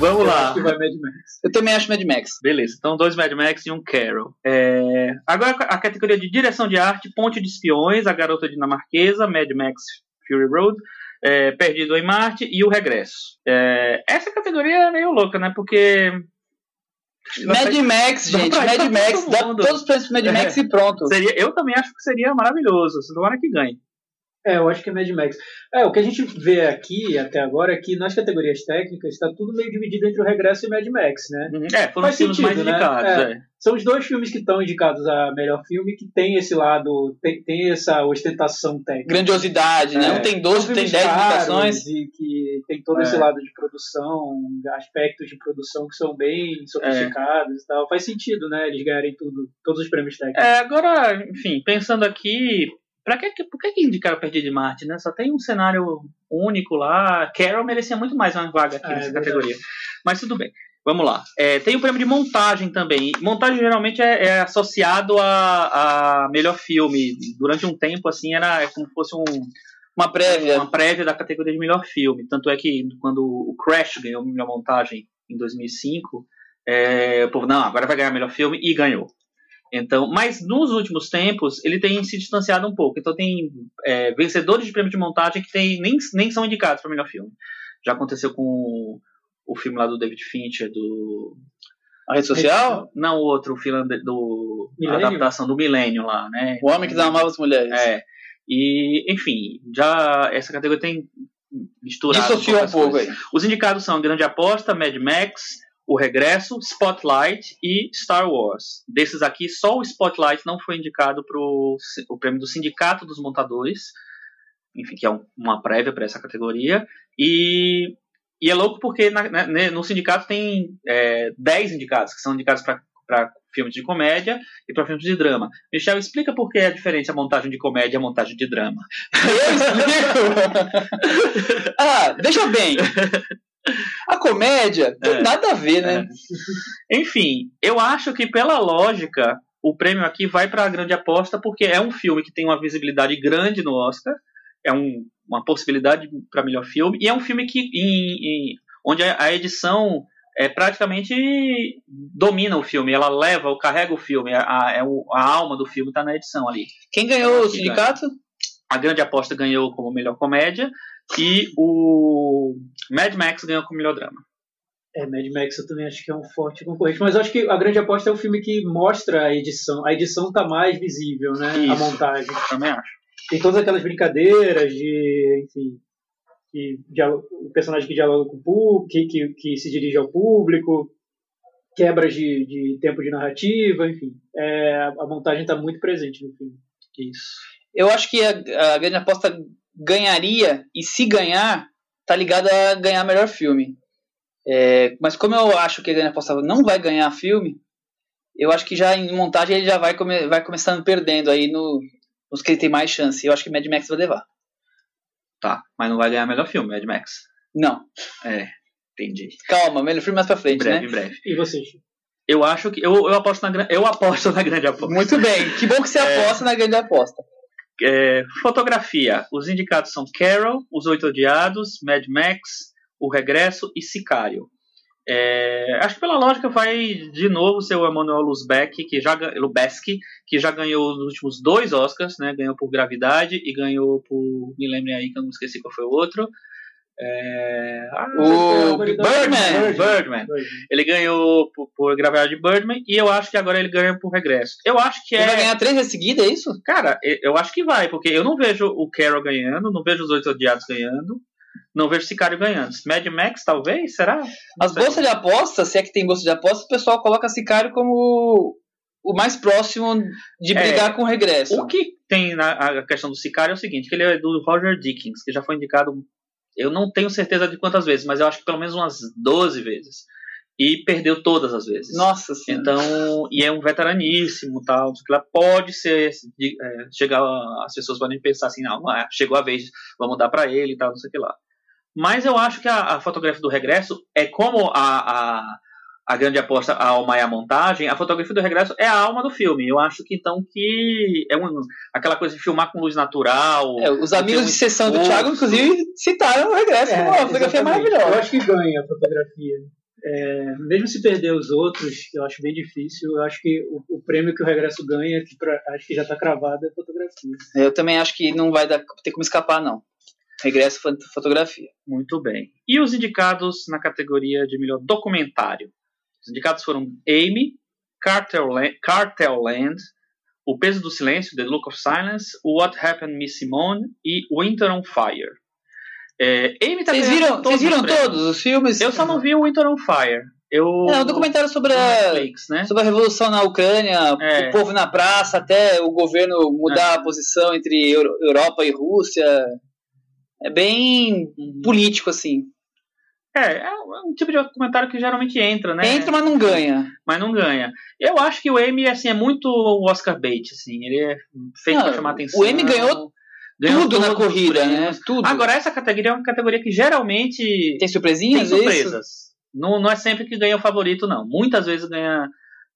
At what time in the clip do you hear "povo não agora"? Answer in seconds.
77.30-77.86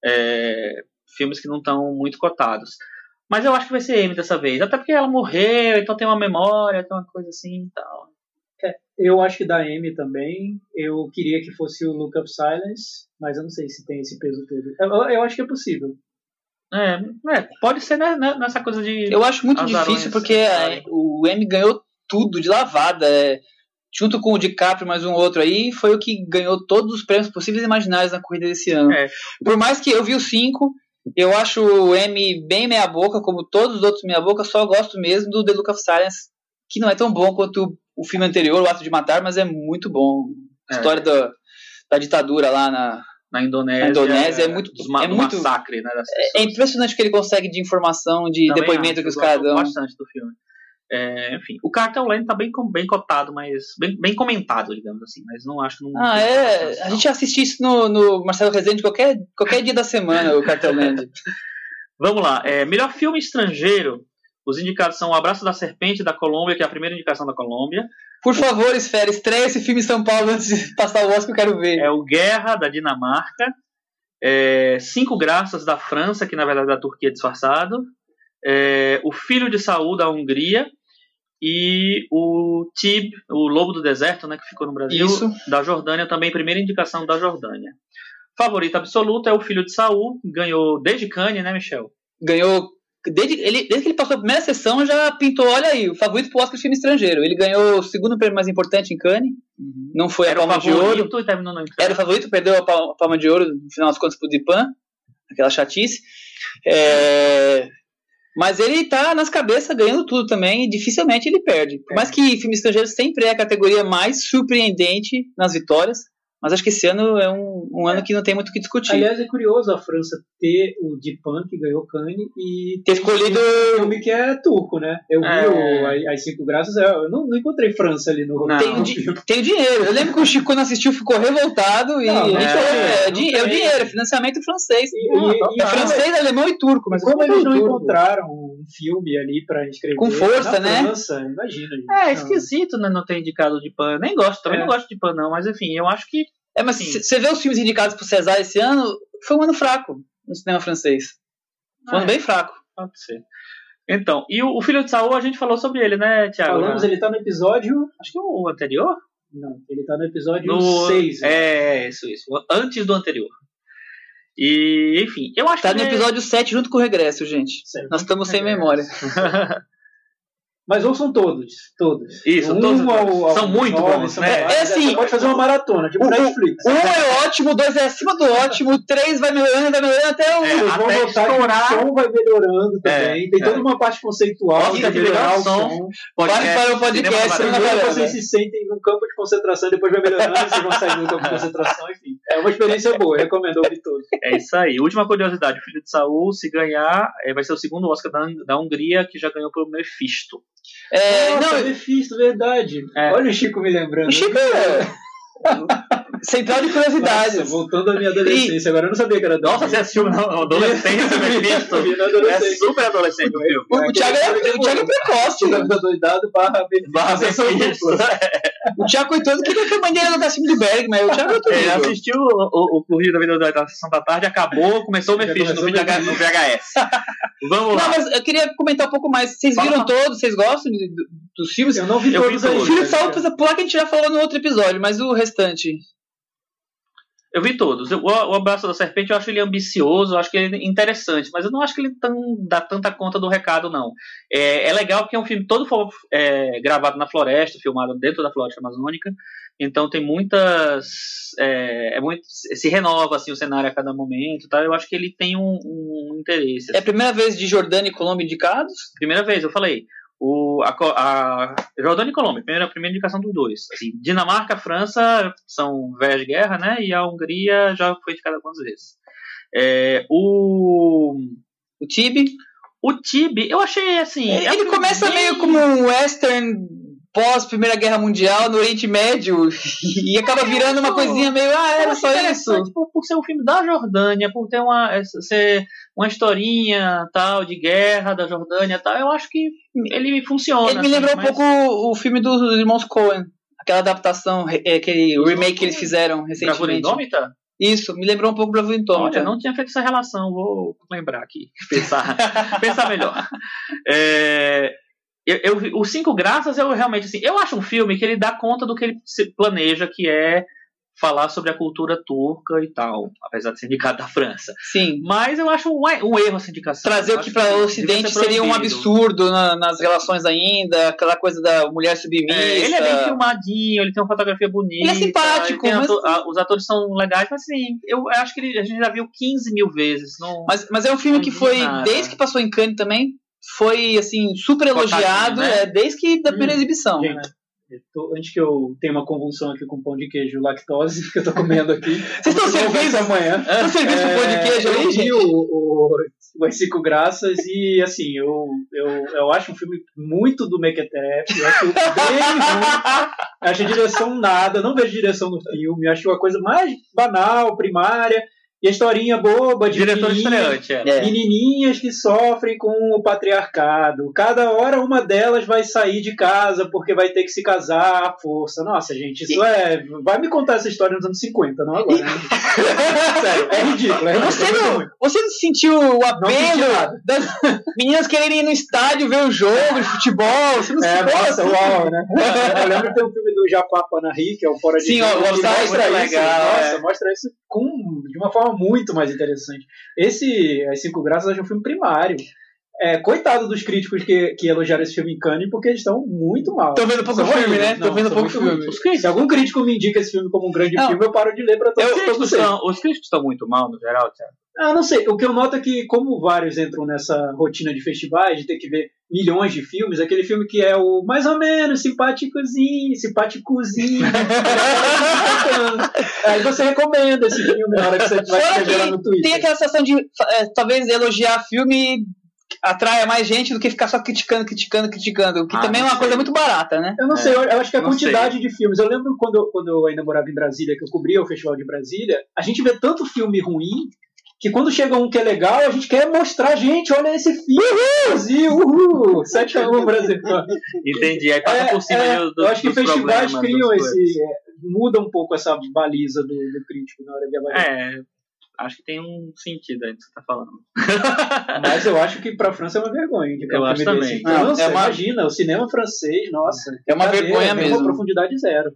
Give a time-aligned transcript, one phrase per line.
[0.05, 0.75] é,
[1.17, 2.71] filmes que não estão muito cotados.
[3.29, 4.61] Mas eu acho que vai ser Amy dessa vez.
[4.61, 8.07] Até porque ela morreu, então tem uma memória, tem uma coisa assim e tal.
[8.99, 10.59] Eu acho que da Amy também.
[10.75, 14.19] Eu queria que fosse o Look of Silence, mas eu não sei se tem esse
[14.19, 14.75] peso todo.
[14.79, 15.95] Eu, eu acho que é possível.
[16.71, 16.99] É,
[17.35, 19.11] é, pode ser né, né, nessa coisa de.
[19.11, 20.79] Eu acho muito difícil porque azarões.
[20.79, 23.07] é, o M ganhou tudo de lavada.
[23.07, 23.39] é,
[23.95, 27.31] junto com o DiCaprio mais um outro aí, foi o que ganhou todos os prêmios
[27.31, 28.91] possíveis e imaginários na corrida desse ano.
[28.91, 29.07] É.
[29.43, 30.73] Por mais que eu vi os cinco,
[31.15, 34.99] eu acho o M bem meia boca, como todos os outros meia boca, só gosto
[34.99, 36.29] mesmo do The Look of Silence,
[36.69, 39.43] que não é tão bom quanto o filme anterior, O Ato de Matar, mas é
[39.45, 40.25] muito bom.
[40.69, 40.77] A É.
[40.77, 41.31] história da,
[41.91, 43.83] da ditadura lá na, Na Indonésia.
[43.85, 45.89] Na Indonésia é muito- dos ma- é muito- massacre, né?
[46.35, 49.15] É, é impressionante o que ele consegue de informação, de Também depoimento acho, que os
[49.15, 49.55] caras dão.
[49.55, 50.31] bastante do filme.
[50.91, 55.21] É, enfim, o Cartel Lane tá bem, bem cotado, mas bem, bem comentado, digamos assim,
[55.27, 55.91] mas não acho não.
[56.01, 56.81] Ah, é.
[56.81, 60.73] A gente assiste isso no, no Marcelo Rezende qualquer, qualquer dia da semana, o Cartel
[60.73, 61.07] Land.
[61.99, 62.41] Vamos lá.
[62.45, 64.03] é, melhor filme estrangeiro.
[64.49, 67.33] Os indicados são O Abraço da Serpente da Colômbia, que é a primeira indicação da
[67.33, 67.87] Colômbia.
[68.23, 71.31] Por favor, Esfera, estreia esse filme em São Paulo antes de passar o Oscar que
[71.31, 71.77] eu quero ver.
[71.79, 73.53] É o Guerra da Dinamarca.
[74.21, 77.77] é, Cinco Graças da França, que na verdade é da Turquia disfarçado.
[78.45, 80.67] é, o Filho de Saul da Hungria.
[81.41, 85.31] E o Tib, o Lobo do Deserto, né, que ficou no Brasil, Isso.
[85.47, 87.71] da Jordânia, também primeira indicação da Jordânia.
[88.37, 91.91] Favorito absoluto é o Filho de Saul, ganhou desde Cannes, né, Michel?
[92.21, 92.67] Ganhou.
[93.07, 96.29] Desde, ele, desde que ele passou a primeira sessão, já pintou, olha aí, o favorito
[96.29, 97.23] pro Oscar de filme estrangeiro.
[97.23, 99.31] Ele ganhou o segundo prêmio mais importante em Cannes.
[99.95, 100.97] Não foi Era a Palma de Ouro.
[101.05, 101.09] e
[101.79, 104.27] Era o favorito, perdeu a Pal- a Palma de Ouro no final das contas pro
[104.27, 104.67] Dipan.
[105.31, 106.01] Aquela chatice.
[106.67, 107.67] É,
[108.35, 111.79] Mas ele tá nas cabeças ganhando tudo também e dificilmente ele perde.
[111.87, 115.99] Por mais que filme estrangeiro sempre é a categoria mais surpreendente nas vitórias,
[116.41, 118.59] mas acho que esse ano é um, um ano que não tem muito o que
[118.59, 118.93] discutir.
[118.93, 123.39] Aliás, é curioso a França ter o Dipan, que ganhou Cannes, e Ter escolhido.
[123.39, 124.97] um filme que é turco, né?
[125.09, 125.47] Eu vi É.
[126.07, 128.57] o, As- Cinco Graças, eu não, não encontrei França ali no Não.
[128.57, 129.85] Tem, di- dinheiro.
[129.85, 132.01] Eu lembro que o Chico, quando assistiu, ficou revoltado.
[132.01, 132.63] E Não, a gente não falou,
[133.13, 134.89] tem, é, é o dinheiro, é financiamento francês.
[134.93, 136.89] E, e- e É francês, alemão e turco.
[136.89, 137.67] Mas como eu eles não turco.
[137.67, 138.27] encontraram
[138.75, 140.83] filme ali pra inscrever Com força, né?
[140.83, 141.75] França, imagina.
[141.75, 141.91] gente.
[141.91, 143.97] É, esquisito, né, não ter indicado de Pan.
[143.99, 144.61] Nem gosto, também É.
[144.61, 146.25] não gosto de Pan, não, mas enfim, eu acho que
[146.57, 148.83] É, mas você vê os filmes indicados pro César esse ano,
[149.25, 151.05] foi um ano fraco no cinema francês.
[151.87, 152.13] Foi um ano é.
[152.13, 152.53] bem fraco.
[152.75, 153.21] pode ser.
[153.87, 156.59] Então, e o, o Filho de Saul, a gente falou sobre ele, né, Thiago?
[156.59, 157.73] Falamos, ele tá no episódio.
[157.99, 158.95] Acho que o anterior?
[159.33, 161.21] Não, ele tá no episódio No- 6.
[161.23, 162.25] É, isso, isso.
[162.51, 163.29] Antes do anterior.
[164.41, 165.75] E, enfim, eu acho Tá que.
[165.75, 167.61] no ele é- episódio 7 junto com o regresso, gente.
[167.65, 167.89] Certo.
[167.91, 168.43] Nós estamos sem É.
[168.43, 168.83] memória.
[170.69, 172.23] Mas ouçam todos, todos.
[172.25, 174.41] Isso, Um todos, ao- ao São muito nove, bons, são né?
[174.41, 176.63] É assim, Você pode fazer uma maratona, tipo o- Netflix.
[176.63, 180.45] Um é ótimo, dois é acima do ótimo, três vai melhorando, vai melhorando até o.
[180.45, 181.73] É, vão até estourar.
[181.73, 183.25] o som vai melhorando também.
[183.25, 183.45] É, Tem é.
[183.45, 184.93] toda uma parte conceitual que melhorar
[185.33, 185.69] legal o som.
[185.69, 185.89] som.
[186.15, 190.37] Vai para o podcast, Primeiro vocês se sentem num campo de concentração, depois vai melhorando,
[190.37, 192.11] vocês vão sair do campo de concentração, enfim.
[192.31, 194.05] É uma experiência boa, recomendo ouvir todos.
[194.23, 194.79] É isso aí.
[194.79, 198.27] Última curiosidade: o Filho de Saul, se ganhar, eh, vai ser o segundo Oscar da,
[198.45, 200.43] da Hungria, que já ganhou pelo Mephisto.
[200.91, 202.81] É, Nossa, não, Mephisto, verdade.
[202.95, 203.11] É.
[203.11, 204.09] Olha o Chico me lembrando.
[204.09, 205.09] o Chico é.
[206.21, 207.35] Central de curiosidades.
[207.35, 210.19] Nossa, voltando à minha adolescência, agora eu não sabia que era Nossa, você assistiu na
[210.19, 211.75] adolescência o Mephisto?
[212.27, 213.65] É super adolescente o filme.
[213.69, 215.49] O, o Thiago é, o Thiago é precoce.
[215.81, 216.91] Doidado barra Mephisto.
[216.91, 217.87] Barra Mephisto.
[218.77, 221.05] O Thiago Coitado queria que a mãe dele no filme do Bergman.
[221.05, 224.25] O Thiago é outro Ele assistiu o, o, Rio da Vida da Sessão da Tarde,
[224.25, 226.73] acabou, começou o Mephisto no, VH no VHS.
[227.49, 227.83] Vamos lá.
[227.83, 229.37] Não, mas eu queria comentar um pouco mais.
[229.37, 230.19] Vocês viram todos?
[230.19, 230.71] Vocês gostam
[231.37, 231.77] dos filmes?
[231.77, 232.69] Eu não vi Eu vi todos todos.
[232.69, 232.85] O ainda.
[232.85, 235.77] Filho de precisa pular que a gente já falou no outro episódio, mas o restante.
[237.33, 237.91] Eu vi todos.
[237.91, 241.29] O, o Abraço da Serpente eu acho ele ambicioso, eu acho que ele é interessante,
[241.31, 242.15] mas eu não acho que ele tão,
[242.47, 243.93] dá tanta conta do recado, não.
[244.31, 245.67] É, é legal porque é um filme todo
[246.11, 249.11] é, gravado na floresta, filmado dentro da floresta amazônica,
[249.59, 250.87] então tem muitas.
[251.37, 254.47] É, é muito, se renova assim, o cenário a cada momento.
[254.47, 254.63] Tá?
[254.63, 256.73] Eu acho que ele tem um, um interesse.
[256.73, 258.73] É a primeira vez de Jordânia e Colômbia indicados?
[258.97, 259.85] Primeira vez, eu falei.
[260.19, 263.67] O, a, a Jordânia e Colômbia, primeira, primeira indicação dos dois.
[263.73, 266.77] Assim, Dinamarca, França são velhas de guerra, né?
[266.81, 268.97] E a Hungria já foi indicada algumas vezes.
[269.55, 271.15] É, o,
[271.81, 272.25] O Tibi.
[272.81, 274.29] o Tibi, eu achei assim.
[274.29, 276.67] Ele, é ele começa bem- meio como um western
[277.13, 279.49] pós Primeira Guerra Mundial no Oriente Médio
[280.05, 282.19] e acaba virando uma coisinha meio, ah, Eu era só isso.
[282.19, 285.65] interessante Por, ser um filme da Jordânia, por ter uma, essa- ser
[285.97, 289.49] uma historinha tal de guerra da Jordânia tal, eu acho que
[289.91, 290.69] ele funciona.
[290.71, 293.23] Ele me lembrou assim, um mas- pouco o filme dos irmãos Coen.
[293.59, 296.79] aquela adaptação, é, aquele remake que eles fizeram recentemente.
[296.79, 297.31] Indômita?
[297.59, 299.17] Isso, me lembrou um pouco Bravura Indômita.
[299.17, 301.49] Olha, não tinha feito essa relação, vou lembrar aqui.
[301.69, 302.15] Pensar,
[302.61, 303.27] pensar melhor.
[303.87, 304.71] É,
[305.29, 308.31] eu, eu o Cinco Graças, eu realmente, assim, eu acho um filme que ele dá
[308.31, 310.45] conta do que ele se planeja, que é
[310.99, 314.53] falar sobre a cultura turca e tal, apesar de ser indicado da França.
[314.69, 314.99] Sim.
[315.01, 316.91] Mas eu acho um, um erro essa indicação.
[316.91, 321.15] Trazer o que para o Ocidente ser seria um absurdo na- nas relações ainda, aquela
[321.15, 322.37] coisa da mulher submissa.
[322.37, 324.83] É, ele é bem filmadinho, ele tem uma fotografia bonita.
[324.83, 328.41] Ele é simpático, ele mas- a- os atores são legais, mas assim, eu acho que
[328.41, 330.15] ele- a gente já viu 15 mil vezes.
[330.19, 330.43] Não...
[330.49, 331.83] Mas, mas é um filme que foi, nada.
[331.83, 333.13] desde que passou em Cannes também,
[333.57, 335.61] foi assim, super elogiado, né?
[335.61, 337.01] é, desde que da primeira Hum, exibição.
[337.01, 337.21] gente, né?
[337.71, 341.19] Eu tô- antes que eu tenha uma convulsão aqui com pão de queijo lactose, que
[341.19, 341.91] eu tô comendo aqui.
[342.23, 342.95] Vocês estão servindo?
[342.97, 343.39] amanhã.
[343.41, 345.11] Estão servindo com pão de queijo É, eu aí, vi gente?
[345.13, 345.95] o, o,
[346.39, 351.39] o As Cinco Graças e, assim, eu, eu, eu acho um filme muito do Mequetrefe.
[351.39, 351.79] Eu acho bem ruim.
[353.41, 354.61] Acho a direção nada.
[354.61, 355.87] Não vejo direção no filme.
[355.87, 358.21] Acho uma coisa mais banal, primária.
[358.61, 360.97] E a historinha boba de Diretor menininhas- estreante, é.
[360.97, 361.01] É.
[361.05, 364.11] Menininhas que sofrem com o patriarcado.
[364.13, 368.13] Cada hora uma delas vai sair de casa porque vai ter que se casar à
[368.21, 368.61] força.
[368.63, 369.81] Nossa, gente, isso é.
[370.03, 371.99] Vai me contar essa história nos anos 50, não agora.
[372.03, 372.11] Né?
[373.21, 374.09] Sério, é ridículo.
[374.09, 374.31] É ridículo.
[374.31, 377.25] Você é não, você não sentiu o apelo das
[377.77, 380.53] meninas quererem ir no estádio ver o jogo de futebol?
[380.57, 382.05] Você não É, sentiu nossa, uau, né?
[382.61, 384.97] Eu lembro que tem um filme do Japá Panahi, que é o Fora de Sim,
[384.97, 385.73] Jogo, é mostra muito isso.
[385.93, 386.79] legal, nossa, é.
[386.79, 389.65] mostra isso com, de uma forma muito mais interessante.
[389.97, 392.15] Esse As Cinco Graças acho um filme primário.
[392.81, 396.55] É, coitado dos críticos que, que elogiaram esse filme em Cannes, porque eles estão muito
[396.55, 396.73] mal.
[396.75, 397.61] Tô vendo pouco São filme, horríveis.
[397.61, 397.75] né?
[397.77, 398.51] Não, vendo pouco filme.
[398.51, 400.87] críticos, Se algum crítico me indica esse filme como um grande Não.
[400.87, 403.69] filme, eu paro de ler pra todos os, críticos estão, os críticos estão muito mal,
[403.69, 404.31] no geral, Thiago.
[404.57, 405.07] Ah, não sei.
[405.07, 408.57] O que eu noto é que, como vários entram nessa rotina de festivais, de ter
[408.57, 414.05] que ver milhões de filmes, aquele filme que é o mais ou menos simpáticozinho, simpáticozinho.
[416.25, 419.23] Aí você recomenda esse filme na hora que você vai escrever lá no Twitter.
[419.23, 422.03] tem aquela sensação de é, talvez elogiar filme
[422.63, 425.41] atraia mais gente do que ficar só criticando, criticando, criticando.
[425.41, 426.15] O que Ah, também é uma coisa sei.
[426.15, 426.95] muito barata, né?
[426.99, 428.79] Eu não sei, eu, eu acho que a Não quantidade de filmes.
[428.79, 431.55] Eu lembro quando, eu- quando eu ainda morava em Brasília, que eu cobria o Festival
[431.55, 433.89] de Brasília, a gente vê tanto filme ruim
[434.41, 437.79] que quando chega um que é legal, a gente quer mostrar, gente, olha esse filme,
[438.07, 440.17] Brasil, uhul, 7 a 1 Brasil.
[440.85, 441.31] Entendi.
[441.31, 444.21] Aí passa É, por cima é, do, do, eu acho que festivais criam esse.
[444.21, 444.25] é,
[444.63, 447.69] muda um pouco essa baliza do, do crítico na hora de avaliar.
[447.69, 448.01] É,
[448.59, 450.51] acho que tem um sentido aí do que você tá falando.
[451.65, 453.37] Mas eu acho que pra França é uma vergonha.
[453.37, 454.01] De Eu acho também.
[454.09, 454.23] Desse.
[454.23, 456.71] Não, Nossa, é uma- imagina, o cinema francês, nossa.
[456.87, 457.77] É uma vergonha mesmo.
[457.77, 458.71] Uma profundidade zero.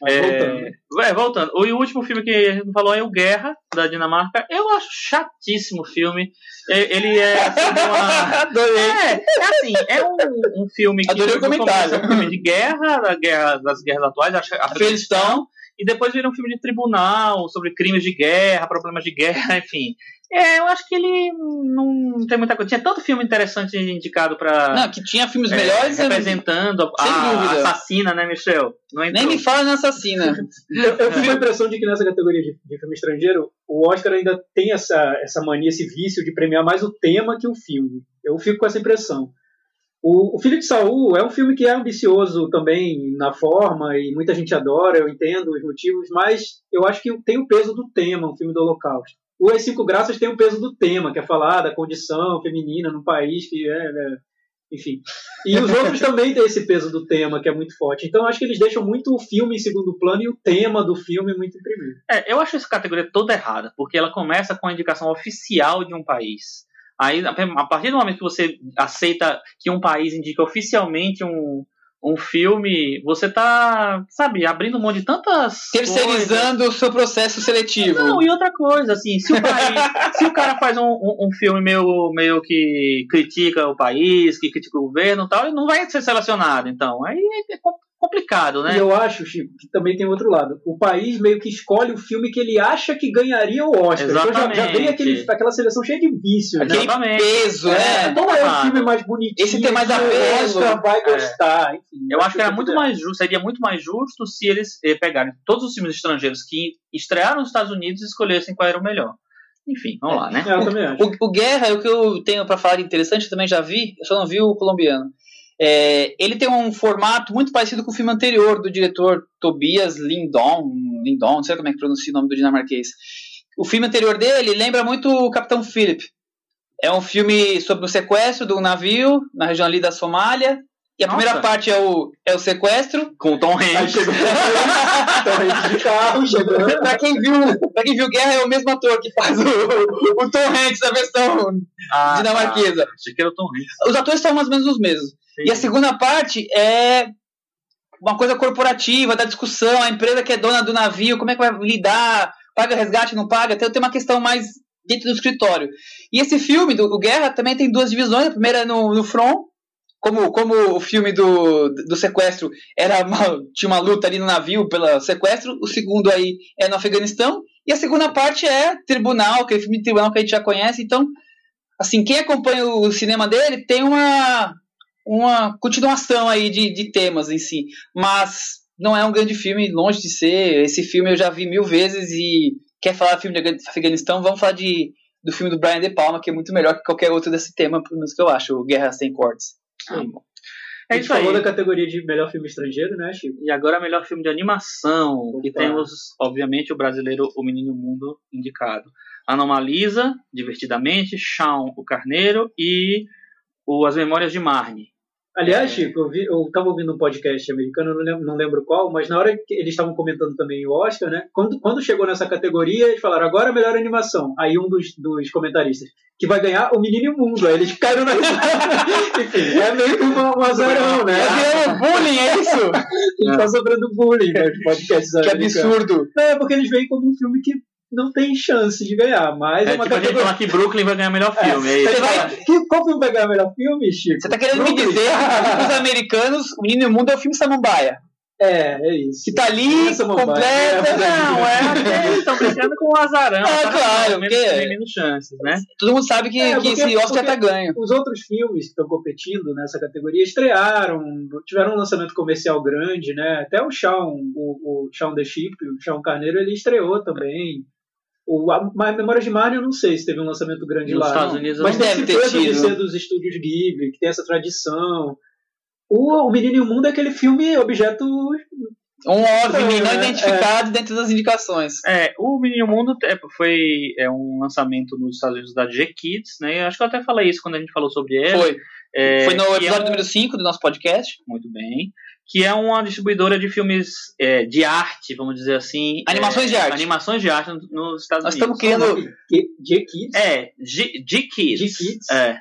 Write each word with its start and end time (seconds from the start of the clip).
Mas 0.00 0.14
voltando. 0.14 0.58
É, 0.66 1.08
é, 1.08 1.14
voltando. 1.14 1.50
O 1.54 1.78
último 1.78 2.02
filme 2.02 2.22
que 2.22 2.30
a 2.30 2.52
gente 2.52 2.70
falou 2.72 2.94
é 2.94 3.02
o 3.02 3.10
Guerra, 3.10 3.54
da 3.74 3.86
Dinamarca. 3.86 4.46
Eu 4.50 4.68
acho 4.76 4.88
chatíssimo 4.90 5.80
o 5.82 5.86
filme. 5.86 6.32
É, 6.70 6.96
Ele 6.96 7.18
é 7.18 7.46
assim, 7.46 7.60
uma... 7.88 8.42
Adorei. 8.42 8.76
É, 8.78 9.12
é 9.12 9.44
assim, 9.44 9.72
é 9.88 10.04
um, 10.04 10.16
um 10.64 10.66
filme 10.74 11.02
que 11.02 11.10
Adorei 11.12 11.36
o 11.36 11.40
comentário. 11.40 11.94
é 11.94 11.98
um 11.98 12.08
filme 12.08 12.28
de 12.28 12.42
guerra, 12.42 12.98
da 13.00 13.14
guerra 13.16 13.56
das 13.56 13.80
guerras 13.82 14.08
atuais, 14.08 14.34
acho 14.34 14.50
que 14.50 14.56
Afeganistão. 14.56 15.46
E 15.78 15.84
depois 15.84 16.12
vira 16.12 16.28
um 16.28 16.34
filme 16.34 16.54
de 16.54 16.60
tribunal 16.60 17.48
sobre 17.48 17.74
crimes 17.74 18.02
de 18.02 18.14
guerra, 18.14 18.66
problemas 18.66 19.04
de 19.04 19.10
guerra, 19.12 19.58
enfim. 19.58 19.94
É, 20.32 20.58
eu 20.58 20.66
acho 20.66 20.82
que 20.88 20.94
ele 20.96 21.32
não 21.72 22.26
tem 22.26 22.36
muita 22.36 22.56
coisa. 22.56 22.68
Tinha 22.68 22.82
tanto 22.82 23.00
filme 23.00 23.22
interessante 23.22 23.76
indicado 23.78 24.36
pra 24.36 24.74
Não, 24.74 24.90
que 24.90 25.00
tinha 25.04 25.28
filmes 25.28 25.52
é, 25.52 25.56
melhores. 25.56 25.98
eu- 26.00 26.08
representando 26.08 26.90
a, 26.98 27.04
a 27.04 27.52
assassina, 27.52 28.12
né, 28.12 28.26
Michel? 28.26 28.74
Nem 29.12 29.24
me 29.26 29.38
fala 29.38 29.62
na 29.62 29.74
assassina. 29.74 30.34
Eu, 30.68 30.96
eu 30.96 31.12
fico 31.12 31.24
com 31.26 31.30
a 31.30 31.34
impressão 31.34 31.68
de 31.68 31.78
que 31.78 31.86
nessa 31.86 32.04
categoria 32.04 32.42
de, 32.42 32.58
de 32.64 32.78
filme 32.78 32.94
estrangeiro, 32.94 33.50
o 33.68 33.88
Oscar 33.88 34.12
ainda 34.14 34.36
tem 34.52 34.72
essa, 34.72 35.16
essa 35.22 35.40
mania, 35.42 35.68
esse 35.68 35.86
vício 35.86 36.24
de 36.24 36.32
premiar 36.34 36.64
mais 36.64 36.82
o 36.82 36.92
tema 36.92 37.38
que 37.38 37.46
o 37.46 37.54
filme. 37.54 38.02
Eu 38.24 38.36
fico 38.36 38.58
com 38.58 38.66
essa 38.66 38.78
impressão. 38.80 39.30
O, 40.08 40.36
o 40.36 40.40
Filho 40.40 40.56
de 40.56 40.64
Saul 40.64 41.16
é 41.16 41.26
um 41.26 41.30
filme 41.30 41.56
que 41.56 41.66
é 41.66 41.72
ambicioso 41.72 42.48
também 42.48 43.12
na 43.16 43.32
forma 43.32 43.98
e 43.98 44.12
muita 44.14 44.36
gente 44.36 44.54
adora, 44.54 44.98
eu 44.98 45.08
entendo 45.08 45.50
os 45.50 45.62
motivos, 45.64 46.06
mas 46.12 46.62
eu 46.72 46.86
acho 46.86 47.02
que 47.02 47.10
tem 47.24 47.38
o 47.38 47.46
peso 47.48 47.74
do 47.74 47.90
tema, 47.92 48.30
um 48.30 48.36
filme 48.36 48.54
do 48.54 48.60
Holocausto. 48.60 49.18
O 49.36 49.50
As 49.50 49.62
Cinco 49.62 49.84
Graças 49.84 50.16
tem 50.16 50.28
o 50.28 50.36
peso 50.36 50.60
do 50.60 50.76
tema, 50.76 51.12
que 51.12 51.18
é 51.18 51.26
falar 51.26 51.62
da 51.62 51.74
condição 51.74 52.40
feminina 52.40 52.92
num 52.92 53.02
país 53.02 53.48
que 53.48 53.68
é, 53.68 53.92
né, 53.92 54.16
enfim. 54.70 55.00
E 55.44 55.58
os 55.58 55.68
outros 55.72 55.98
também 55.98 56.32
têm 56.32 56.44
esse 56.44 56.68
peso 56.68 56.92
do 56.92 57.04
tema, 57.04 57.42
que 57.42 57.48
é 57.48 57.52
muito 57.52 57.76
forte. 57.76 58.06
Então 58.06 58.28
acho 58.28 58.38
que 58.38 58.44
eles 58.44 58.60
deixam 58.60 58.86
muito 58.86 59.12
o 59.12 59.18
filme 59.18 59.56
em 59.56 59.58
segundo 59.58 59.98
plano 59.98 60.22
e 60.22 60.28
o 60.28 60.38
tema 60.40 60.84
do 60.84 60.94
filme 60.94 61.36
muito 61.36 61.58
em 61.58 61.62
primeiro. 61.62 61.96
É, 62.08 62.32
eu 62.32 62.40
acho 62.40 62.54
essa 62.54 62.68
categoria 62.68 63.10
toda 63.12 63.34
errada, 63.34 63.72
porque 63.76 63.98
ela 63.98 64.12
começa 64.12 64.56
com 64.56 64.68
a 64.68 64.72
indicação 64.72 65.10
oficial 65.10 65.84
de 65.84 65.92
um 65.92 66.04
país. 66.04 66.64
Aí, 66.98 67.24
a 67.26 67.66
partir 67.66 67.90
do 67.90 67.98
momento 67.98 68.18
que 68.18 68.24
você 68.24 68.58
aceita 68.76 69.40
que 69.60 69.70
um 69.70 69.80
país 69.80 70.14
indica 70.14 70.42
oficialmente 70.42 71.22
um, 71.22 71.64
um 72.02 72.16
filme, 72.16 73.02
você 73.04 73.28
tá, 73.28 74.04
sabe, 74.08 74.46
abrindo 74.46 74.80
mão 74.80 74.92
de 74.92 75.04
tantas. 75.04 75.70
coisas. 75.70 75.94
Terceirizando 75.94 76.64
o 76.64 76.72
seu 76.72 76.90
processo 76.90 77.40
seletivo. 77.40 77.98
Não, 77.98 78.22
e 78.22 78.30
outra 78.30 78.50
coisa, 78.52 78.92
assim, 78.92 79.18
se 79.18 79.32
o, 79.32 79.42
país, 79.42 79.80
se 80.16 80.24
o 80.24 80.32
cara 80.32 80.56
faz 80.58 80.78
um, 80.78 80.84
um, 80.84 81.26
um 81.26 81.32
filme 81.38 81.60
meio, 81.60 82.10
meio 82.14 82.40
que 82.40 83.06
critica 83.10 83.66
o 83.66 83.76
país, 83.76 84.38
que 84.38 84.50
critica 84.50 84.78
o 84.78 84.86
governo 84.86 85.24
e 85.24 85.28
tal, 85.28 85.44
ele 85.44 85.54
não 85.54 85.66
vai 85.66 85.88
ser 85.90 86.00
selecionado, 86.00 86.68
então. 86.68 87.04
Aí 87.04 87.18
é 87.50 87.58
complicado, 88.06 88.62
né? 88.62 88.74
E 88.74 88.78
eu 88.78 88.94
acho, 88.94 89.24
Chico, 89.26 89.52
que 89.58 89.68
também 89.70 89.96
tem 89.96 90.06
outro 90.06 90.28
lado. 90.30 90.60
O 90.64 90.78
país 90.78 91.20
meio 91.20 91.38
que 91.38 91.48
escolhe 91.48 91.92
o 91.92 91.96
filme 91.98 92.30
que 92.30 92.40
ele 92.40 92.58
acha 92.58 92.94
que 92.94 93.10
ganharia 93.10 93.64
o 93.64 93.70
Oscar. 93.70 94.08
Então 94.10 94.14
já, 94.14 94.32
já 94.32 94.52
Exatamente. 94.52 94.76
vem 94.76 94.88
aquele, 94.88 95.24
aquela 95.28 95.50
seleção 95.50 95.82
cheia 95.82 95.98
de 95.98 96.10
vícios. 96.20 96.60
né? 96.60 96.64
Aquele 96.66 96.80
Exatamente. 96.84 97.22
peso, 97.24 97.68
É, 97.70 98.08
né? 98.08 98.14
não 98.14 98.30
é 98.30 98.44
o 98.44 98.62
filme 98.62 98.82
mais 98.82 99.02
bonitinho. 99.06 99.46
Esse 99.46 99.60
tem 99.60 99.72
mais 99.72 99.86
que 99.88 99.92
o 99.92 99.96
apelo. 99.96 100.44
Oscar 100.44 100.82
vai 100.82 100.98
É. 101.00 101.04
gostar. 101.12 101.74
Enfim, 101.74 102.06
Eu 102.10 102.20
acho 102.20 102.34
que 102.36 102.40
era 102.42 102.50
muito 102.52 102.66
tudo 102.68 102.76
mais 102.76 102.98
justo, 102.98 103.14
seria 103.16 103.38
muito 103.40 103.58
mais 103.60 103.82
justo 103.82 104.26
se 104.26 104.46
eles 104.48 104.78
eh, 104.84 104.94
pegarem 104.94 105.32
todos 105.44 105.64
os 105.64 105.74
filmes 105.74 105.96
estrangeiros 105.96 106.42
que 106.42 106.72
estrearam 106.92 107.38
nos 107.40 107.48
Estados 107.48 107.70
Unidos 107.72 108.02
e 108.02 108.04
escolhessem 108.06 108.54
qual 108.54 108.68
era 108.68 108.78
o 108.78 108.82
melhor. 108.82 109.14
Enfim, 109.68 109.98
vamos 110.00 110.16
lá, 110.18 110.30
né? 110.30 110.44
É, 110.46 110.52
eu 110.54 110.64
também 110.64 110.84
acho. 110.86 111.02
O, 111.02 111.12
o 111.26 111.30
Guerra, 111.32 111.72
o 111.74 111.80
que 111.80 111.88
eu 111.88 112.22
tenho 112.22 112.46
pra 112.46 112.56
falar 112.56 112.76
de 112.76 112.82
interessante, 112.84 113.24
eu 113.24 113.30
também 113.30 113.48
já 113.48 113.60
vi, 113.60 113.94
eu 113.98 114.04
só 114.06 114.14
não 114.18 114.26
vi 114.26 114.40
o 114.40 114.54
colombiano. 114.54 115.06
É, 115.60 116.14
ele 116.22 116.36
tem 116.36 116.48
um 116.48 116.72
formato 116.72 117.32
muito 117.32 117.50
parecido 117.50 117.82
com 117.82 117.90
o 117.90 117.94
filme 117.94 118.12
anterior 118.12 118.60
do 118.60 118.70
diretor 118.70 119.26
Tobias 119.40 119.96
Lindon, 119.96 120.70
Lindon, 121.02 121.36
não 121.36 121.42
sei 121.42 121.56
como 121.56 121.68
é 121.68 121.72
que 121.72 121.78
pronuncia 121.78 122.10
o 122.10 122.14
nome 122.14 122.28
do 122.28 122.36
dinamarquês. 122.36 122.88
O 123.58 123.64
filme 123.64 123.86
anterior 123.86 124.18
dele 124.18 124.54
lembra 124.54 124.84
muito 124.84 125.08
o 125.08 125.30
Capitão 125.30 125.64
Philip. 125.64 126.04
É 126.82 126.92
um 126.92 127.00
filme 127.00 127.58
sobre 127.62 127.86
o 127.86 127.88
sequestro 127.88 128.46
de 128.46 128.52
um 128.52 128.60
navio 128.60 129.22
na 129.34 129.46
região 129.46 129.66
ali 129.66 129.80
da 129.80 129.90
Somália. 129.90 130.60
E 130.98 131.04
a 131.04 131.08
Nossa. 131.08 131.18
primeira 131.18 131.40
parte 131.42 131.70
é 131.70 131.78
o, 131.78 132.10
é 132.24 132.34
o 132.34 132.38
sequestro. 132.38 133.14
Com 133.18 133.34
o 133.34 133.38
Tom 133.38 133.52
Hanks. 133.54 133.92
chegou 133.92 134.14
torrente 135.24 135.68
de 135.76 135.84
carro, 135.84 136.26
chegando. 136.26 136.80
pra, 136.80 136.96
quem 136.98 137.14
viu, 137.20 137.32
pra 137.74 137.82
quem 137.82 137.94
viu 137.94 138.08
Guerra, 138.08 138.34
é 138.34 138.44
o 138.44 138.48
mesmo 138.48 138.70
ator 138.70 138.98
que 139.00 139.12
faz 139.12 139.38
o, 139.38 139.42
o 139.42 140.30
Tom 140.30 140.38
Hanks 140.48 140.80
na 140.80 140.90
versão 140.90 141.50
Ah, 141.92 142.14
dinamarquesa. 142.16 142.86
tá. 142.86 142.92
Achei 142.94 143.14
que 143.14 143.20
era 143.20 143.30
o 143.30 143.34
Tom 143.34 143.44
Hanks. 143.44 143.90
Os 143.90 143.96
atores 143.96 144.20
são 144.20 144.32
mais 144.34 144.48
ou 144.48 144.52
menos 144.54 144.66
os 144.66 144.78
mesmos. 144.78 145.10
E 145.44 145.50
a 145.50 145.56
segunda 145.56 145.92
parte 145.98 146.46
é 146.56 147.08
uma 148.00 148.16
coisa 148.16 148.34
corporativa, 148.36 149.14
da 149.16 149.24
discussão, 149.24 149.82
a 149.82 149.90
empresa 149.90 150.22
que 150.22 150.32
é 150.32 150.36
dona 150.36 150.62
do 150.62 150.72
navio, 150.72 151.18
como 151.18 151.30
é 151.30 151.34
que 151.34 151.40
vai 151.42 151.50
lidar, 151.60 152.32
paga 152.54 152.74
resgate, 152.76 153.14
não 153.14 153.26
paga, 153.28 153.54
então 153.54 153.70
tem 153.70 153.80
uma 153.82 153.90
questão 153.90 154.20
mais 154.20 154.46
dentro 154.84 155.08
do 155.10 155.14
escritório. 155.14 155.68
E 156.12 156.20
esse 156.20 156.38
filme, 156.38 156.74
do 156.74 156.84
o 156.84 156.98
Guerra, 156.98 157.30
também 157.30 157.56
tem 157.56 157.70
duas 157.70 157.90
divisões, 157.90 158.28
a 158.28 158.30
primeira 158.30 158.58
é 158.60 158.64
no, 158.64 158.94
no 158.94 159.02
front, 159.04 159.36
como, 160.06 160.30
como 160.30 160.76
o 160.76 160.80
filme 160.80 161.12
do, 161.12 161.68
do 161.68 161.96
sequestro 161.96 162.48
era 162.78 163.04
uma- 163.04 163.40
tinha 163.52 163.68
uma 163.68 163.80
luta 163.80 164.06
ali 164.06 164.18
no 164.18 164.26
navio 164.26 164.68
pelo 164.68 165.00
sequestro, 165.00 165.58
o 165.60 165.66
segundo 165.66 166.10
aí 166.10 166.36
é 166.60 166.68
no 166.68 166.76
Afeganistão, 166.76 167.42
e 167.66 167.72
a 167.72 167.76
segunda 167.76 168.08
parte 168.12 168.46
é 168.46 168.76
tribunal, 168.86 169.42
aquele 169.42 169.60
filme 169.60 169.78
de 169.78 169.82
tribunal 169.82 170.12
que 170.12 170.18
a 170.18 170.20
gente 170.20 170.30
já 170.30 170.40
conhece, 170.40 170.80
então, 170.82 171.06
assim, 171.80 172.04
quem 172.04 172.20
acompanha 172.20 172.64
o 172.64 172.92
cinema 172.92 173.26
dele 173.26 173.66
tem 173.66 173.82
uma 173.82 174.54
uma 175.08 175.56
continuação 175.60 176.28
aí 176.28 176.50
de, 176.50 176.72
de 176.72 176.90
temas 176.90 177.30
em 177.30 177.38
si. 177.38 177.66
Mas 177.94 178.56
não 178.76 178.96
é 178.96 179.04
um 179.04 179.12
grande 179.12 179.34
filme, 179.34 179.70
longe 179.70 180.00
de 180.00 180.10
ser. 180.10 180.64
Esse 180.64 180.82
filme 180.82 181.12
eu 181.12 181.16
já 181.16 181.30
vi 181.30 181.48
mil 181.48 181.62
vezes 181.62 182.10
e 182.10 182.54
quer 182.82 182.92
falar 182.92 183.18
filme 183.18 183.40
de 183.40 183.56
Afeganistão, 183.68 184.20
vamos 184.20 184.40
falar 184.40 184.52
de, 184.52 184.92
do 185.22 185.32
filme 185.32 185.50
do 185.50 185.60
Brian 185.60 185.80
De 185.80 185.90
Palma, 185.90 186.20
que 186.20 186.28
é 186.28 186.32
muito 186.32 186.52
melhor 186.52 186.74
que 186.74 186.82
qualquer 186.82 187.12
outro 187.12 187.30
desse 187.30 187.54
tema, 187.54 187.80
pelo 187.82 187.98
menos 188.00 188.14
que 188.14 188.20
eu 188.22 188.28
acho, 188.28 188.64
Guerra 188.64 188.90
Sem 188.90 189.12
Cortes. 189.12 189.55
Bom. 189.94 190.22
A 190.90 190.94
É 190.94 190.96
gente 190.96 191.04
isso 191.04 191.12
aí. 191.14 191.20
falou 191.24 191.32
da 191.32 191.42
categoria 191.42 191.86
de 191.86 192.04
melhor 192.04 192.30
filme 192.30 192.46
estrangeiro, 192.46 192.96
né, 192.96 193.12
Chico? 193.12 193.38
E 193.42 193.50
agora 193.50 193.80
melhor 193.80 194.04
filme 194.04 194.22
de 194.22 194.28
animação, 194.28 195.40
que 195.42 195.50
Opa. 195.50 195.60
temos, 195.60 195.90
obviamente, 196.20 196.72
o 196.72 196.76
brasileiro 196.76 197.28
O 197.36 197.44
Menino 197.44 197.74
Mundo 197.74 198.18
indicado. 198.32 198.88
Anomalisa, 199.26 200.14
Divertidamente, 200.32 201.16
Shaun, 201.18 201.72
o 201.76 201.84
Carneiro 201.84 202.50
e 202.56 203.04
o 203.66 203.84
As 203.84 203.96
Memórias 203.96 204.30
de 204.30 204.38
Marnie. 204.38 204.88
Aliás, 205.36 205.70
É. 205.70 205.74
Chico, 205.74 206.00
eu, 206.00 206.08
vi, 206.08 206.24
eu 206.24 206.48
tava 206.50 206.70
ouvindo 206.70 206.94
um 206.94 206.96
podcast 206.96 207.52
americano, 207.52 207.92
não 207.94 208.00
lembro, 208.00 208.24
não 208.24 208.36
lembro 208.36 208.64
qual, 208.64 208.90
mas 208.90 209.08
na 209.08 209.18
hora 209.18 209.36
que 209.36 209.54
eles 209.54 209.70
estavam 209.70 209.94
comentando 209.94 210.34
também 210.34 210.66
o 210.66 210.72
Oscar, 210.72 211.10
né? 211.10 211.24
Quando, 211.32 211.60
quando 211.60 211.82
chegou 211.82 212.06
nessa 212.06 212.26
categoria, 212.26 212.86
eles 212.86 213.00
falaram, 213.00 213.26
agora 213.26 213.50
a 213.50 213.52
melhor 213.52 213.76
animação. 213.76 214.32
Aí 214.38 214.58
um 214.58 214.66
dos, 214.66 214.94
dos 214.96 215.30
comentaristas, 215.30 215.90
que 216.18 216.26
vai 216.26 216.40
ganhar 216.40 216.70
o 216.74 216.80
Menino 216.80 217.04
e 217.04 217.14
o 217.14 217.18
Mundo. 217.18 217.46
Aí 217.46 217.54
eles 217.54 217.72
caíram 217.78 218.06
na 218.06 218.12
Enfim, 219.20 219.58
é 219.58 219.74
meio 219.74 219.98
que 219.98 220.04
um, 220.04 220.14
um 220.14 220.42
azarão, 220.42 221.04
né? 221.04 221.18
É 221.20 221.68
bullying, 221.68 222.18
é 222.18 222.40
isso? 222.40 222.70
Ele 223.18 223.36
tá 223.36 223.46
sofrendo 223.46 223.90
bullying 223.94 224.32
nos 224.32 224.62
podcasts 224.64 225.12
que 225.20 225.30
absurdo. 225.30 226.08
É 226.18 226.36
porque 226.36 226.54
eles 226.54 226.70
veem 226.70 226.88
como 226.88 227.10
um 227.10 227.14
filme 227.14 227.40
que 227.42 227.52
não 227.92 228.12
tem 228.12 228.34
chance 228.34 228.84
de 228.84 228.96
ganhar, 228.96 229.36
mas 229.36 229.66
é, 229.68 229.72
É, 229.72 229.74
uma 229.74 229.84
tipo 229.84 229.94
a 229.94 229.98
gente 229.98 230.06
categoria... 230.08 230.20
falar 230.26 230.38
que 230.38 230.46
Brooklyn 230.46 230.84
vai 230.84 230.96
ganhar 230.96 231.10
melhor 231.10 231.34
filme. 231.36 231.68
É, 231.70 231.84
Você 231.92 232.00
vai- 232.00 232.36
que- 232.36 232.66
Qual 232.68 232.84
filme 232.84 233.00
vai 233.00 233.12
ganhar 233.12 233.26
o 233.26 233.30
melhor 233.30 233.52
filme, 233.54 233.92
Chico? 233.92 234.20
Você 234.20 234.28
tá 234.28 234.38
querendo 234.38 234.58
me 234.62 234.72
Brooklyn? 234.72 234.88
dizer 234.88 235.10
que 235.58 235.64
os 235.72 235.78
americanos, 235.78 236.46
o 236.58 236.62
Menino 236.62 236.82
e 236.82 236.86
o 236.86 236.92
Mundo 236.92 237.10
é 237.10 237.14
o 237.14 237.18
filme 237.18 237.34
Samambaia? 237.36 237.98
É, 238.38 238.74
é 238.86 238.94
isso. 239.08 239.22
Que 239.24 239.32
tá 239.32 239.46
ali, 239.46 239.88
Essa 239.88 240.04
completa. 240.04 240.82
né? 240.82 240.82
Não, 240.98 241.38
é 241.46 241.56
eles 242.08 242.18
estão 242.18 242.36
brincando 242.36 242.74
com 242.76 242.88
o 242.92 242.98
azarão. 242.98 243.40
Ah, 243.42 243.62
tá? 243.62 243.70
claro, 243.72 244.20
menos, 244.20 244.36
porque- 244.36 244.50
tem 244.50 244.68
menos 244.68 244.90
chances, 244.90 245.38
né? 245.40 245.58
Todo 245.78 245.92
mundo 245.94 246.06
sabe 246.06 246.28
que, 246.28 246.38
É, 246.38 246.48
que 246.58 246.68
porque- 246.68 246.82
esse 246.82 246.96
Oscar 246.98 247.24
tá 247.24 247.34
ganho. 247.34 247.72
Os 247.74 247.90
outros 247.90 248.20
filmes 248.26 248.64
que 248.66 248.70
estão 248.72 248.86
competindo 248.86 249.54
nessa 249.54 249.80
categoria 249.80 250.22
estrearam, 250.22 251.02
tiveram 251.46 251.72
um 251.72 251.76
lançamento 251.78 252.12
comercial 252.12 252.62
grande, 252.62 253.14
né? 253.14 253.38
Até 253.46 253.62
o 253.64 253.70
Shaun, 253.70 254.20
o, 254.34 254.84
o 254.86 254.88
Shaun 254.92 255.14
the 255.14 255.24
Sheep, 255.24 255.54
o 255.74 255.82
Shaun 255.82 256.02
Carneiro, 256.02 256.38
ele 256.38 256.52
estreou 256.52 257.02
também. 257.02 257.64
O 258.26 258.50
a, 258.50 258.70
mas 258.74 258.96
Memórias 258.96 259.24
de 259.24 259.30
Mario, 259.30 259.58
eu 259.58 259.62
não 259.62 259.70
sei 259.72 259.96
se 259.96 260.04
teve 260.04 260.20
um 260.20 260.24
lançamento 260.24 260.66
grande 260.66 260.92
Nos 260.92 261.00
lá. 261.00 261.06
Estados 261.08 261.32
não. 261.34 261.40
Unidos, 261.40 261.60
mas 261.60 261.78
não 261.78 261.86
tem 261.86 262.04
deve 262.04 262.12
esse 262.22 262.32
ter 262.32 262.44
tido. 262.44 262.54
ser 262.58 262.74
dos 262.74 262.94
estúdios 262.94 263.34
Ghibli, 263.36 263.92
que 263.92 263.98
tem 264.00 264.08
essa 264.08 264.24
tradição. 264.24 265.16
O, 265.88 266.26
o 266.28 266.30
Menino 266.32 266.56
e 266.56 266.60
o 266.60 266.64
Mundo 266.66 266.86
é 266.86 266.90
aquele 266.90 267.10
filme 267.12 267.56
objeto. 267.56 268.04
Um 269.06 269.22
OVNI 269.22 269.80
não 269.80 269.90
É, 269.90 269.94
identificado 269.94 270.72
dentro 270.72 270.96
das 270.96 271.10
indicações. 271.10 271.74
É, 271.86 272.12
o 272.18 272.40
Menino 272.40 272.66
Mundo 272.66 272.96
é, 273.04 273.16
foi 273.36 273.56
é 273.98 274.10
um 274.10 274.38
lançamento 274.40 274.98
nos 274.98 275.16
Estados 275.16 275.36
Unidos 275.36 275.54
da 275.54 275.68
G-Kids, 275.68 276.38
né? 276.40 276.62
Eu 276.62 276.66
acho 276.66 276.76
que 276.78 276.82
eu 276.82 276.88
até 276.88 277.02
falei 277.04 277.28
isso 277.28 277.40
quando 277.42 277.54
a 277.56 277.60
gente 277.60 277.70
falou 277.72 277.90
sobre 277.90 278.16
ele. 278.16 278.36
Foi. 278.38 278.56
É, 278.94 279.24
Foi 279.26 279.34
no 279.34 279.44
é 279.44 279.56
episódio 279.58 279.82
um- 279.82 279.84
número 279.84 280.02
5 280.02 280.36
do 280.38 280.42
nosso 280.42 280.58
podcast. 280.58 281.22
Muito 281.28 281.48
bem. 281.52 281.92
Que 282.28 282.42
é 282.44 282.52
uma 282.52 282.82
distribuidora 282.82 283.38
de 283.38 283.48
filmes 283.48 283.88
é, 284.20 284.44
de 284.44 284.64
arte, 284.64 285.14
vamos 285.14 285.36
dizer 285.36 285.54
assim. 285.56 286.02
Animações 286.08 286.46
é, 286.46 286.48
de 286.48 286.56
arte. 286.56 286.72
Animações 286.72 287.22
de 287.22 287.30
arte 287.30 287.50
nos 287.70 288.02
Estados 288.02 288.24
Nós 288.24 288.34
Unidos. 288.34 288.56
estamos 288.58 288.58
criando, 288.58 288.96
G-Kids. 289.64 290.14
É, 290.14 290.50
G-Kids. 290.58 291.60
G-Kids. 291.60 292.10
É. 292.10 292.36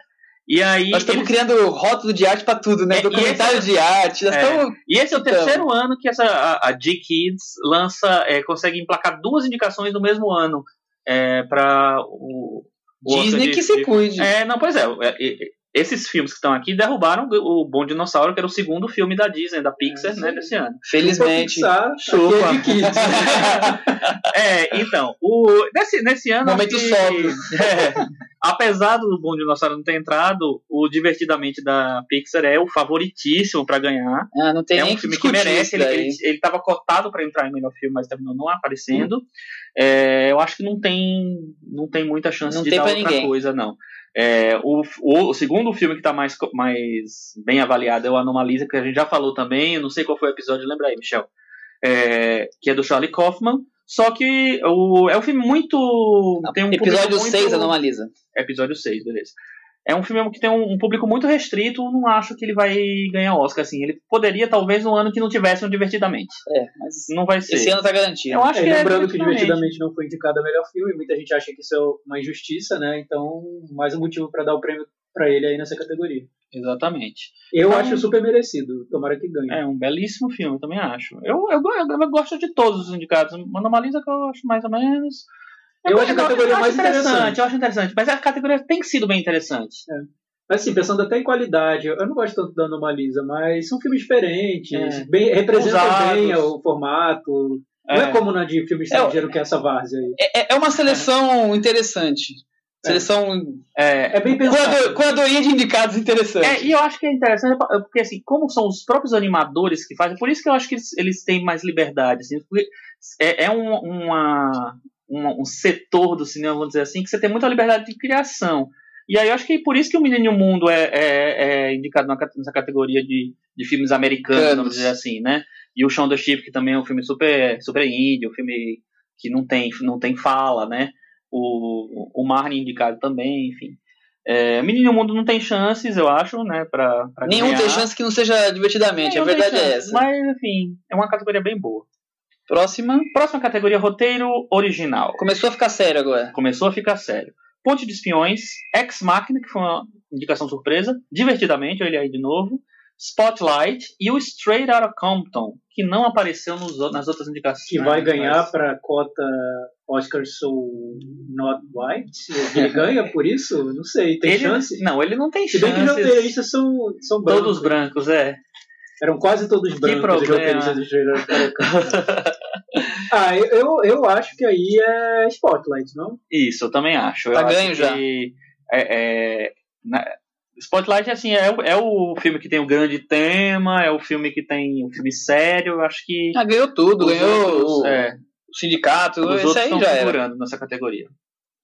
E 0.48 0.62
aí. 0.62 0.90
nós 0.92 1.02
estamos 1.04 1.22
eles- 1.22 1.28
criando 1.28 1.70
rótulo 1.72 2.14
de 2.14 2.26
arte 2.26 2.44
pra 2.44 2.56
tudo, 2.56 2.86
né? 2.86 2.98
É, 3.00 3.02
Documentário 3.02 3.58
esse- 3.60 3.72
de 3.72 3.78
arte. 3.78 4.26
Nós 4.26 4.36
É. 4.36 4.42
estamos. 4.44 4.76
E 4.88 4.98
esse 5.00 5.14
é 5.14 5.18
o 5.18 5.22
Então. 5.22 5.34
terceiro 5.34 5.72
ano 5.72 5.98
que 6.00 6.08
essa, 6.10 6.24
a, 6.24 6.70
a 6.70 6.72
G-Kids 6.80 7.44
lança, 7.64 8.24
é, 8.28 8.44
consegue 8.44 8.80
emplacar 8.80 9.20
duas 9.22 9.46
indicações 9.46 9.94
no 9.94 10.02
mesmo 10.02 10.32
ano 10.32 10.64
é, 11.08 11.44
para 11.44 12.00
o, 12.08 12.64
o 13.06 13.22
Disney 13.22 13.48
de- 13.50 13.54
que 13.54 13.62
se 13.64 13.76
de- 13.78 13.84
cuide. 13.84 14.20
É, 14.20 14.46
não, 14.46 14.58
pois 14.60 14.76
é. 14.76 14.84
Esses 15.76 16.08
filmes 16.08 16.32
que 16.32 16.38
estão 16.38 16.54
aqui 16.54 16.74
derrubaram 16.74 17.28
o 17.30 17.68
Bom 17.70 17.86
Dinossauro, 17.86 18.34
que 18.34 18.40
era 18.40 18.48
o 18.48 18.50
segundo 18.50 18.88
filme 18.88 19.14
da 19.16 19.28
Disney, 19.28 19.62
da 19.62 19.72
Pixar, 19.74 20.14
É, 20.14 20.16
né, 20.16 20.32
desse 20.32 20.56
ano. 20.56 20.76
Felizmente. 20.90 21.56
Pixar, 21.56 21.92
Chupa. 22.00 22.36
é. 22.36 23.86
É, 24.36 24.80
então, 24.82 25.16
o, 25.22 25.48
nesse, 25.74 26.02
nesse 26.02 26.32
ano. 26.32 26.52
Momento 26.52 26.78
que- 26.78 26.92
é, 27.62 27.94
apesar 28.42 28.98
do 28.98 29.20
Bom 29.20 29.36
Dinossauro 29.36 29.76
não 29.76 29.84
ter 29.84 29.96
entrado, 30.00 30.62
o 30.70 30.88
Divertidamente 30.90 31.64
da 31.64 32.04
Pixar 32.08 32.46
é 32.46 32.60
o 32.60 32.68
favoritíssimo 32.68 33.66
para 33.66 33.80
ganhar. 33.80 34.28
Ah, 34.42 34.54
não 34.54 34.64
tem 34.64 34.80
é 34.80 34.84
um 34.86 34.90
que 34.96 35.02
filme 35.02 35.18
que 35.18 35.32
merece. 35.32 35.76
Ele, 35.76 35.84
ele, 35.86 36.10
ele 36.22 36.40
tava 36.40 36.60
cotado 36.60 37.12
para 37.12 37.24
entrar 37.24 37.48
em 37.48 37.52
melhor 37.52 37.72
filme, 37.80 37.94
mas 37.94 38.08
terminou 38.08 38.36
não 38.36 38.48
aparecendo. 38.50 39.22
É, 39.78 40.32
eu 40.32 40.40
acho 40.40 40.58
que 40.58 40.64
não 40.64 40.80
tem, 40.80 41.36
não 41.64 41.90
tem 41.90 42.06
muita 42.06 42.32
chance 42.32 42.56
Não 42.56 42.64
de 42.64 42.70
tem 42.70 42.80
dar 42.80 42.86
outra 42.86 43.00
ninguém. 43.00 43.28
coisa, 43.28 43.52
não. 43.52 43.76
É, 44.16 44.58
o, 44.64 44.82
o, 45.02 45.30
o 45.30 45.34
segundo 45.34 45.74
filme 45.74 45.96
que 45.96 46.00
está 46.00 46.14
mais, 46.14 46.38
mais 46.54 47.34
bem 47.46 47.60
avaliado 47.60 48.08
é 48.08 48.10
o 48.10 48.16
Anomalisa, 48.16 48.66
que 48.68 48.78
a 48.78 48.84
gente 48.84 48.96
já 48.96 49.06
falou 49.06 49.34
também. 49.34 49.76
Eu 49.76 49.82
não 49.82 49.90
sei 49.90 50.04
qual 50.06 50.18
foi 50.18 50.30
o 50.30 50.32
episódio, 50.32 50.68
lembra 50.68 50.88
aí, 50.88 50.96
Michel? 50.96 51.28
É, 51.84 52.50
que 52.62 52.70
é 52.70 52.74
do 52.74 52.84
Charlie 52.84 53.12
Kaufman. 53.12 53.60
Só 53.86 54.10
que 54.12 54.60
o, 54.64 55.10
é 55.10 55.18
um 55.18 55.22
filme 55.22 55.46
muito. 55.46 56.42
Tem 56.54 56.64
um 56.64 56.74
Episódio 56.74 57.18
público 57.18 57.30
6 57.30 57.44
muito, 57.44 57.56
anomaliza. 57.56 58.10
Episódio 58.36 58.76
6, 58.76 59.04
beleza. 59.04 59.34
É 59.88 59.96
um 59.96 60.02
filme 60.02 60.32
que 60.32 60.40
tem 60.40 60.50
um, 60.50 60.74
um 60.74 60.78
público 60.80 61.06
muito 61.06 61.28
restrito, 61.28 61.84
não 61.92 62.08
acho 62.08 62.36
que 62.36 62.44
ele 62.44 62.54
vai 62.56 62.76
ganhar 63.14 63.36
Oscar, 63.38 63.62
assim. 63.64 63.84
Ele 63.84 64.00
poderia, 64.10 64.48
talvez, 64.48 64.84
no 64.84 64.96
ano 64.96 65.12
que 65.12 65.20
não 65.20 65.30
tivesse 65.30 65.64
um 65.64 65.70
Divertidamente. 65.70 66.34
É, 66.50 66.66
mas 66.80 66.96
Não 67.10 67.26
vai 67.26 67.40
ser. 67.42 67.56
esse 67.56 67.70
ano 67.70 67.84
tá 67.84 67.92
garantido. 67.92 68.36
Eu 68.36 68.44
acho 68.44 68.60
É, 68.60 68.64
que 68.64 68.70
é 68.70 68.74
lembrando 68.78 69.02
que 69.08 69.14
Divertidamente. 69.14 69.42
Divertidamente 69.46 69.80
não 69.80 69.94
foi 69.94 70.06
indicado 70.06 70.40
a 70.40 70.44
melhor 70.44 70.64
filme, 70.72 70.94
muita 70.96 71.16
gente 71.16 71.34
acha 71.34 71.52
que 71.54 71.62
isso 71.62 71.76
é 71.76 71.80
uma 72.08 72.20
injustiça, 72.20 72.80
né? 72.80 73.00
Então, 73.00 73.44
mais 73.72 73.94
um 73.96 74.00
motivo 74.00 74.32
para 74.32 74.44
dar 74.44 74.56
o 74.56 74.60
prêmio 74.62 74.86
para 75.14 75.30
ele 75.30 75.46
aí 75.46 75.58
nessa 75.58 75.76
categoria. 75.78 76.24
Exatamente. 76.54 77.32
Eu 77.54 77.70
Então- 77.70 77.80
acho 77.80 77.98
super 77.98 78.22
merecido, 78.22 78.86
tomara 78.90 79.20
que 79.20 79.28
ganhe. 79.30 79.52
É 79.52 79.66
um 79.66 79.78
belíssimo 79.78 80.30
filme, 80.32 80.56
eu 80.56 80.60
também 80.60 80.80
acho. 80.80 81.16
Eu, 81.24 81.46
eu, 81.52 81.62
eu, 81.62 81.88
eu 82.02 82.10
gosto 82.10 82.38
de 82.40 82.54
todos 82.54 82.88
os 82.90 82.96
indicados. 82.96 83.34
Anomalisa 83.34 84.02
que 84.04 84.10
eu 84.10 84.26
acho 84.26 84.46
mais 84.48 84.64
ou 84.64 84.70
menos. 84.72 85.26
Eu 85.86 86.00
acho 86.00 86.12
a 86.12 86.16
categoria 86.16 86.54
eu 86.54 86.60
mais 86.60 86.74
interessante. 86.74 87.40
Eu 87.40 87.46
acho 87.46 87.56
interessante, 87.56 87.94
mas 87.96 88.10
a 88.10 88.18
categoria 88.18 88.60
tem 88.66 88.82
sido 88.84 89.08
bem 89.08 89.20
interessante. 89.20 89.78
Mas 90.50 90.62
assim, 90.62 90.74
pensando 90.74 91.02
até 91.02 91.18
em 91.18 91.24
qualidade, 91.24 91.88
eu 91.88 92.08
não 92.08 92.14
gosto 92.14 92.36
tanto 92.36 92.54
da 92.54 92.66
Anomalisa, 92.66 93.24
mas 93.24 93.68
são 93.68 93.80
filmes 93.80 94.02
diferentes, 94.02 94.72
É. 94.74 95.06
bem, 95.06 95.34
representam 95.34 95.82
Ousados. 95.84 96.14
bem 96.14 96.36
o 96.36 96.62
formato. 96.62 97.62
Não 97.88 97.96
é 97.96 98.12
como 98.12 98.32
na 98.32 98.46
de 98.46 98.66
filme 98.68 98.84
estrangeiro 98.84 99.30
que 99.30 99.38
é 99.38 99.42
essa 99.42 99.60
várzea 99.60 100.00
aí. 100.00 100.14
É, 100.36 100.54
é 100.54 100.56
uma 100.58 100.72
seleção 100.72 101.56
interessante. 101.56 102.34
Seleção 102.86 103.42
É, 103.76 104.18
É 104.18 104.20
bem 104.22 104.38
pensado. 104.38 104.94
curadoria 104.94 105.42
de 105.42 105.50
indicados 105.50 105.98
interessante. 105.98 106.46
É, 106.46 106.64
e 106.64 106.72
eu 106.72 106.80
acho 106.80 107.00
que 107.00 107.08
é 107.08 107.12
interessante, 107.12 107.58
porque 107.58 108.02
assim, 108.02 108.22
como 108.24 108.48
são 108.50 108.68
os 108.68 108.84
próprios 108.84 109.14
animadores 109.14 109.88
que 109.88 109.96
fazem, 109.96 110.18
por 110.18 110.30
isso 110.30 110.44
que 110.44 110.50
eu 110.50 110.54
acho 110.54 110.70
que 110.70 110.76
eles, 110.76 110.96
eles 110.98 111.24
têm 111.24 111.44
mais 111.44 111.64
liberdade, 111.64 112.22
assim, 112.22 112.40
porque 112.48 112.68
é, 113.20 113.46
é 113.46 113.50
um, 113.50 113.74
uma, 113.80 114.76
uma- 115.08 115.34
um 115.40 115.46
setor 115.46 116.16
do 116.16 116.26
cinema, 116.26 116.54
vamos 116.54 116.70
dizer 116.70 116.82
assim, 116.82 117.04
que 117.04 117.10
você 117.10 117.20
tem 117.20 117.30
muita 117.30 117.48
liberdade 117.48 117.86
de 117.86 117.98
criação. 117.98 118.70
E 119.08 119.20
aí 119.20 119.28
eu 119.28 119.34
acho 119.36 119.46
que 119.46 119.60
por 119.60 119.76
isso 119.78 119.90
que 119.92 119.98
o 119.98 120.02
Menino 120.02 120.32
Mundo 120.32 120.68
é, 120.70 120.84
é, 120.92 121.44
é 121.70 121.76
indicado 121.76 122.08
nessa 122.08 122.52
categoria 122.52 123.04
de, 123.04 123.34
de 123.56 123.66
filmes 123.68 123.92
americanos, 123.92 124.42
Canos. 124.42 124.56
vamos 124.58 124.74
dizer 124.76 124.88
assim, 124.88 125.22
né? 125.22 125.44
E 125.76 125.86
o 125.86 125.90
Shaun 125.90 126.10
the 126.10 126.18
Sheep, 126.18 126.42
que 126.44 126.52
também 126.52 126.74
é 126.74 126.80
um 126.80 126.86
filme 126.86 127.04
super, 127.04 127.62
super 127.62 127.86
indie, 127.86 128.28
um 128.28 128.34
filme 128.34 128.80
que 129.20 129.30
não 129.30 129.46
tem, 129.46 129.70
não 129.82 130.00
tem 130.00 130.16
fala, 130.16 130.68
né? 130.68 130.90
O, 131.32 132.22
o 132.22 132.28
Marnie 132.28 132.62
indicado 132.62 132.98
também, 133.00 133.50
enfim. 133.50 133.78
É, 134.28 134.62
Menino 134.64 134.92
Mundo 134.92 135.14
não 135.14 135.24
tem 135.24 135.40
chances, 135.40 135.98
eu 135.98 136.08
acho, 136.08 136.44
né? 136.44 136.66
Pra, 136.66 137.08
pra 137.14 137.28
Nenhum 137.28 137.48
ganhar. 137.48 137.60
tem 137.60 137.70
chance 137.70 137.96
que 137.96 138.02
não 138.02 138.10
seja 138.10 138.50
divertidamente, 138.52 139.20
a 139.20 139.24
verdade 139.24 139.56
é 139.56 139.60
chance, 139.60 139.74
essa. 139.74 139.92
Mas, 139.94 140.18
enfim, 140.36 140.76
é 140.92 140.96
uma 140.96 141.08
categoria 141.08 141.42
bem 141.42 141.60
boa. 141.60 141.86
Próxima. 142.48 143.00
Próxima 143.14 143.42
categoria, 143.42 143.78
roteiro 143.80 144.30
original. 144.52 145.14
Começou 145.18 145.50
a 145.50 145.52
ficar 145.52 145.70
sério 145.70 146.00
agora. 146.02 146.32
Começou 146.34 146.68
a 146.68 146.72
ficar 146.72 146.98
sério. 146.98 147.34
Ponte 147.64 147.86
de 147.86 147.92
Espiões, 147.94 148.42
Ex 148.76 149.02
Machina, 149.02 149.40
que 149.42 149.50
foi 149.50 149.62
uma 149.62 149.84
indicação 150.14 150.48
surpresa, 150.48 150.96
Divertidamente, 151.12 151.84
olha 151.84 152.00
aí 152.02 152.10
de 152.12 152.22
novo, 152.22 152.60
Spotlight 152.98 153.84
e 154.00 154.12
o 154.12 154.18
Straight 154.18 154.70
Outta 154.72 154.94
Compton, 154.98 155.54
que 155.72 155.84
não 155.84 156.06
apareceu 156.06 156.58
nos 156.58 156.78
nas 156.92 157.08
outras 157.08 157.28
indicações. 157.28 157.68
Que 157.68 157.80
vai 157.80 158.02
ganhar 158.02 158.38
mas- 158.38 158.52
pra 158.52 158.78
cota 158.82 159.24
Oscar 159.90 160.24
So 160.26 160.50
Not 161.34 161.62
White. 161.74 162.58
Ele 162.60 162.70
ganha 162.70 163.12
por 163.12 163.26
isso? 163.26 163.64
Não 163.74 163.84
sei. 163.84 164.18
Tem 164.20 164.34
ele, 164.34 164.44
chance? 164.44 164.82
Não, 164.82 165.02
ele 165.04 165.16
não 165.16 165.30
tem 165.30 165.48
Se 165.48 165.60
bem 165.60 165.74
que 165.74 165.80
os 165.82 165.86
chance. 165.88 166.04
roteiristas 166.04 166.50
são, 166.50 166.64
são 167.02 167.22
brancos. 167.22 167.44
Todos 167.44 167.62
brancos, 167.62 168.08
é. 168.08 168.36
Eram 169.02 169.18
quase 169.20 169.50
todos 169.50 169.78
brancos 169.80 170.22
os 170.22 170.28
problema. 170.28 170.62
Ah, 173.12 173.36
eu, 173.38 173.46
eu, 173.46 173.84
eu 173.84 174.06
acho 174.06 174.36
que 174.36 174.46
aí 174.46 174.78
é 174.82 175.28
Spotlight, 175.28 175.96
não? 175.96 176.20
Isso, 176.32 176.66
eu 176.66 176.72
também 176.72 176.96
acho. 176.96 177.32
Tá 177.32 177.42
eu 177.42 177.48
ganho 177.48 177.72
acho 177.72 177.82
já. 177.82 177.94
que 177.94 178.34
É, 178.72 178.96
é, 179.46 179.54
na- 179.84 180.06
Spotlight 180.58 181.12
assim, 181.12 181.34
é, 181.34 181.52
o- 181.52 181.62
é 181.62 181.76
o 181.76 182.16
filme 182.20 182.40
que 182.40 182.48
tem 182.50 182.60
o 182.60 182.66
grande 182.66 183.00
tema, 183.00 183.84
é 183.84 183.92
o 183.92 184.00
filme 184.00 184.32
que 184.32 184.42
tem 184.42 184.86
o 184.86 184.90
filme 184.90 185.12
sério. 185.12 185.74
Eu 185.74 185.82
acho 185.82 186.04
que. 186.06 186.32
Ah, 186.36 186.44
ganhou 186.46 186.74
tudo, 186.74 187.06
ganhou 187.06 187.46
outros, 187.54 187.72
o, 187.80 187.86
é, 187.86 188.18
o 188.50 188.58
sindicato, 188.58 189.20
os 189.22 189.26
isso 189.38 189.48
outros 189.48 189.58
aí 189.58 189.64
estão 189.66 189.80
já 189.82 189.90
era. 189.90 190.00
figurando 190.00 190.38
nessa 190.38 190.58
categoria. 190.58 191.08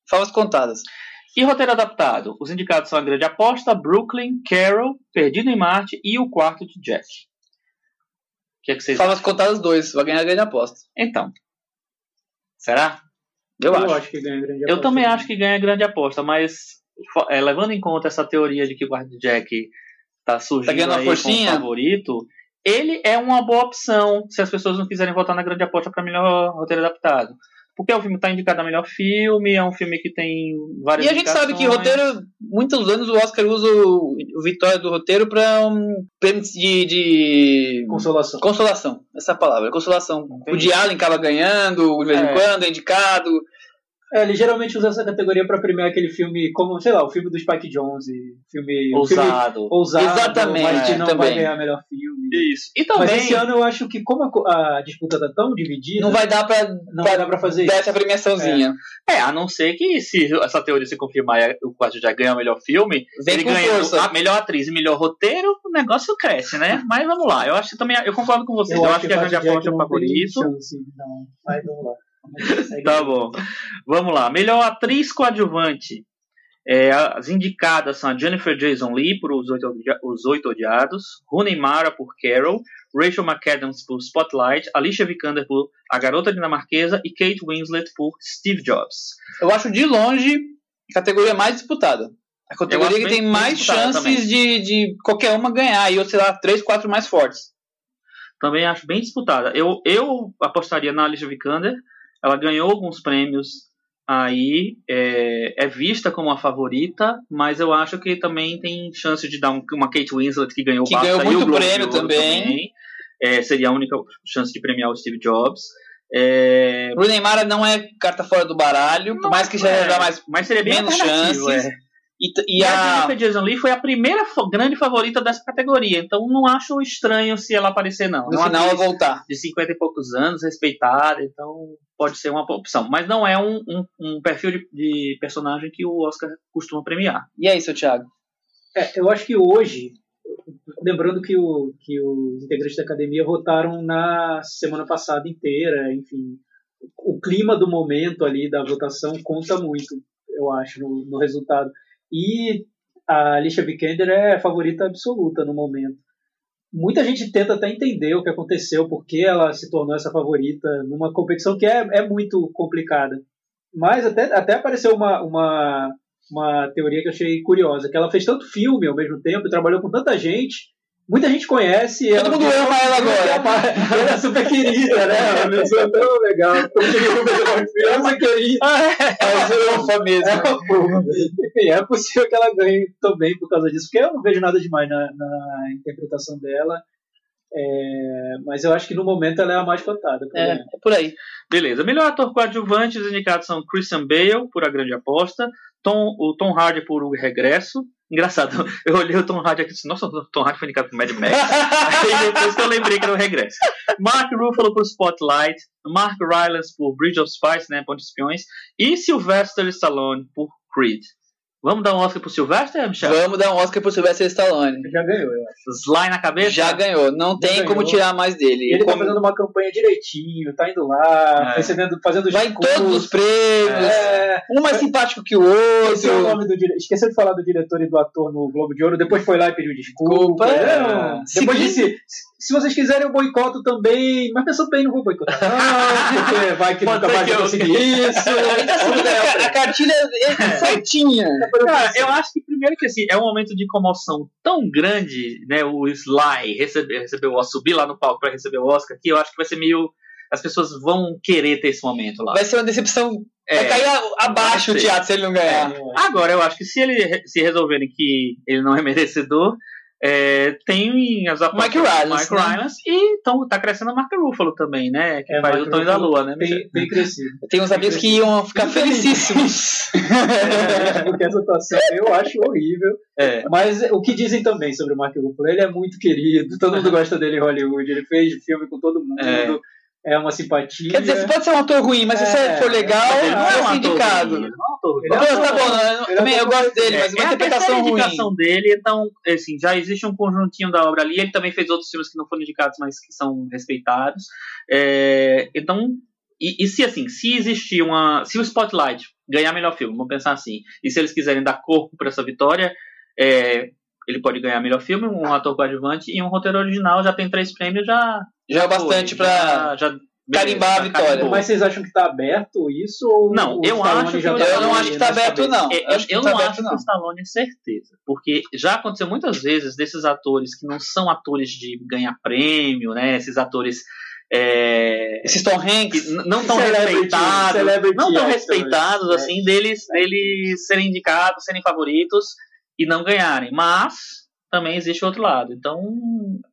Favas 0.09 0.29
contadas. 0.31 0.81
E 1.35 1.43
roteiro 1.43 1.71
adaptado? 1.71 2.35
Os 2.39 2.51
indicados 2.51 2.89
são 2.89 2.99
A 2.99 3.01
Grande 3.01 3.23
Aposta, 3.23 3.73
Brooklyn, 3.73 4.41
Carol, 4.47 4.99
Perdido 5.13 5.49
em 5.49 5.55
Marte 5.55 5.99
e 6.03 6.19
O 6.19 6.29
Quarto 6.29 6.65
de 6.65 6.79
Jack. 6.81 7.05
O 7.05 8.63
que 8.63 8.71
é 8.71 8.75
que 8.75 8.81
vocês 8.81 9.21
contadas 9.21 9.59
dois, 9.59 9.93
vai 9.93 10.05
ganhar 10.05 10.19
a 10.19 10.23
grande 10.23 10.41
aposta. 10.41 10.77
Então. 10.95 11.31
Será? 12.57 13.01
Eu, 13.63 13.73
acho. 13.91 14.09
que 14.09 14.21
ganha 14.21 14.41
grande 14.41 14.61
Eu 14.61 14.65
aposta. 14.65 14.81
também 14.81 15.05
acho 15.05 15.25
que 15.25 15.35
ganha 15.35 15.59
grande 15.59 15.83
aposta, 15.83 16.21
mas 16.21 16.81
é, 17.29 17.41
levando 17.41 17.71
em 17.71 17.79
conta 17.79 18.07
essa 18.07 18.27
teoria 18.27 18.67
de 18.67 18.75
que 18.75 18.85
o 18.85 18.87
Guarda 18.87 19.17
Jack 19.19 19.49
tá 20.25 20.39
surgindo 20.39 20.67
Tá 20.67 20.73
ganhando 20.73 20.93
aí 20.93 21.05
como 21.05 21.45
favorito, 21.45 22.27
ele 22.63 23.01
é 23.03 23.17
uma 23.17 23.43
boa 23.43 23.63
opção 23.63 24.25
se 24.29 24.41
as 24.41 24.49
pessoas 24.49 24.77
não 24.77 24.87
quiserem 24.87 25.13
votar 25.13 25.35
na 25.35 25.43
grande 25.43 25.63
aposta 25.63 25.89
para 25.89 26.03
melhor 26.03 26.53
roteiro 26.53 26.85
adaptado. 26.85 27.33
Porque 27.81 27.93
o 27.93 28.01
filme 28.01 28.19
tá 28.19 28.29
indicado 28.29 28.61
a 28.61 28.63
melhor 28.63 28.85
filme, 28.85 29.53
é 29.53 29.63
um 29.63 29.71
filme 29.71 29.97
que 29.97 30.13
tem 30.13 30.53
várias 30.83 31.07
E 31.07 31.09
a 31.09 31.13
gente 31.13 31.29
sabe 31.29 31.53
que 31.55 31.65
roteiro, 31.65 32.21
muitos 32.39 32.87
anos 32.87 33.09
o 33.09 33.15
Oscar 33.15 33.45
usa 33.45 33.67
o, 33.67 34.15
o 34.37 34.43
vitória 34.43 34.77
do 34.77 34.89
roteiro 34.89 35.27
pra 35.27 35.65
um 35.65 36.05
prêmio 36.19 36.41
de, 36.43 36.85
de 36.85 37.85
Consolação. 37.87 38.39
consolação. 38.39 38.99
Essa 39.15 39.31
é 39.31 39.35
palavra, 39.35 39.71
consolação. 39.71 40.27
Entendi. 40.41 40.51
O 40.51 40.57
de 40.57 40.71
Allen 40.71 40.95
acaba 40.95 41.17
ganhando, 41.17 41.97
de 41.99 42.05
vez 42.05 42.21
em 42.21 42.25
É. 42.25 42.33
quando, 42.33 42.63
é 42.63 42.69
indicado. 42.69 43.29
É, 44.13 44.23
ele 44.23 44.35
geralmente 44.35 44.77
usa 44.77 44.89
essa 44.89 45.05
categoria 45.05 45.45
pra 45.47 45.61
premiar 45.61 45.89
aquele 45.89 46.09
filme, 46.09 46.51
como, 46.53 46.79
sei 46.81 46.91
lá, 46.91 47.03
o 47.05 47.09
filme 47.09 47.29
do 47.29 47.39
Spike 47.39 47.69
Jonze, 47.69 48.11
filme 48.51 48.91
um 48.95 49.05
filme 49.05 49.23
ousado. 49.23 49.67
ousado, 49.71 50.05
Exatamente, 50.05 50.63
mas 50.63 50.89
que 50.89 50.95
não 50.95 51.05
também. 51.05 51.17
vai 51.29 51.33
ganhar 51.35 51.57
melhor 51.57 51.81
filme. 51.87 52.21
Isso. 52.51 52.71
E 52.75 52.83
também 52.85 53.07
Mas 53.07 53.23
esse 53.23 53.33
ano 53.33 53.51
eu 53.51 53.63
acho 53.63 53.87
que 53.89 54.01
como 54.03 54.23
a 54.47 54.77
a, 54.77 54.81
disputa 54.81 55.19
tá 55.19 55.29
tão 55.35 55.53
dividida, 55.53 56.01
Não 56.01 56.11
vai 56.11 56.27
dar 56.27 56.45
pra, 56.45 56.63
não 56.93 57.03
pra 57.03 57.17
dá 57.17 57.25
pra 57.25 57.37
fazer 57.39 57.65
dar 57.65 57.73
isso. 57.73 57.81
essa 57.81 57.93
premiaçãozinha. 57.93 58.73
é, 59.09 59.19
a 59.19 59.31
não 59.31 59.47
ser 59.47 59.73
que 59.73 59.99
se 60.01 60.33
essa 60.43 60.61
teoria 60.61 60.85
se 60.85 60.95
confirmar 60.97 61.55
o 61.63 61.73
Guarda 61.73 61.99
Jack 61.99 62.15
ganha 62.15 62.33
o 62.33 62.37
melhor 62.37 62.57
filme, 62.65 63.05
Vem 63.25 63.35
ele 63.35 63.43
ganha 63.43 63.73
força. 63.75 64.01
a 64.01 64.11
melhor 64.13 64.37
atriz 64.37 64.67
e 64.67 64.71
melhor 64.71 64.97
roteiro, 64.97 65.49
o 65.65 65.71
negócio 65.71 66.15
cresce, 66.17 66.57
né? 66.57 66.81
Mas 66.89 67.05
vamos 67.05 67.25
lá, 67.27 67.47
eu 67.47 67.55
acho 67.55 67.71
que 67.71 67.77
também, 67.77 67.97
eu 68.05 68.13
concordo 68.13 68.45
com 68.45 68.53
vocês, 68.55 68.79
eu, 68.79 68.85
acho 68.85 69.07
que 69.07 69.13
a 69.13 69.27
Jack 69.27 69.47
aposta 69.49 69.69
é 69.69 69.73
o 69.73 69.77
favorito. 69.77 70.31
chance, 70.33 70.77
não. 70.97 71.25
Mas 71.45 71.63
vamos 71.65 71.85
lá. 71.85 71.91
Segue 72.67 72.83
Tá 72.83 73.03
bom. 73.03 73.31
Vamos 73.85 74.13
lá. 74.13 74.29
Melhor 74.29 74.63
atriz 74.63 75.11
coadjuvante. 75.11 76.05
É, 76.67 76.91
as 76.91 77.27
indicadas 77.27 77.97
são 77.97 78.11
a 78.11 78.17
Jennifer 78.17 78.55
Jason 78.55 78.93
Leigh 78.93 79.19
por 79.19 79.31
Os 79.31 79.49
Oito, 79.49 79.73
Os 80.03 80.25
Oito 80.25 80.49
Odiados, 80.49 81.23
Rooney 81.27 81.55
Mara 81.55 81.89
por 81.89 82.13
Carol, 82.21 82.61
Rachel 82.95 83.23
McAdams 83.23 83.83
por 83.85 83.97
Spotlight, 83.97 84.69
Alicia 84.75 85.05
Vikander 85.05 85.47
por 85.47 85.69
A 85.89 85.97
Garota 85.97 86.31
Dinamarquesa 86.31 87.01
e 87.03 87.09
Kate 87.09 87.43
Winslet 87.43 87.89
por 87.95 88.11
Steve 88.21 88.61
Jobs. 88.61 89.15
Eu 89.41 89.49
acho 89.49 89.71
de 89.71 89.85
longe 89.85 90.39
a 90.91 90.93
categoria 90.93 91.33
mais 91.33 91.55
disputada. 91.55 92.11
A 92.49 92.55
categoria 92.55 92.99
que 92.99 93.07
tem 93.07 93.21
mais 93.21 93.59
chances 93.59 94.27
de, 94.27 94.59
de 94.59 94.97
qualquer 95.03 95.31
uma 95.31 95.51
ganhar. 95.51 95.89
E 95.89 95.95
eu 95.95 96.05
sei 96.05 96.19
lá, 96.19 96.33
três, 96.33 96.61
quatro 96.61 96.89
mais 96.89 97.07
fortes. 97.07 97.51
Também 98.41 98.65
acho 98.65 98.85
bem 98.85 98.99
disputada. 98.99 99.51
Eu, 99.55 99.81
eu 99.85 100.33
apostaria 100.41 100.91
na 100.91 101.05
Alicia 101.05 101.27
Vikander. 101.27 101.73
Ela 102.23 102.35
ganhou 102.37 102.69
alguns 102.69 103.01
prêmios 103.01 103.69
aí, 104.07 104.75
é, 104.89 105.65
é 105.65 105.67
vista 105.67 106.11
como 106.11 106.29
a 106.31 106.37
favorita, 106.37 107.17
mas 107.29 107.59
eu 107.59 107.71
acho 107.73 107.97
que 107.99 108.15
também 108.17 108.59
tem 108.59 108.91
chance 108.93 109.27
de 109.29 109.39
dar 109.39 109.51
um- 109.51 109.63
uma 109.73 109.89
Kate 109.89 110.13
Winslet 110.13 110.53
que 110.53 110.63
ganhou 110.63 110.83
o 110.83 110.87
Que 110.87 110.95
ganhou 110.95 111.19
o 111.21 111.25
muito 111.25 111.45
de 111.45 111.51
prêmio 111.51 111.87
Ouro 111.87 111.91
também. 112.01 112.71
É, 113.23 113.41
seria 113.41 113.69
a 113.69 113.71
única 113.71 113.95
chance 114.25 114.51
de 114.51 114.59
premiar 114.59 114.89
o 114.89 114.95
Steve 114.95 115.19
Jobs. 115.19 115.61
É, 116.13 116.91
O 116.97 117.01
Neymar 117.07 117.47
não 117.47 117.65
é 117.65 117.87
carta 117.99 118.23
fora 118.23 118.43
do 118.43 118.55
baralho, 118.57 119.17
por 119.21 119.29
mais 119.29 119.47
que 119.47 119.57
já 119.57 119.69
é, 119.69 119.89
já 119.89 119.97
mais. 119.99 120.21
mas 120.27 120.45
seria 120.47 120.63
bem 120.63 120.73
menos 120.73 120.95
chances. 120.97 121.47
é. 121.47 121.69
E, 122.21 122.31
E, 122.47 122.59
e 122.59 122.63
a 122.63 122.71
a. 122.71 122.95
Jennifer 122.95 123.17
Jason 123.17 123.41
Leigh 123.41 123.57
foi 123.57 123.71
a 123.71 123.79
primeira 123.79 124.23
grande 124.51 124.75
favorita 124.75 125.21
dessa 125.21 125.43
categoria, 125.43 125.99
então 125.99 126.27
não 126.27 126.45
acho 126.45 126.79
estranho 126.79 127.35
se 127.35 127.55
ela 127.55 127.69
aparecer 127.69 128.07
não. 128.07 128.27
No 128.27 128.35
É 128.35 128.37
uma 128.37 128.45
final 128.45 128.67
ela 128.67 128.75
voltar. 128.75 129.25
de 129.27 129.35
50 129.35 129.71
e 129.71 129.77
poucos 129.77 130.13
anos, 130.13 130.43
respeitada, 130.43 131.23
então 131.23 131.75
pode 131.97 132.17
ser 132.17 132.29
uma 132.29 132.43
opção. 132.43 132.87
Mas 132.89 133.07
não 133.07 133.25
é 133.25 133.37
um, 133.37 133.57
um, 133.67 133.85
um 133.99 134.21
perfil 134.21 134.51
de, 134.51 134.69
de 134.71 135.17
personagem 135.19 135.71
que 135.73 135.83
o 135.85 136.07
Oscar 136.07 136.29
costuma 136.51 136.83
premiar. 136.83 137.25
E 137.37 137.47
aí, 137.47 137.59
seu 137.59 137.73
Thiago? 137.73 138.05
É, 138.77 138.99
eu 138.99 139.09
acho 139.09 139.25
que 139.25 139.35
hoje, 139.35 139.93
lembrando 140.83 141.21
que, 141.21 141.35
o, 141.35 141.73
que 141.79 141.99
os 141.99 142.43
integrantes 142.43 142.75
da 142.75 142.83
academia 142.83 143.25
votaram 143.25 143.81
na 143.81 144.41
semana 144.43 144.85
passada 144.85 145.27
inteira, 145.27 145.91
enfim, 145.93 146.37
o 146.97 147.19
clima 147.19 147.57
do 147.57 147.69
momento 147.69 148.23
ali 148.23 148.49
da 148.49 148.63
votação 148.63 149.13
conta 149.23 149.57
muito, 149.57 149.95
eu 150.29 150.51
acho, 150.51 150.79
no, 150.79 151.05
no 151.05 151.17
resultado. 151.17 151.69
E 152.11 152.65
a 153.07 153.35
Alicia 153.35 153.65
Vikander 153.65 154.09
é 154.09 154.35
a 154.35 154.39
favorita 154.39 154.85
absoluta 154.85 155.45
no 155.45 155.53
momento. 155.53 155.97
Muita 156.73 157.03
gente 157.03 157.31
tenta 157.31 157.55
até 157.55 157.69
entender 157.69 158.15
o 158.15 158.23
que 158.23 158.29
aconteceu, 158.29 158.87
por 158.87 159.05
que 159.05 159.25
ela 159.25 159.51
se 159.51 159.69
tornou 159.69 159.95
essa 159.95 160.11
favorita 160.11 160.67
numa 160.87 161.11
competição 161.11 161.57
que 161.57 161.65
é, 161.65 161.85
é 161.91 162.07
muito 162.07 162.49
complicada. 162.53 163.21
Mas 163.73 164.05
até, 164.05 164.33
até 164.33 164.55
apareceu 164.55 164.95
uma, 164.95 165.21
uma, 165.21 165.93
uma 166.31 166.71
teoria 166.73 167.01
que 167.01 167.09
eu 167.09 167.11
achei 167.11 167.41
curiosa, 167.41 167.89
que 167.89 167.97
ela 167.97 168.09
fez 168.09 168.23
tanto 168.23 168.45
filme 168.45 168.87
ao 168.87 168.95
mesmo 168.95 169.21
tempo 169.21 169.47
e 169.47 169.49
trabalhou 169.49 169.81
com 169.81 169.89
tanta 169.89 170.17
gente. 170.17 170.71
Muita 171.11 171.27
gente 171.27 171.45
conhece. 171.45 172.07
Todo 172.07 172.19
ela 172.19 172.29
mundo 172.29 172.45
ama 172.45 172.77
ela 172.77 172.97
agora. 172.97 174.01
Ela 174.01 174.11
é 174.11 174.15
super 174.17 174.47
querida, 174.47 175.07
né? 175.07 175.17
Ela 175.17 175.39
é 175.39 175.43
uma 175.43 175.49
pessoa 175.49 175.91
tão 175.91 176.21
legal. 176.21 176.53
O 176.53 176.55
meu 176.55 177.67
filho, 177.69 177.87
ela 177.87 177.95
é 177.95 177.97
uma 177.97 178.17
querida. 178.17 178.65
Ela 179.19 179.45
virou 179.45 179.85
fã 179.85 179.99
mesmo. 180.01 180.29
É 180.29 180.35
uma 180.35 180.65
porra. 180.65 181.03
Enfim, 181.03 181.69
é 181.69 181.85
possível 181.85 182.29
que 182.29 182.35
ela 182.35 182.55
ganhe 182.55 182.87
também 183.01 183.37
por 183.37 183.49
causa 183.49 183.69
disso, 183.69 183.89
porque 183.91 184.05
eu 184.05 184.13
não 184.13 184.21
vejo 184.21 184.39
nada 184.39 184.57
demais 184.57 184.87
na, 184.87 185.09
na 185.13 185.73
interpretação 185.73 186.39
dela. 186.39 186.81
É, 187.53 188.37
mas 188.45 188.63
eu 188.63 188.71
acho 188.71 188.87
que 188.87 188.95
no 188.95 189.03
momento 189.03 189.41
ela 189.41 189.51
é 189.51 189.55
a 189.57 189.65
mais 189.65 189.81
cotada. 189.81 190.25
É, 190.33 190.53
é 190.53 190.57
por 190.81 190.93
aí. 190.93 191.13
Beleza. 191.51 191.83
Melhor 191.83 192.07
ator 192.07 192.31
coadjuvante, 192.33 192.97
os 192.97 193.07
indicados 193.07 193.47
são 193.47 193.65
Christian 193.69 194.07
Bale, 194.07 194.49
por 194.49 194.63
A 194.63 194.69
Grande 194.69 194.93
Aposta, 194.93 195.49
Tom, 195.83 196.15
o 196.17 196.33
Tom 196.37 196.57
Hardy 196.57 196.85
por 196.85 197.03
O 197.03 197.11
Regresso. 197.11 197.83
Engraçado, 198.11 198.65
eu 198.85 198.97
olhei 198.97 199.15
o 199.15 199.25
Tom 199.25 199.39
Hardy 199.39 199.61
aqui 199.61 199.71
e 199.71 199.73
disse, 199.73 199.87
nossa, 199.87 200.05
o 200.05 200.25
Tom 200.25 200.41
Hardy 200.41 200.59
foi 200.59 200.67
indicado 200.67 200.89
por 200.89 200.97
Mad 200.97 201.11
Max. 201.11 201.33
Aí 201.33 202.33
depois 202.33 202.55
que 202.55 202.61
eu 202.61 202.67
lembrei 202.67 202.99
que 202.99 203.05
era 203.05 203.13
o 203.13 203.17
Regresso. 203.17 203.57
Mark 203.99 204.29
Ruffalo 204.37 204.73
por 204.73 204.83
Spotlight, 204.83 205.55
Mark 205.85 206.17
Rylance 206.19 206.75
por 206.75 206.93
Bridge 206.97 207.19
of 207.19 207.31
Spies, 207.31 207.67
né, 207.69 207.83
Ponte 207.85 207.99
de 207.99 208.05
Espiões, 208.05 208.41
e 208.77 208.97
Sylvester 208.97 209.65
Stallone 209.67 210.25
por 210.35 210.49
Creed. 210.73 211.01
Vamos 211.63 211.83
dar 211.83 211.93
um 211.93 211.99
Oscar 211.99 212.19
pro 212.19 212.29
Sylvester, 212.31 212.89
Michel? 212.89 213.13
Vamos 213.13 213.37
dar 213.37 213.53
um 213.53 213.57
Oscar 213.57 213.79
pro 213.83 213.91
Sylvester 213.91 214.25
Stallone. 214.25 214.81
Já 214.91 215.03
ganhou, 215.03 215.31
eu 215.31 215.41
acho. 215.47 215.71
Sly 215.85 216.09
na 216.09 216.17
cabeça? 216.19 216.49
Já 216.49 216.71
ganhou. 216.73 217.11
Não 217.11 217.37
tem 217.37 217.51
ganhou. 217.57 217.67
como 217.67 217.83
tirar 217.83 218.15
mais 218.15 218.33
dele. 218.35 218.71
Ele 218.73 218.79
tá 218.83 218.91
Como- 218.93 219.03
fazendo 219.05 219.19
uma 219.19 219.35
campanha 219.35 219.71
direitinho, 219.71 220.55
tá 220.55 220.67
indo 220.71 220.87
lá, 220.87 221.51
É. 221.53 221.57
recebendo, 221.57 221.99
fazendo 222.03 222.31
Vai 222.31 222.47
em 222.47 222.53
todos 222.55 222.95
os 222.95 223.07
prêmios. 223.07 223.29
É, 223.69 224.41
Um 224.49 224.61
mais 224.61 224.77
simpático 224.77 225.23
que 225.23 225.37
o 225.37 225.43
Esse 225.93 226.09
é 226.09 226.11
o 226.11 226.15
outro. 226.17 226.31
nome 226.35 226.47
do 226.47 226.57
dire... 226.57 226.73
Esqueceu 226.77 227.09
de 227.09 227.13
falar 227.15 227.33
do 227.33 227.43
diretor 227.43 227.79
e 227.81 227.87
do 227.87 227.97
ator 227.99 228.33
no 228.33 228.49
Globo 228.51 228.73
de 228.73 228.83
Ouro, 228.83 228.97
depois 228.97 229.23
foi 229.23 229.37
lá 229.37 229.49
e 229.49 229.55
pediu 229.55 229.75
desculpa. 229.75 230.15
Desculpa, 230.15 230.45
é. 230.47 230.79
Não. 230.79 231.23
Depois 231.35 231.57
Seguinte- 231.59 231.59
disse: 231.59 231.97
se 232.41 232.53
vocês 232.53 232.73
quiserem, 232.73 233.03
eu 233.03 233.11
boicoto 233.11 233.61
também. 233.63 234.31
Mas 234.33 234.43
pensou 234.45 234.67
bem, 234.69 234.83
não 234.83 234.91
vou 234.91 235.03
boicotar. 235.03 235.39
Não, 235.41 236.25
porque 236.25 236.53
vai 236.55 236.77
que 236.77 236.85
Pode 236.85 237.01
nunca 237.01 237.13
mais 237.13 237.29
eu- 237.29 237.37
conseguir 237.37 237.71
isso. 237.71 238.29
Ainda 238.57 238.73
assim, 238.75 239.07
a, 239.07 239.45
a 239.45 239.49
cartilha 239.51 239.93
é 239.93 240.57
certinha. 240.57 241.27
Cara, 241.65 241.91
eu 241.95 242.07
acho 242.07 242.33
que 242.33 242.41
primeiro 242.43 242.75
que 242.75 242.87
assim, 242.87 243.05
é 243.09 243.15
um 243.15 243.21
momento 243.21 243.55
de 243.55 243.65
comoção 243.67 244.27
tão 244.43 244.69
grande, 244.69 245.39
né? 245.47 245.63
O 245.63 245.87
Sly 245.87 246.55
receber, 246.57 246.99
receber 247.01 247.27
o 247.27 247.33
Oscar, 247.33 247.51
subir 247.51 247.73
lá 247.73 247.85
no 247.85 247.97
palco 247.97 248.19
para 248.19 248.31
receber 248.31 248.57
o 248.57 248.65
Oscar, 248.67 248.97
que 249.01 249.09
eu 249.11 249.17
acho 249.17 249.31
que 249.31 249.37
vai 249.37 249.45
ser 249.45 249.55
meio. 249.57 249.89
As 250.33 250.41
pessoas 250.41 250.69
vão 250.81 251.17
querer 251.21 251.59
ter 251.59 251.69
esse 251.69 251.83
momento 251.85 252.23
lá. 252.23 252.33
Vai 252.33 252.45
ser 252.45 252.55
uma 252.55 252.63
decepção. 252.63 253.17
É, 253.49 253.55
vai 253.57 253.67
cair 253.67 253.85
a- 253.85 254.25
abaixo 254.25 254.71
o 254.71 254.73
vai 254.73 254.81
teatro 254.81 255.05
se 255.07 255.13
ele 255.13 255.23
não 255.23 255.33
ganhar. 255.33 255.73
Agora, 255.97 256.31
eu 256.31 256.41
acho 256.41 256.57
que 256.57 256.63
se 256.63 256.79
ele 256.79 257.21
se 257.27 257.41
resolverem 257.41 257.89
que 257.93 258.35
ele 258.47 258.61
não 258.61 258.73
é 258.75 258.81
merecedor, 258.81 259.57
é, 260.03 260.57
tem 260.65 261.27
as 261.27 261.39
Mike 261.39 261.77
Rylance, 261.77 262.23
Mike 262.23 262.33
né? 262.33 262.55
Rylance 262.55 262.81
e 262.87 263.13
então, 263.13 263.47
tá 263.47 263.59
crescendo 263.59 263.91
a 263.91 263.93
Mark 263.93 264.11
Ruffalo 264.13 264.53
também, 264.55 264.89
né? 264.89 265.21
Que 265.21 265.33
É, 265.33 265.41
faz 265.41 265.55
Mark 265.55 265.67
o 265.67 265.69
Tony 265.69 265.85
da 265.85 265.97
Lua, 265.97 266.23
né? 266.23 266.35
Tem, 266.39 266.69
tem 266.69 266.87
crescido. 266.87 267.37
Tem 267.49 267.61
uns 267.61 267.71
amigos 267.71 267.97
que 267.97 268.17
iam 268.17 268.43
ficar 268.45 268.67
felicíssimos. 268.67 269.91
É, 269.93 271.03
porque 271.03 271.23
essa 271.23 271.39
atuação 271.39 271.79
eu 271.91 272.13
acho 272.13 272.39
horrível. 272.39 272.97
É. 273.17 273.43
Mas 273.49 273.83
o 273.91 274.01
que 274.01 274.13
dizem 274.13 274.41
também 274.41 274.73
sobre 274.73 274.93
o 274.93 274.97
Mark 274.97 275.15
Ruffalo? 275.15 275.47
Ele 275.47 275.61
é 275.61 275.69
muito 275.69 275.99
querido, 275.99 276.57
todo 276.57 276.77
mundo 276.77 276.89
gosta 276.89 277.19
dele 277.19 277.37
em 277.37 277.41
Hollywood, 277.41 277.91
ele 277.91 278.05
fez 278.05 278.33
filme 278.43 278.67
com 278.67 278.79
todo 278.79 278.99
mundo, 278.99 279.19
é, 280.05 280.17
uma 280.17 280.31
simpatia. 280.31 280.89
Quer 280.91 281.01
dizer, 281.01 281.15
você 281.17 281.27
pode 281.27 281.43
ser 281.43 281.51
um 281.51 281.57
ator 281.57 281.81
ruim, 281.83 282.05
mas 282.05 282.19
se 282.19 282.25
você 282.25 282.37
É, 282.37 282.57
for 282.57 282.71
legal, 282.71 283.19
ele 283.19 283.35
não 283.35 283.45
é 283.45 283.59
é 283.59 283.63
um 283.63 283.75
indicado. 283.75 284.35
ruim, 284.35 284.41
não 284.41 284.47
é 284.49 284.71
um 284.71 284.75
ator 284.75 284.93
ruim. 284.93 285.05
Ele 285.05 285.13
é 285.15 285.31
Não, 285.31 285.39
um 285.39 285.43
tá 285.43 285.53
bom, 285.53 285.69
né? 285.77 286.05
é 286.09 286.15
também 286.15 286.35
eu 286.37 286.45
gosto 286.47 286.73
dele, 286.73 286.95
É, 286.95 286.99
mas 286.99 287.13
uma 287.13 287.19
é 287.19 287.21
a 287.21 287.33
interpretação 287.33 287.81
ruim. 287.81 287.91
indicação 287.91 288.35
dele, 288.35 288.75
então, 288.79 289.09
assim, 289.27 289.59
já 289.59 289.77
existe 289.77 290.05
um 290.05 290.15
conjuntinho 290.15 290.71
da 290.71 290.83
obra 290.89 291.03
ali. 291.03 291.19
Ele 291.19 291.31
também 291.31 291.51
fez 291.51 291.69
outros 291.69 291.89
filmes 291.89 292.09
que 292.09 292.17
não 292.17 292.27
foram 292.27 292.41
indicados, 292.41 292.77
mas 292.79 292.99
que 292.99 293.13
são 293.13 293.47
respeitados. 293.51 294.23
É, 294.69 295.49
então, 295.55 295.89
e, 296.39 296.63
e 296.63 296.67
se 296.67 296.83
assim, 296.83 297.07
se 297.07 297.35
existir 297.35 297.81
uma. 297.83 298.25
Se 298.25 298.39
o 298.39 298.41
Spotlight 298.41 299.05
ganhar 299.29 299.53
melhor 299.53 299.77
filme, 299.77 299.93
vamos 299.95 300.07
pensar 300.09 300.31
assim, 300.31 300.61
e 300.83 300.89
se 300.89 300.99
eles 300.99 301.13
quiserem 301.13 301.43
dar 301.43 301.61
corpo 301.61 301.95
para 301.95 302.07
essa 302.07 302.23
vitória, 302.23 302.73
é, 303.19 303.69
ele 304.07 304.19
pode 304.19 304.39
ganhar 304.39 304.59
melhor 304.59 304.81
filme, 304.81 305.05
um 305.07 305.31
ator 305.31 305.55
coadjuvante 305.55 306.11
e 306.11 306.21
um 306.23 306.27
roteiro 306.27 306.57
original, 306.57 307.03
já 307.03 307.13
tem 307.13 307.29
três 307.29 307.53
prêmios, 307.53 307.85
já. 307.85 308.19
Já 308.51 308.63
é 308.63 308.67
bastante 308.67 309.15
já, 309.15 309.75
carimbar 310.31 310.77
a 310.77 310.81
vitória. 310.81 311.07
carimbou. 311.07 311.29
Mas 311.31 311.45
vocês 311.45 311.61
acham 311.61 311.83
que 311.83 311.91
tá 311.91 312.05
aberto 312.05 312.69
isso? 312.69 313.07
Ou 313.07 313.31
Não, 313.33 313.59
eu 313.63 313.83
acho 313.83 314.17
que 314.17 314.23
tá 314.23 314.29
Eu 314.29 314.61
não 314.61 314.71
ali 314.73 314.79
acho 314.81 314.91
que 314.91 314.97
tá 314.97 315.09
nas 315.09 315.17
aberto, 315.17 315.47
não. 315.47 315.69
É, 315.71 315.95
Acho 315.95 316.07
que 316.07 316.13
eu 316.13 316.17
não 316.17 316.23
tá 316.23 316.29
não 316.31 316.37
aberto, 316.37 316.51
acho 316.59 316.69
que 316.69 316.75
o 316.75 316.77
Stallone 316.77 317.21
é 317.21 317.25
certeza, 317.25 317.97
porque 318.05 318.41
já 318.53 318.75
aconteceu 318.75 319.07
muitas 319.07 319.41
vezes 319.41 319.75
desses 319.75 320.05
atores 320.05 320.55
que 320.57 320.65
não 320.67 320.79
são 320.79 321.09
atores 321.09 321.49
de 321.49 321.77
ganhar 321.89 322.15
prêmio, 322.23 322.93
né? 322.93 323.15
Esses 323.17 323.37
atores 323.37 323.79
é, 324.33 325.21
Esses 325.25 325.43
Tom 325.43 325.59
Hanks. 325.59 326.09
não 326.25 326.45
tão 326.45 326.55
Celebrity- 326.57 326.91
respeitados, 326.93 327.57
celebrity 327.59 327.95
não 327.97 328.13
tão 328.13 328.25
respeitados 328.27 329.11
é. 329.11 329.15
assim 329.15 329.43
deles, 329.43 329.85
deles 329.91 330.65
serem 330.67 330.87
indicados, 330.87 331.43
serem 331.43 331.61
favoritos 331.61 332.27
e 332.79 332.85
não 332.85 333.03
ganharem. 333.03 333.51
Mas 333.51 333.93
também 334.51 334.75
existe 334.75 335.03
o 335.03 335.07
outro 335.07 335.21
lado. 335.21 335.53
Então, 335.53 335.79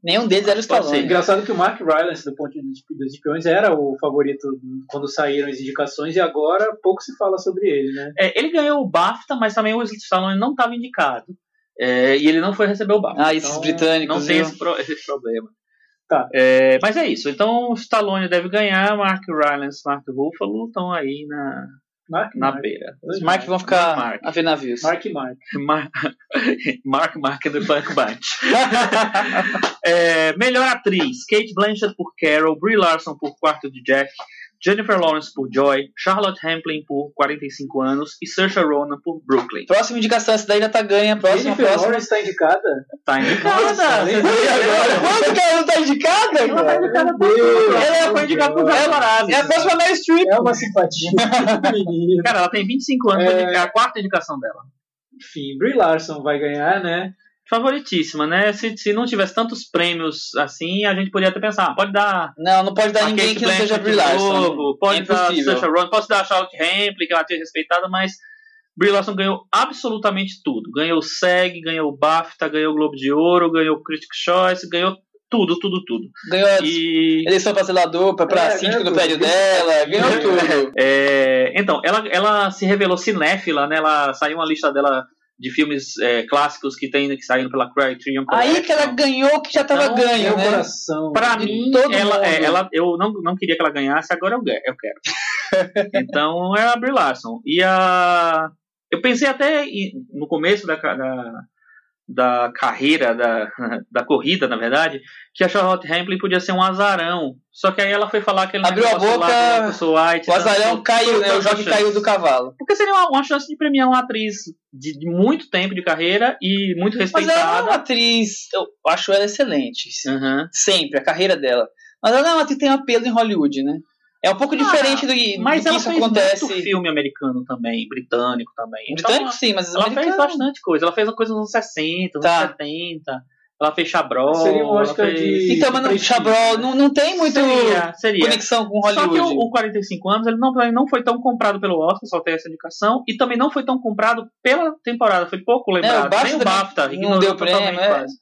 Nenhum 0.03 0.29
deles 0.29 0.47
era 0.47 0.57
o 0.57 0.61
Stallone. 0.61 0.89
ser. 0.89 1.05
Engraçado 1.05 1.45
que 1.45 1.51
o 1.53 1.57
Mark 1.57 1.81
Rylance, 1.81 2.25
do 2.25 2.35
ponto 2.35 2.51
de 2.53 2.63
vista 2.63 2.87
dos 2.97 3.13
espiões, 3.13 3.45
era 3.45 3.75
o 3.75 3.97
favorito 4.01 4.47
quando 4.87 5.09
saíram 5.09 5.49
as 5.49 5.61
indicações 5.61 6.15
e 6.15 6.21
agora 6.21 6.77
pouco 6.83 7.03
se 7.03 7.17
fala 7.17 7.37
sobre 7.39 7.69
ele, 7.69 7.93
né? 7.93 8.13
é, 8.19 8.39
ele 8.39 8.51
ganhou 8.51 8.81
o 8.81 8.89
BAFTA, 8.89 9.35
mas 9.35 9.55
também 9.55 9.75
o 9.75 9.83
Stallone 9.83 10.39
não 10.39 10.53
estava 10.53 10.75
indicado. 10.75 11.27
É, 11.81 12.17
e 12.17 12.27
ele 12.27 12.41
não 12.41 12.53
foi 12.53 12.67
receber 12.67 12.95
o 12.95 13.01
BAFTA. 13.01 13.23
Ah, 13.27 13.35
esses 13.35 13.49
Então, 13.51 13.61
britânicos, 13.61 14.17
Não 14.21 14.27
tem 14.27 14.39
esse, 14.39 14.57
pro- 14.59 14.79
esse 14.79 15.05
problema. 15.07 15.49
Tá. 16.09 16.27
É, 16.33 16.79
mas 16.81 16.97
é 16.97 17.07
isso. 17.07 17.29
Então 17.29 17.71
o 17.71 17.75
Stallone 17.75 18.29
deve 18.29 18.49
ganhar, 18.49 18.97
Mark 18.97 19.23
Rylance, 19.29 19.83
Mark 19.85 20.03
Ruffalo 20.09 20.67
estão 20.67 20.91
aí 20.91 21.27
na, 21.29 21.67
Mark, 22.09 22.35
na 22.35 22.51
Mark, 22.51 22.63
beira. 22.63 22.97
Os 23.03 23.21
Mark 23.21 23.45
vão 23.47 23.59
ficar 23.59 23.97
Mark. 23.97 24.21
a 24.25 24.31
ver 24.31 24.43
navios. 24.43 24.83
Mark 24.83 25.05
e 25.05 25.13
Mark. 25.13 25.37
Mar- 25.55 25.91
Mark 26.85 27.17
Mark 27.17 27.47
and 27.47 27.53
the 27.53 27.61
Punk 27.61 27.95
Bunch. 27.95 28.27
É, 29.85 30.37
melhor 30.37 30.67
atriz: 30.69 31.25
Kate 31.27 31.53
Blanchett 31.55 31.95
por 31.97 32.13
Carol, 32.21 32.59
Brie 32.59 32.77
Larson 32.77 33.17
por 33.17 33.37
Quarto 33.39 33.71
de 33.71 33.83
Jack, 33.83 34.11
Jennifer 34.61 34.99
Lawrence 34.99 35.31
por 35.35 35.49
Joy, 35.53 35.91
Charlotte 35.97 36.39
Hamplin 36.45 36.83
por 36.87 37.13
45 37.15 37.81
anos 37.83 38.17
e 38.23 38.27
Saoirse 38.27 38.59
Ronan 38.61 38.99
por 39.05 39.23
Brooklyn. 39.25 39.67
Próxima 39.67 39.99
indicação, 39.99 40.35
essa 40.35 40.47
daí 40.47 40.61
já 40.61 40.69
tá 40.69 40.83
ganha. 40.83 41.17
Próxima, 41.17 41.43
Jennifer 41.43 41.65
próxima. 41.67 41.83
Lawrence 41.87 42.05
está 42.05 42.21
indicada? 42.21 42.87
Tá 43.05 43.21
indicada. 43.21 43.61
Nossa, 43.63 43.85
agora, 43.85 45.01
quando 45.01 45.35
que 45.35 45.41
ela 45.41 45.57
não 45.61 45.67
tá 45.67 45.81
indicada? 45.81 46.39
Ela 46.41 46.93
cara? 46.93 47.97
Ela 47.97 48.11
foi 48.13 48.25
indicada 48.25 48.55
por 48.55 48.61
Jogos 48.71 48.87
Vorazes. 48.87 49.35
É 49.35 49.41
a 49.41 49.45
próxima 49.47 49.77
Meryl 49.77 49.97
Streep. 49.97 50.27
É 50.29 50.41
uma 50.41 50.55
simpatia. 50.55 51.11
Cara, 52.25 52.39
ela 52.41 52.51
tem 52.51 52.67
25 52.67 53.11
anos, 53.13 53.25
É. 53.25 53.55
é 53.55 53.59
a 53.59 53.69
quarta 53.71 53.99
indicação 54.01 54.39
dela. 54.41 54.63
Enfim, 55.15 55.57
Brie 55.59 55.75
Larson 55.75 56.23
vai 56.23 56.39
ganhar, 56.39 56.83
né? 56.83 57.13
Favoritíssima, 57.49 58.27
né? 58.27 58.53
Se, 58.53 58.77
se 58.77 58.93
não 58.93 59.07
tivesse 59.07 59.35
tantos 59.35 59.65
prêmios 59.65 60.35
assim, 60.37 60.85
a 60.85 60.95
gente 60.95 61.11
poderia 61.11 61.31
até 61.31 61.41
pensar, 61.41 61.69
ah, 61.69 61.75
pode 61.75 61.93
dar 61.93 62.33
Não, 62.37 62.63
não 62.63 62.75
pode 62.75 62.93
dar 62.93 63.05
a 63.05 63.09
ninguém 63.09 63.29
Kate 63.29 63.39
que 63.39 63.47
não 63.47 63.53
seja 63.53 63.79
Blanchett 63.79 63.83
Brie 63.83 63.95
Larson. 63.95 64.77
pode 64.79 65.01
É 65.01 65.05
dar. 65.05 65.35
Saoirse 65.35 65.67
Ronan, 65.67 65.89
posso 65.89 66.09
dar 66.09 66.21
a 66.21 66.25
Charlotte 66.25 66.57
Rampling, 66.57 67.07
que 67.07 67.13
é 67.13 67.17
uma 67.17 67.23
atriz 67.23 67.39
respeitada, 67.39 67.89
mas 67.89 68.13
Brie 68.77 68.91
Larson 68.91 69.15
ganhou 69.15 69.41
absolutamente 69.51 70.35
tudo. 70.45 70.71
Ganhou 70.71 70.99
o 70.99 71.03
SEG, 71.03 71.61
ganhou 71.63 71.89
o 71.89 71.97
BAFTA, 71.97 72.49
ganhou 72.49 72.73
o 72.73 72.77
Globo 72.77 72.95
de 72.95 73.11
Ouro, 73.11 73.51
ganhou 73.51 73.77
o 73.77 73.83
Critics' 73.83 74.19
Choice, 74.19 74.69
ganhou 74.69 74.95
tudo, 75.31 75.59
tudo, 75.59 75.83
tudo. 75.85 76.05
Ganhou 76.31 76.65
E 76.65 77.25
eleição 77.27 77.53
pra 77.53 77.63
zelador, 77.63 78.15
pra, 78.15 78.27
pra 78.27 78.45
É, 78.45 78.51
síndico 78.51 78.79
ganhou 78.79 78.85
do 78.85 78.95
prédio 78.95 79.19
dela, 79.19 79.85
ganhou 79.85 80.11
tudo. 80.21 80.73
É, 80.79 81.53
então, 81.57 81.81
ela, 81.85 82.07
ela 82.09 82.51
se 82.51 82.65
revelou 82.67 82.97
cinéfila, 82.97 83.67
né? 83.67 83.77
Ela 83.77 84.15
saiu 84.15 84.37
uma 84.37 84.47
lista 84.47 84.73
dela 84.73 85.07
de 85.39 85.51
filmes 85.51 85.97
é, 85.99 86.25
clássicos 86.25 86.75
que 86.75 86.91
tem 86.91 87.09
que 87.17 87.23
saíram 87.23 87.51
pela 87.51 87.73
Criterion 87.73 88.25
Aí 88.31 88.61
que 88.63 88.73
ela 88.73 88.89
Collection. 88.89 88.97
ganhou, 88.97 89.41
que 89.43 89.53
já 89.53 89.63
tava 89.65 89.85
Então, 89.85 89.95
ganho, 89.97 90.37
né? 90.37 90.45
coração. 90.45 91.13
Pra 91.13 91.37
de 91.37 91.47
mim, 91.47 91.71
todo 91.71 91.93
ela, 91.95 92.17
mundo. 92.17 92.25
é, 92.25 92.43
ela, 92.43 92.69
eu 92.73 92.97
não, 92.97 93.13
não 93.23 93.37
queria 93.37 93.55
que 93.55 93.63
ela 93.63 93.71
ganhasse, 93.71 94.13
agora 94.13 94.35
eu, 94.35 94.43
eu 94.65 94.77
quero. 94.77 95.01
então 95.95 96.57
é 96.57 96.63
a 96.63 96.77
Brie 96.77 96.93
Larson. 96.93 97.41
E 97.47 97.63
a. 97.63 98.51
Eu 98.91 99.01
pensei 99.01 99.29
até 99.29 99.65
no 100.13 100.27
começo 100.27 100.67
da, 100.67 100.75
da, 100.77 101.33
da 102.09 102.51
carreira, 102.55 103.15
da, 103.15 103.49
da 103.93 104.05
corrida, 104.05 104.49
na 104.49 104.57
verdade, 104.57 105.01
que 105.35 105.45
a 105.45 105.49
Charlotte 105.49 105.87
Rampling 105.87 106.19
podia 106.19 106.41
ser 106.41 106.53
um 106.53 106.63
azarão. 106.63 107.35
Só 107.53 107.71
que 107.71 107.83
aí 107.83 107.93
ela 107.93 108.09
foi 108.09 108.23
falar 108.23 108.47
que 108.47 108.57
ele 108.57 108.67
Abriu 108.67 108.87
a 108.87 108.99
boca, 108.99 109.67
White, 109.69 110.31
O 110.31 110.33
azarão 110.33 110.83
caiu, 110.83 111.21
né? 111.21 111.35
O 111.35 111.43
jogo 111.43 111.65
caiu 111.65 111.93
do 111.93 112.01
cavalo. 112.01 112.55
Porque 112.59 112.75
seria 112.75 112.95
uma, 112.95 113.09
uma 113.09 113.23
chance 113.23 113.47
de 113.47 113.57
premiar 113.57 113.89
uma 113.89 113.99
atriz 113.99 114.37
de, 114.73 114.99
de 114.99 115.11
muito 115.11 115.51
tempo 115.51 115.75
de 115.75 115.83
carreira 115.83 116.39
e 116.41 116.75
muito 116.79 116.97
Mas 116.97 117.13
ela 117.13 117.33
é 117.33 117.37
uma 117.37 117.45
respeitada. 117.45 117.75
atriz, 117.75 118.31
eu 118.55 118.67
acho 118.87 119.13
ela 119.13 119.25
excelente. 119.25 119.91
Aham. 120.09 120.49
Sempre, 120.51 120.99
a 120.99 121.05
carreira 121.05 121.37
dela. 121.37 121.69
Mas 122.03 122.13
ela 122.13 122.23
não 122.23 122.31
é 122.31 122.35
uma 122.35 122.43
atriz 122.43 122.59
que 122.59 122.65
tem 122.65 122.73
apelo 122.73 123.07
em 123.07 123.13
Hollywood, 123.13 123.63
né? 123.63 123.79
É 124.23 124.31
um 124.31 124.37
pouco 124.37 124.57
diferente 124.57 125.07
do, 125.07 125.13
que- 125.15 125.39
Mas 125.39 125.61
do 125.61 125.63
que 125.63 125.69
ela 125.69 125.77
isso 125.79 125.89
fez 125.91 126.03
acontece. 126.03 126.45
muito 126.45 126.63
filme 126.63 126.89
americano 126.89 127.45
também, 127.45 127.87
britânico 127.89 128.53
também. 128.57 128.85
Então, 128.91 129.05
Britânico, 129.11 129.33
sim, 129.37 129.53
mas 129.55 129.73
ela 129.75 129.85
fez 129.85 129.97
americano- 129.97 130.23
bastante 130.23 130.61
coisa. 130.61 130.85
Ela 130.85 130.93
fez 130.95 131.09
coisa 131.11 131.33
nos 131.33 131.39
anos 131.41 131.51
60, 131.53 132.19
nos 132.19 132.25
Tá. 132.25 132.39
anos 132.39 132.51
70. 132.59 133.23
Ela 133.61 133.73
fez 133.75 133.89
Chabrol. 133.89 134.35
Seria 134.35 134.65
um 134.65 134.69
ela 134.71 134.83
Oscar 134.83 135.07
fez... 135.07 135.21
de- 135.21 135.57
Então, 135.57 135.73
mas 135.73 135.83
prestígio, 135.83 136.07
Chabrol 136.15 136.57
né? 136.59 136.63
não, 136.63 136.75
não 136.77 136.93
tem 136.93 137.17
muito 137.17 137.35
Seria, 137.41 137.93
seria. 137.95 138.25
conexão 138.25 138.69
com 138.69 138.81
Só 138.83 138.93
que 138.93 139.19
Hollywood. 139.19 139.35
o, 139.37 139.41
o 139.47 139.51
45 139.51 140.09
anos 140.11 140.27
ele 140.29 140.37
não, 140.37 140.63
ele 140.63 140.71
não 140.73 140.87
foi 140.89 141.03
tão 141.03 141.21
comprado 141.21 141.61
pelo 141.61 141.79
Oscar, 141.81 142.09
só 142.09 142.21
tem 142.21 142.35
essa 142.35 142.49
indicação, 142.49 143.03
e 143.09 143.17
também 143.17 143.37
não 143.37 143.51
foi 143.51 143.65
tão 143.65 143.81
comprado 143.81 144.29
pela 144.43 144.75
temporada, 144.85 145.27
foi 145.27 145.39
pouco 145.43 145.73
lembrado. 145.73 146.07
o 146.07 146.09
BAFTA 146.09 146.25
Nem 146.29 146.35
o 146.37 146.45
BAFTA, 146.45 146.87
não 146.87 146.95
ignorou 146.95 147.19
deu 147.21 147.37
prêmio, 147.37 147.81
é. 147.81 147.89
quase. 147.89 148.15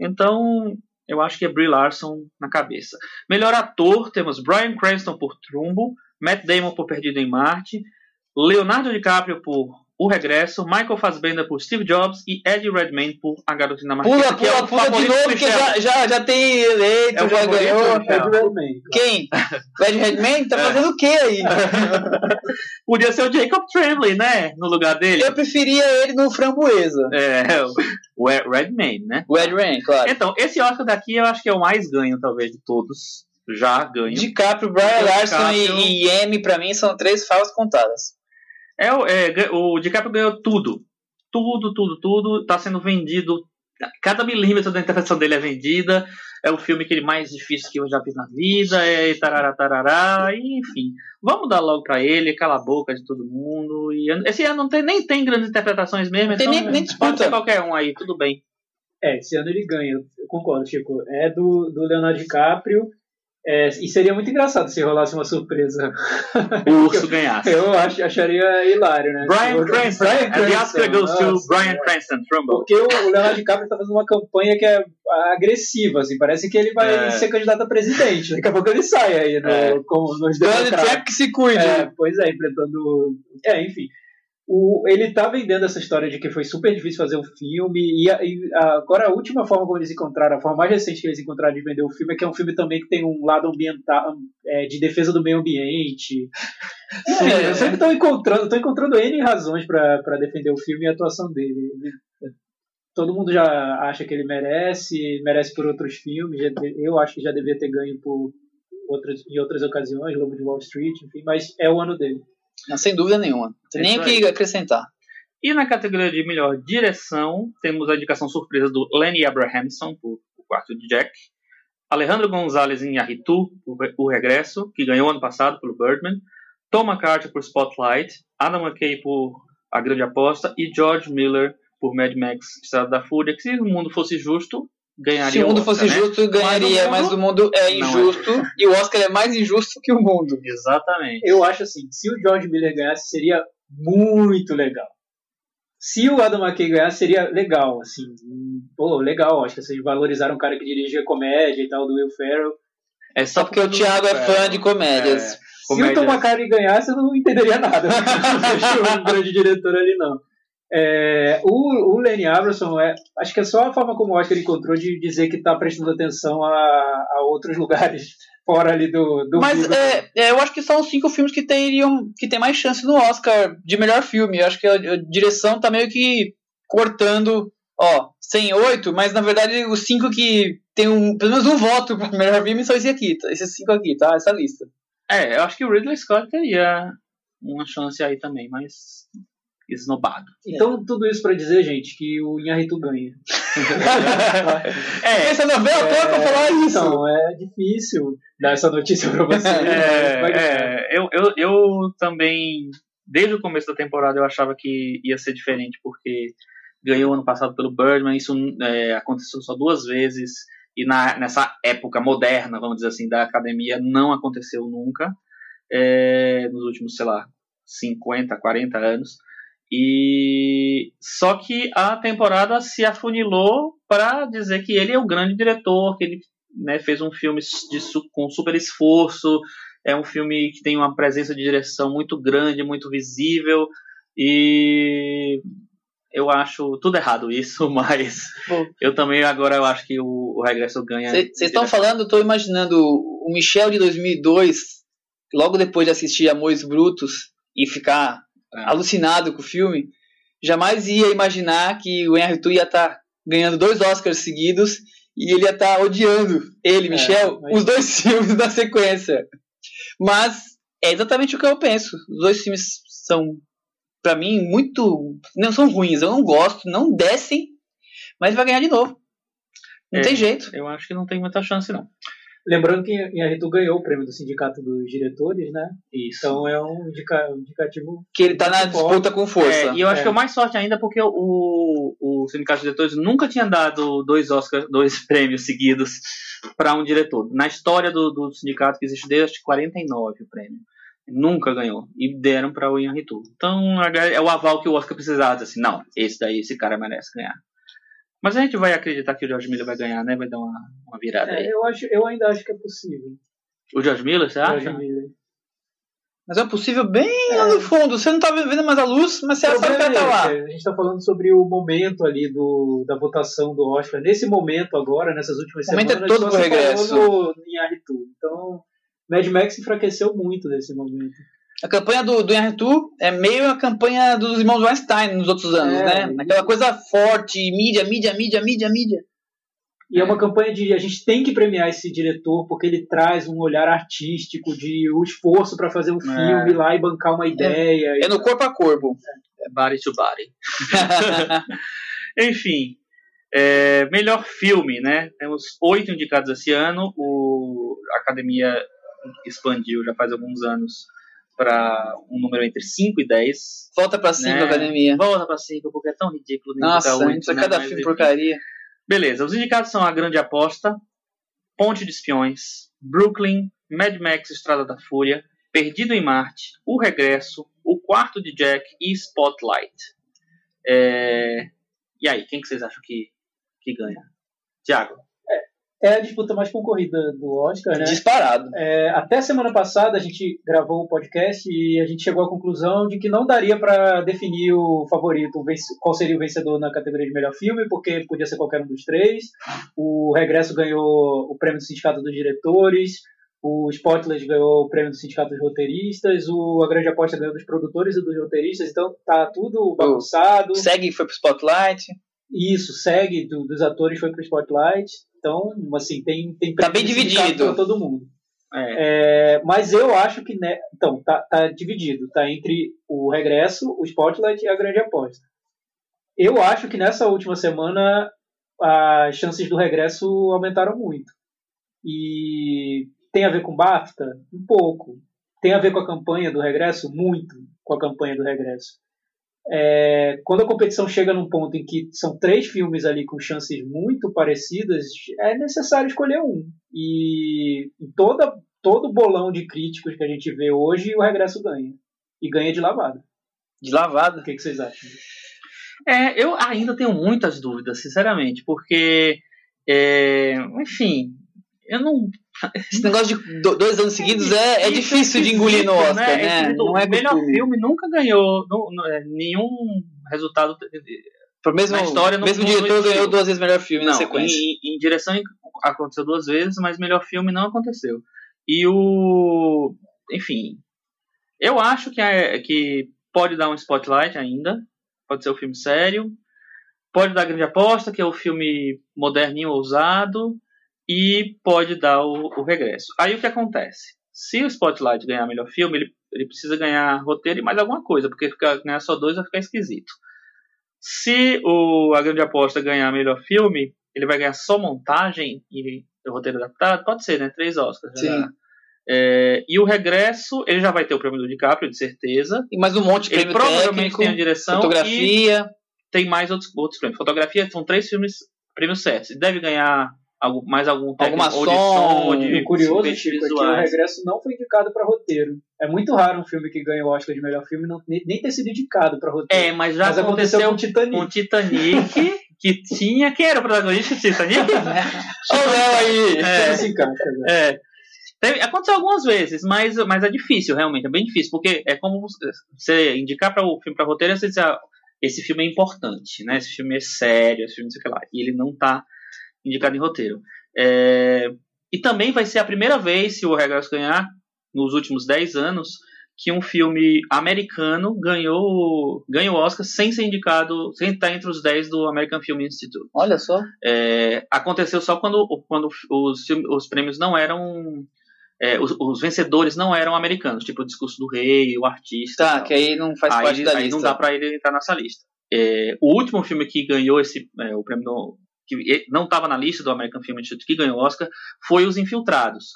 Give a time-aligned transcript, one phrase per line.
[0.00, 0.74] Então,
[1.08, 2.96] eu acho que é Brie Larson na cabeça.
[3.28, 7.82] Melhor ator, temos Bryan Cranston por Trumbo, Matt Damon por Perdido em Marte,
[8.36, 13.54] Leonardo DiCaprio por O Regresso, Michael Fassbender por Steve Jobs e Eddie Redmayne por A
[13.54, 16.62] Garota Dinamarquesa, Pula, que é pula, o pula de novo, porque já, já, já tem
[16.62, 18.00] eleito, É o já ganhou.
[18.90, 19.28] Quem?
[19.80, 21.42] O Ed Redmayne tá fazendo o quê aí?
[22.84, 24.52] Podia ser o Jacob Tremblay, né?
[24.58, 25.22] No lugar dele.
[25.22, 27.08] Eu preferia ele no Framboesa.
[27.12, 27.44] É,
[28.16, 29.24] o Redmayne, né?
[29.28, 30.10] O Ed Redmayne, claro.
[30.10, 33.24] Então, esse Oscar daqui eu acho que é o mais ganho, talvez, de todos.
[33.56, 34.14] Já ganho.
[34.14, 35.78] DiCaprio, Brian Larson DiCaprio.
[35.78, 38.14] e, e pra mim, são três falas contadas.
[38.78, 40.82] É, o- é, o DiCaprio ganhou tudo.
[41.32, 42.44] Tudo, tudo, tudo.
[42.46, 43.40] Tá sendo vendido
[44.00, 46.06] cada milímetro da interpretação dele é vendida.
[46.44, 48.84] É o filme que ele mais difícil que eu já fiz na vida.
[48.84, 50.92] É tarará, tarará, enfim.
[51.22, 53.92] Vamos dar logo pra ele, cala a boca de todo mundo.
[53.92, 56.30] E esse ano não tem, nem tem grandes interpretações mesmo.
[56.32, 57.06] Não tem então, nem- nem disputa.
[57.06, 58.42] Pode ser qualquer um aí, tudo bem.
[59.02, 61.02] É, esse ano ele ganha, eu concordo, Chico.
[61.08, 62.88] É do, do Leonardo DiCaprio.
[63.46, 65.92] É, e seria muito engraçado se rolasse uma surpresa.
[66.66, 67.50] O urso ganhasse.
[67.52, 69.26] Eu acho, acharia hilário, né?
[69.28, 70.04] Brian Cranston.
[70.04, 71.76] Bryan And the Oscar Cranston, goes to Brian.
[71.84, 72.52] Cranston, Trumbo.
[72.58, 74.82] Porque o Leonardo DiCaprio tá fazendo uma campanha que é
[75.34, 76.16] agressiva, assim.
[76.16, 77.10] Parece que ele vai É.
[77.10, 78.34] ser candidato a presidente.
[78.34, 79.74] Daqui a pouco ele sai aí no, É.
[79.74, 80.70] nos Donald.
[80.70, 81.58] Trump que se cuide.
[81.58, 83.14] É, pois é, enfrentando.
[83.44, 83.88] É, enfim.
[84.46, 88.10] O, ele tá vendendo essa história de que foi super difícil fazer um filme, e,
[88.10, 91.06] a- e a- agora a última forma como eles encontraram, a forma mais recente que
[91.06, 93.24] eles encontraram de vender o filme é que é um filme também que tem um
[93.24, 94.14] lado ambiental,
[94.46, 96.28] é, de defesa do meio ambiente.
[97.08, 97.50] Sim, É.
[97.50, 101.32] eu sempre tô encontrando, tô encontrando N razões pra defender o filme e a atuação
[101.32, 101.70] dele.
[101.80, 102.32] Ele-
[102.94, 103.44] todo mundo já
[103.80, 106.38] acha que ele merece, merece por outros filmes,
[106.76, 108.30] eu acho que já devia ter ganho por
[108.88, 112.20] outras, em outras ocasiões, Lobo de Wall Street, enfim, mas é o ano dele.
[112.68, 113.48] Não, sem dúvida nenhuma.
[113.48, 114.84] Não tem nem o que acrescentar.
[115.42, 120.44] E na categoria de melhor direção, temos a indicação surpresa do Lenny Abrahamson por O
[120.48, 121.10] Quarto de Jack,
[121.90, 126.18] Alejandro Gonzalez em Yarritu, por O Regresso, que ganhou ano passado pelo Birdman,
[126.70, 132.16] Tom McCarthy por Spotlight, Adam McKay por A Grande Aposta e George Miller por Mad
[132.16, 134.68] Max Estrada da Fúria, que se o mundo fosse justo,
[134.98, 135.94] ganharia Se o mundo Oscar, fosse né?
[135.94, 137.78] justo, ganharia, Mas mas o mundo é é.
[137.78, 140.38] injusto e o Oscar é mais injusto que o mundo.
[140.42, 141.20] Exatamente.
[141.24, 144.86] Eu acho assim, se o George Miller ganhasse, seria muito legal.
[145.78, 148.04] Se o Adam McKay ganhasse, seria legal, assim.
[148.76, 152.08] Pô, legal, acho que vocês valorizaram um cara que dirigia comédia e tal, do Will
[152.16, 152.54] Ferrell.
[153.14, 155.38] É Só porque o Thiago é fã de comédias.
[155.66, 155.98] Se comédias.
[155.98, 157.88] o Tom McCartney ganhasse, eu não entenderia nada.
[157.88, 160.18] Não um grande diretor ali, não.
[160.76, 164.36] É, o, o Lenny Abrahamson, é, acho que é só a forma como o Oscar
[164.36, 169.38] encontrou de dizer que está prestando atenção a, a outros lugares fora ali do, do
[169.38, 172.56] Mas é, é, eu acho que são os cinco filmes que teriam que tem mais
[172.56, 174.38] chance no Oscar de melhor filme.
[174.38, 176.34] Eu acho que a, a direção tá meio que
[176.66, 181.96] cortando, ó, 108, mas na verdade os cinco que tem um, pelo menos um voto
[181.96, 183.30] para melhor filme são esses aqui, tá?
[183.30, 184.12] esses cinco aqui, tá?
[184.16, 184.66] Essa lista.
[185.08, 186.90] É, eu acho que o Ridley Scott teria
[187.40, 189.03] uma chance aí também, mas
[189.68, 190.26] esnobado.
[190.46, 193.12] Então, tudo isso para dizer, gente, que o Inharritu ganha.
[195.04, 196.78] É, Essa novela toda pra falar isso.
[196.78, 199.46] Então, é difícil dar essa notícia para você.
[199.48, 202.68] É, é, eu, eu, eu também,
[203.06, 206.34] desde o começo da temporada, eu achava que ia ser diferente, porque
[206.82, 210.32] ganhou ano passado pelo Birdman, isso é, aconteceu só duas vezes,
[210.76, 215.14] e na, nessa época moderna, vamos dizer assim, da academia, não aconteceu nunca,
[215.72, 217.26] é, nos últimos, sei lá,
[217.66, 219.16] 50, 40 anos.
[219.72, 225.96] E só que a temporada se afunilou para dizer que ele é o grande diretor,
[225.96, 226.20] que ele
[226.56, 229.40] né, fez um filme de, su- com super esforço,
[229.84, 233.66] é um filme que tem uma presença de direção muito grande, muito visível,
[234.16, 235.42] e
[236.12, 238.66] eu acho tudo errado isso, mas Bom.
[238.80, 241.10] eu também agora eu acho que o, o Regresso ganha.
[241.10, 244.56] Vocês estão falando, eu tô imaginando o Michel de 2002,
[245.34, 248.22] logo depois de assistir Amores Brutos e ficar.
[248.66, 249.88] Alucinado com o filme,
[250.42, 254.78] jamais ia imaginar que o Henry Tu ia estar ganhando dois Oscars seguidos
[255.16, 259.26] e ele ia estar odiando ele, Michel, mas- os dois filmes na sequência.
[260.00, 260.42] Mas
[260.82, 261.96] é exatamente o que eu penso.
[261.96, 263.36] Os dois filmes são,
[264.02, 265.16] pra mim, muito.
[265.36, 267.48] Não são ruins, eu não gosto, não descem,
[268.20, 269.00] mas vai ganhar de novo.
[269.92, 270.02] Não É.
[270.02, 270.50] tem jeito.
[270.54, 271.86] Eu acho que não tem muita chance, não.
[272.46, 275.66] Lembrando que Inharritu ganhou o prêmio do Sindicato dos Diretores, né?
[275.92, 276.18] Isso.
[276.26, 278.04] Então é um indica- indicativo.
[278.14, 279.50] Que ele tá na disputa com força.
[279.70, 280.02] É, e eu acho É.
[280.02, 284.30] que é mais sorte ainda porque o, o Sindicato de Diretores nunca tinha dado dois
[284.30, 285.92] Oscars, dois prêmios seguidos
[286.56, 287.28] para um diretor.
[287.32, 290.58] Na história do, do sindicato que existe desde acho que 49 o prêmio.
[291.08, 291.86] Nunca ganhou.
[291.96, 293.22] E deram para o Ian Ritu.
[293.34, 295.34] Então é o aval que o Oscar precisava.
[295.36, 297.34] dizer Assim, não, esse daí, esse cara merece ganhar.
[298.24, 300.16] Mas a gente vai acreditar que o George Miller vai ganhar, né?
[300.16, 301.46] Vai dar uma, uma virada É, aí.
[301.46, 303.10] eu, acho, eu ainda acho que é possível.
[303.76, 304.60] O George Miller, você acha?
[304.60, 305.04] George Miller.
[306.26, 307.98] Mas é possível bem lá no fundo.
[307.98, 310.32] Você não tá vendo mais a luz, mas você O sabe que tá é lá.
[310.32, 314.00] esse, A gente está falando sobre o momento ali do, da votação do Oscar.
[314.00, 316.94] Nesse momento agora, nessas últimas O momento é semanas, todo só pro se falou regresso.
[317.36, 317.94] no Inharritu.
[318.16, 318.60] Então,
[319.10, 321.12] Mad Max enfraqueceu muito nesse momento.
[321.64, 325.72] A campanha do, do Inharritu é meio a campanha dos irmãos Weinstein nos outros anos,
[325.72, 326.06] É.
[326.06, 326.14] né?
[326.22, 329.02] Aquela coisa forte, mídia, mídia, mídia, mídia, mídia.
[329.90, 333.26] E é uma campanha de a gente tem que premiar esse diretor porque ele traz
[333.26, 337.98] um olhar artístico, de o esforço para fazer um filme lá e bancar uma ideia.
[338.02, 338.94] É no corpo a corpo.
[339.40, 340.32] É body to body.
[342.28, 342.76] Enfim.
[343.32, 345.08] É, melhor filme, né?
[345.18, 346.92] Temos oito indicados esse ano.
[346.94, 348.54] O, a academia
[349.26, 350.92] expandiu já faz alguns anos
[351.36, 353.70] para um número entre 5 e 10.
[353.76, 354.42] Volta pra cinco, Né?
[354.44, 354.96] academia.
[354.96, 356.54] Volta para 5, porque é tão ridículo.
[356.58, 357.42] Nossa, isso é né?
[357.42, 358.38] cada filme porcaria.
[358.86, 360.76] Beleza, os indicados são A Grande Aposta,
[361.56, 367.80] Ponte de Espiões, Brooklyn, Mad Max Estrada da Fúria, Perdido em Marte, O Regresso, O
[367.80, 369.72] Quarto de Jack e Spotlight.
[370.66, 371.48] É,
[372.00, 373.10] E aí, quem que vocês acham que,
[373.62, 374.02] que ganha?
[374.64, 374.94] Tiago.
[375.84, 377.84] É a disputa mais concorrida do Oscar, né?
[377.84, 378.48] Disparado.
[378.54, 382.86] É, até semana passada a gente gravou o podcast e a gente chegou à conclusão
[382.88, 385.44] de que não daria para definir o favorito, o
[385.80, 388.82] qual seria o vencedor na categoria de melhor filme, porque podia ser qualquer um dos
[388.84, 389.24] três.
[389.76, 390.80] O Regresso ganhou
[391.30, 392.92] o prêmio do Sindicato dos Diretores,
[393.42, 397.44] o Spotlight ganhou o prêmio do Sindicato dos Roteiristas, o A Grande Aposta ganhou dos
[397.44, 400.56] produtores e dos roteiristas, então tá tudo bagunçado.
[400.56, 401.82] Segue foi pro Spotlight.
[402.32, 404.90] Isso, segue do- dos atores foi pro Spotlight.
[405.24, 407.46] Então, assim, tem, tem Tá bem dividido.
[407.46, 408.06] pra todo mundo.
[408.52, 413.74] É, É, mas eu acho que, né, então, tá, tá dividido, tá entre o regresso,
[413.80, 415.24] o Spotlight e a grande aposta.
[416.16, 418.12] Eu acho que nessa última semana
[418.60, 421.10] as chances do regresso aumentaram muito.
[421.82, 424.04] E tem a ver com BAFTA?
[424.32, 424.98] Um pouco.
[425.40, 426.94] Tem a ver com a campanha do regresso?
[426.94, 427.34] Muito
[427.64, 428.78] com a campanha do regresso.
[429.50, 433.62] É, quando a competição chega num ponto em que são três filmes ali com chances
[433.66, 434.86] muito parecidas,
[435.20, 436.48] é necessário escolher um.
[436.72, 441.72] E em toda, todo bolão de críticos que a gente vê hoje, o regresso ganha.
[442.22, 443.04] E ganha de lavada.
[443.60, 444.20] De lavada.
[444.20, 444.88] O que, que vocês acham?
[445.86, 449.18] É, eu ainda tenho muitas dúvidas, sinceramente, porque,
[449.68, 451.10] é, enfim,
[451.66, 452.08] eu não.
[452.70, 455.90] Esse negócio de do- dois anos seguidos é, é Isso difícil de engolir no esquisito,
[455.90, 456.26] Oscar, né?
[456.40, 456.56] esquisito.
[456.64, 457.32] Não é o melhor costume.
[457.34, 459.48] filme nunca ganhou não- não- é, nenhum
[460.10, 460.56] resultado.
[461.42, 464.34] Pro mesmo, na história mesmo não diretor ganhou duas vezes melhor filme na Não, sequência.
[464.36, 465.14] em, em direção
[465.62, 468.00] aconteceu duas vezes, mas melhor filme não aconteceu.
[468.48, 469.74] E o.
[470.12, 470.58] Enfim.
[471.40, 474.58] Eu acho que, é, que pode dar um spotlight ainda.
[475.08, 476.10] Pode ser um filme sério.
[476.92, 480.36] Pode dar grande aposta, que é o filme moderninho, ousado.
[480.88, 482.86] E pode dar o, o regresso.
[482.98, 483.94] Aí o que acontece?
[484.12, 488.08] Se o Spotlight ganhar melhor filme, ele, ele precisa ganhar roteiro e mais alguma coisa,
[488.08, 489.92] porque ficar, ganhar só dois vai ficar esquisito.
[490.80, 496.38] Se o A Grande Aposta ganhar melhor filme, ele vai ganhar só montagem e roteiro
[496.38, 496.84] adaptado?
[496.84, 497.30] Pode ser, né?
[497.30, 497.98] Três Oscars.
[497.98, 498.24] já Sim.
[498.86, 502.46] É, e o regresso, ele já vai ter o prêmio do DiCaprio, de certeza.
[502.52, 505.50] E mais um monte de Ele prêmio provavelmente técnico, tem a direção e fotografia.
[505.90, 506.98] tem mais outros, outros prêmios.
[506.98, 508.16] Fotografia são três filmes,
[508.54, 509.10] prêmios certos.
[509.10, 509.90] Ele deve ganhar
[510.46, 514.02] mais algum técnico, Alguma ou de som, som, de curioso, Chico, é que o regresso
[514.04, 515.36] não foi indicado para roteiro.
[515.60, 518.30] É muito raro um filme que ganha o Oscar de melhor filme não, nem, ter
[518.30, 519.44] sido indicado para roteiro.
[519.46, 520.96] É, mas já Mas aconteceu aconteceu com Titanic.
[520.98, 523.12] com Titanic, que tinha.
[523.12, 524.38] Quem era o protagonista de Titanic?
[524.52, 526.18] Olha o Léo aí!
[526.18, 526.48] É.
[526.48, 527.30] Não se encaixa, né?
[527.30, 527.60] É.
[528.42, 532.30] Aconteceu algumas vezes, mas, mas é difícil, realmente, é bem difícil, porque é como você-
[532.56, 534.58] você indicar para o filme para roteiro, você dizer, ah,
[535.02, 536.38] esse filme é importante, né?
[536.38, 538.82] Esse filme é sério, esse filme não sei o que lá, e ele não está
[539.44, 540.20] indicado em roteiro.
[540.56, 541.28] É,
[541.72, 544.06] e também vai ser a primeira vez, se o Regresso ganhar,
[544.54, 545.68] nos últimos 10 anos,
[546.16, 551.42] que um filme americano ganhou, ganhou o Oscar sem ser indicado, sem estar entre os
[551.42, 552.88] 10 do American Film Institute.
[552.94, 553.40] Olha só.
[553.64, 557.84] É, aconteceu só quando, quando os, os prêmios não eram.
[558.40, 562.24] é, os, os vencedores não eram americanos, tipo o discurso do rei, o artista.
[562.24, 563.76] Tá, que aí não faz aí, parte da aí lista.
[563.76, 565.04] não dá pra ele entrar nessa lista.
[565.32, 568.16] É, o último filme que ganhou esse é, o prêmio do-
[568.46, 571.08] que não estava na lista do American Film Institute que ganhou o Oscar
[571.46, 572.46] foi Os Infiltrados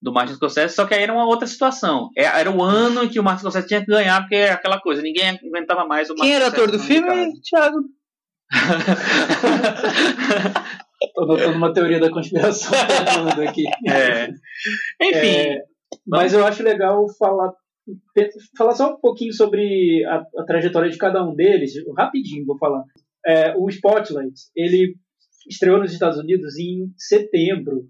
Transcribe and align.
do 0.00 0.12
Martin 0.12 0.34
Scorsese, 0.34 0.74
só 0.74 0.86
que 0.86 0.94
aí 0.94 1.02
era 1.02 1.12
uma 1.12 1.26
outra 1.26 1.46
situação. 1.46 2.10
É, 2.16 2.24
Era 2.24 2.50
o 2.50 2.62
ano 2.62 3.02
em 3.02 3.08
que 3.08 3.18
o 3.18 3.24
Martin 3.24 3.40
Scorsese 3.40 3.66
tinha 3.66 3.80
que 3.80 3.86
ganhar, 3.86 4.20
porque 4.20 4.36
é 4.36 4.50
aquela 4.50 4.80
coisa, 4.80 5.02
ninguém 5.02 5.30
aguentava 5.30 5.86
mais 5.86 6.10
o 6.10 6.14
Quem 6.14 6.30
Martin 6.30 6.36
era 6.36 6.46
ator 6.48 6.70
do 6.70 6.78
filme? 6.78 7.32
Thiago. 7.40 7.78
Notando 11.16 11.56
uma 11.56 11.72
teoria 11.72 11.98
da 11.98 12.10
conspiração 12.10 12.72
aqui. 13.48 13.64
É. 13.88 14.28
Enfim, 15.02 15.26
É, 15.26 15.62
mas 16.06 16.32
eu 16.32 16.46
acho 16.46 16.62
legal 16.62 17.04
falar, 17.18 17.52
falar 18.56 18.74
só 18.74 18.92
um 18.92 19.00
pouquinho 19.00 19.32
sobre 19.32 20.04
a, 20.06 20.22
a 20.38 20.44
trajetória 20.44 20.90
de 20.90 20.98
cada 20.98 21.24
um 21.24 21.34
deles, 21.34 21.72
rapidinho 21.96 22.46
vou 22.46 22.58
falar. 22.58 22.84
É, 23.26 23.54
o 23.56 23.68
Spotlight, 23.68 24.34
ele 24.54 24.94
estreou 25.48 25.78
nos 25.78 25.92
Estados 25.92 26.18
Unidos 26.18 26.58
em 26.58 26.92
setembro, 26.96 27.88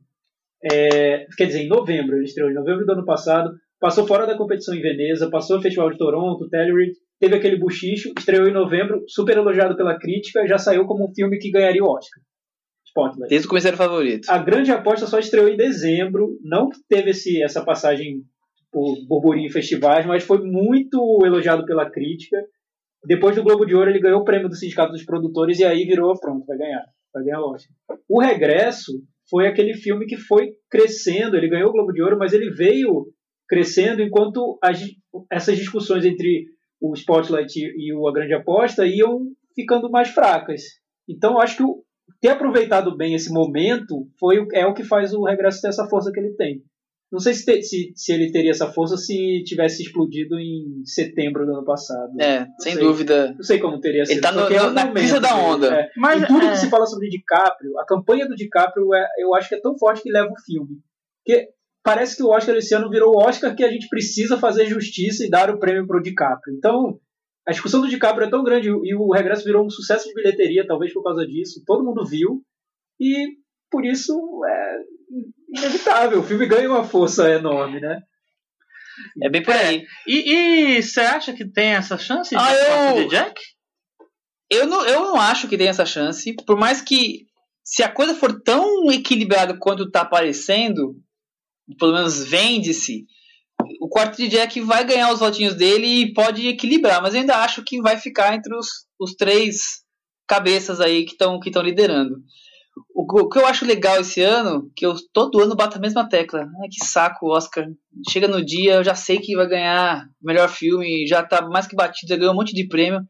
é, 0.63 1.27
quer 1.37 1.47
dizer, 1.47 1.63
em 1.63 1.69
novembro, 1.69 2.17
ele 2.17 2.25
estreou 2.25 2.51
em 2.51 2.55
novembro 2.55 2.85
do 2.85 2.93
ano 2.93 3.05
passado, 3.05 3.53
passou 3.81 4.07
fora 4.07 4.27
da 4.27 4.37
competição 4.37 4.75
em 4.75 4.81
Veneza, 4.81 5.31
passou 5.31 5.57
no 5.57 5.63
Festival 5.63 5.91
de 5.91 5.99
Toronto, 5.99 6.49
Telluride, 6.49 6.97
teve 7.21 7.37
aquele 7.37 7.59
buchicho, 7.59 8.13
estreou 8.19 8.49
em 8.49 8.53
novembro, 8.53 9.05
super 9.07 9.37
elogiado 9.37 9.77
pela 9.77 9.99
crítica, 9.99 10.47
já 10.47 10.59
saiu 10.59 10.87
como 10.87 11.09
um 11.09 11.15
filme 11.15 11.39
que 11.39 11.51
ganharia 11.51 11.85
o 11.85 11.91
Oscar. 11.91 12.23
Spotlight. 12.87 13.29
Desde 13.29 13.47
o 13.47 13.51
começo 13.51 13.69
era 13.69 13.77
favorito. 13.77 14.29
A 14.31 14.39
grande 14.39 14.71
aposta 14.71 15.07
só 15.07 15.19
estreou 15.19 15.49
em 15.49 15.57
dezembro, 15.57 16.39
não 16.43 16.71
teve 16.89 17.11
esse, 17.11 17.43
essa 17.43 17.65
passagem 17.65 18.23
por 18.73 18.97
burburinho 19.07 19.47
em 19.47 19.53
festivais, 19.53 20.07
mas 20.07 20.25
foi 20.25 20.43
muito 20.43 21.21
elogiado 21.25 21.65
pela 21.65 21.91
crítica. 21.91 22.37
Depois 23.05 23.37
do 23.37 23.43
Globo 23.43 23.65
de 23.65 23.75
Ouro, 23.75 23.91
ele 23.91 24.01
ganhou 24.01 24.21
o 24.21 24.25
prêmio 24.25 24.49
do 24.49 24.57
Sindicato 24.57 24.93
dos 24.93 25.05
Produtores 25.05 25.59
e 25.61 25.65
aí 25.65 25.85
virou, 25.85 26.19
pronto, 26.19 26.45
vai 26.47 26.59
ganhar, 26.59 26.85
vai 27.17 27.25
ganhar 27.25 27.41
o 27.41 27.51
Oscar. 27.51 27.75
O 28.09 28.21
Regresso 28.21 28.93
foi 29.29 29.47
aquele 29.47 29.75
filme 29.75 30.07
que 30.07 30.17
foi 30.17 30.53
crescendo, 30.71 31.37
ele 31.37 31.49
ganhou 31.49 31.71
o 31.71 31.73
Globo 31.73 31.93
de 31.93 32.03
Ouro, 32.03 32.19
mas 32.19 32.33
ele 32.33 32.51
veio 32.51 33.07
crescendo 33.49 34.03
enquanto 34.03 34.59
as, 34.63 34.81
essas 35.31 35.57
discussões 35.57 36.05
entre 36.05 36.47
o 36.81 36.93
Spotlight 36.95 37.59
e 37.59 37.93
o 37.95 38.07
A 38.07 38.13
Grande 38.13 38.35
Aposta 38.35 38.87
iam 38.87 39.27
ficando 39.55 39.91
mais 39.91 40.09
fracas. 40.09 40.63
Então, 41.09 41.39
acho 41.39 41.57
que 41.57 41.63
o, 41.63 41.83
ter 42.21 42.29
aproveitado 42.29 42.97
bem 42.97 43.15
esse 43.15 43.33
momento 43.33 44.07
foi, 44.19 44.47
é 44.53 44.67
o 44.67 44.75
que 44.75 44.85
faz 44.85 45.15
o 45.15 45.25
regresso 45.25 45.63
ter 45.63 45.69
essa 45.69 45.89
força 45.89 46.11
que 46.13 46.21
ele 46.21 46.35
tem. 46.35 46.63
Não 47.11 47.21
sei 47.21 47.35
se, 47.35 47.45
te- 47.45 47.63
se, 47.63 47.93
se 47.95 48.13
ele 48.13 48.33
teria 48.33 48.51
essa 48.51 48.67
força 48.73 48.97
se 48.97 49.43
tivesse 49.45 49.83
explodido 49.85 50.39
em 50.41 50.83
setembro 50.85 51.47
do 51.47 51.53
ano 51.53 51.65
passado. 51.65 52.11
É, 52.21 52.47
sem 52.59 52.75
sei. 52.75 52.83
dúvida. 52.83 53.33
Não 53.33 53.43
sei 53.45 53.59
como 53.61 53.81
teria 53.81 54.05
sido. 54.05 54.21
tá 54.21 54.33
no- 54.33 54.41
é 54.53 54.59
no- 54.61 54.69
o 54.69 54.73
na 54.73 54.91
crista 54.93 55.21
da 55.21 55.37
onda. 55.37 55.73
é. 55.73 55.89
Mas 55.97 56.23
e 56.23 56.27
tudo 56.27 56.45
é, 56.45 56.51
que 56.51 56.57
se 56.59 56.69
fala 56.69 56.85
sobre 56.85 57.07
o 57.07 57.11
DiCaprio, 57.11 57.79
a 57.79 57.87
campanha 57.87 58.27
do 58.27 58.35
DiCaprio, 58.35 58.93
é, 58.93 59.07
eu 59.19 59.35
acho 59.35 59.49
que 59.49 59.55
é 59.55 59.61
tão 59.61 59.79
forte 59.79 60.03
que 60.03 60.11
leva 60.11 60.29
o 60.31 60.41
filme. 60.45 60.81
Porque 61.25 61.49
parece 61.85 62.17
que 62.17 62.23
o 62.25 62.31
Oscar 62.31 62.57
esse 62.57 62.75
ano 62.75 62.91
virou 62.91 63.15
o 63.15 63.19
Oscar 63.23 63.55
que 63.55 63.63
a 63.65 63.71
gente 63.71 63.89
precisa 63.89 64.37
fazer 64.37 64.67
justiça 64.67 65.25
e 65.25 65.31
dar 65.31 65.49
o 65.49 65.61
prêmio 65.61 65.87
pro 65.87 66.03
DiCaprio. 66.03 66.57
Então, 66.57 66.99
a 67.47 67.53
discussão 67.53 67.81
do 67.81 67.89
DiCaprio 67.89 68.27
é 68.27 68.31
tão 68.31 68.43
grande 68.43 68.69
e 68.69 68.95
o 68.97 69.13
Regresso 69.13 69.45
virou 69.45 69.65
um 69.65 69.71
sucesso 69.71 70.09
de 70.09 70.15
bilheteria, 70.15 70.67
talvez 70.67 70.93
por 70.93 71.05
causa 71.05 71.25
disso. 71.25 71.63
Todo 71.65 71.85
mundo 71.85 72.05
viu. 72.05 72.43
E 73.01 73.29
por 73.71 73.85
isso 73.85 74.13
é 74.49 74.79
inevitável. 75.49 76.21
O 76.21 76.25
filme 76.25 76.47
ganha 76.47 76.69
uma 76.69 76.85
força 76.85 77.29
enorme, 77.31 77.81
né? 77.81 78.01
É 79.23 79.29
bem 79.29 79.43
por 79.43 79.55
aí. 79.55 79.85
E 80.07 80.83
você 80.83 81.01
acha 81.01 81.33
que 81.33 81.45
tem 81.51 81.75
essa 81.75 81.99
chance 81.99 82.31
de 82.31 82.37
Ah, 82.37 82.55
eu- 82.55 83.03
de 83.05 83.09
Jack? 83.11 83.41
Eu 84.51 84.67
não, 84.67 84.85
eu 84.87 85.01
não 85.01 85.17
acho 85.21 85.49
que 85.49 85.59
tem 85.59 85.69
essa 85.69 85.85
chance, 85.85 86.35
por 86.47 86.57
mais 86.57 86.81
que 86.81 87.27
se 87.65 87.83
a 87.83 87.89
coisa 87.93 88.15
for 88.15 88.41
tão 88.43 88.91
equilibrada 88.93 89.59
quanto 89.59 89.91
tá 89.91 90.03
aparecendo, 90.03 90.95
pelo 91.79 91.93
menos 91.95 92.23
vende-se, 92.25 93.05
o 93.81 93.89
quarto 93.89 94.17
de 94.17 94.29
Jack 94.29 94.61
vai 94.61 94.85
ganhar 94.85 95.13
os 95.13 95.19
votinhos 95.19 95.55
dele 95.57 95.87
e 95.87 96.15
pode 96.15 96.47
equilibrar, 96.47 97.03
mas 97.03 97.13
eu 97.15 97.21
ainda 97.21 97.39
acho 97.39 97.65
que 97.65 97.83
vai 97.83 97.99
ficar 97.99 98.35
entre 98.35 98.55
os, 98.55 98.69
os 99.01 99.15
três 99.17 99.83
cabeças 100.29 100.81
aí 100.81 101.05
que 101.05 101.13
estão 101.13 101.41
que 101.41 101.49
estão 101.49 101.63
liderando. 101.63 102.17
O, 102.95 103.29
que- 103.29 103.39
eu 103.39 103.47
acho 103.47 103.65
legal 103.65 104.01
esse 104.01 104.21
ano, 104.21 104.71
que 104.77 104.85
eu 104.85 104.95
todo 105.13 105.41
ano 105.41 105.55
bato 105.57 105.79
a 105.79 105.81
mesma 105.81 106.09
tecla. 106.09 106.41
Ai, 106.41 106.69
que 106.71 106.85
saco, 106.85 107.35
Oscar. 107.35 107.67
Chega 108.11 108.29
no 108.29 108.45
dia, 108.45 108.75
eu 108.75 108.85
já 108.85 108.95
sei 108.95 109.19
que 109.19 109.37
vai 109.37 109.47
ganhar 109.49 110.05
melhor 110.23 110.49
filme, 110.49 111.07
já 111.07 111.23
tá 111.23 111.47
mais 111.49 111.67
que 111.67 111.77
batido, 111.77 112.09
já 112.11 112.17
ganhou 112.17 112.33
um 112.33 112.37
monte 112.37 112.55
de 112.55 112.67
prêmio. 112.69 113.01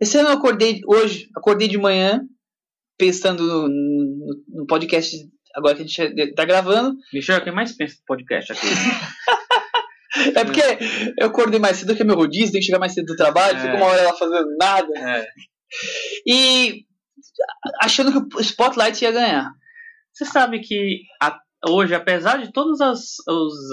Esse 0.00 0.16
ano 0.18 0.28
eu 0.30 0.34
acordei, 0.34 0.80
hoje, 0.86 1.26
acordei 1.36 1.68
de 1.68 1.78
manhã, 1.78 2.22
pensando 2.98 3.42
no, 3.42 3.68
no- 3.68 4.44
no 4.60 4.66
podcast 4.66 5.16
agora 5.54 5.74
que 5.74 5.82
a 5.82 5.86
gente 5.86 6.34
tá 6.34 6.44
gravando. 6.44 6.94
Michel, 7.12 7.42
quem 7.42 7.52
mais 7.52 7.72
pensa 7.76 7.94
no 7.96 8.04
podcast 8.06 8.52
aqui? 8.52 8.66
É 10.34 10.44
porque 10.44 10.60
eu 11.18 11.28
acordei 11.28 11.60
mais 11.60 11.76
cedo 11.76 11.94
que 11.94 12.02
é 12.02 12.04
meu 12.04 12.16
rodízio, 12.16 12.50
tem 12.50 12.60
que 12.60 12.66
chegar 12.66 12.80
mais 12.80 12.92
cedo 12.92 13.06
do 13.06 13.16
trabalho, 13.16 13.56
É. 13.56 13.60
fico 13.60 13.76
uma 13.76 13.86
hora 13.86 14.02
lá 14.02 14.12
fazendo 14.12 14.56
nada. 14.58 14.88
É. 14.98 15.26
E 16.26 16.84
achando 17.82 18.28
que 18.28 18.36
o 18.36 18.40
Spotlight 18.40 19.02
ia 19.02 19.12
ganhar. 19.12 19.50
Você 20.12 20.24
sabe 20.24 20.60
que 20.60 21.00
a- 21.22 21.38
hoje, 21.68 21.94
apesar 21.94 22.38
de 22.38 22.52
todas 22.52 22.80
as, 22.80 23.16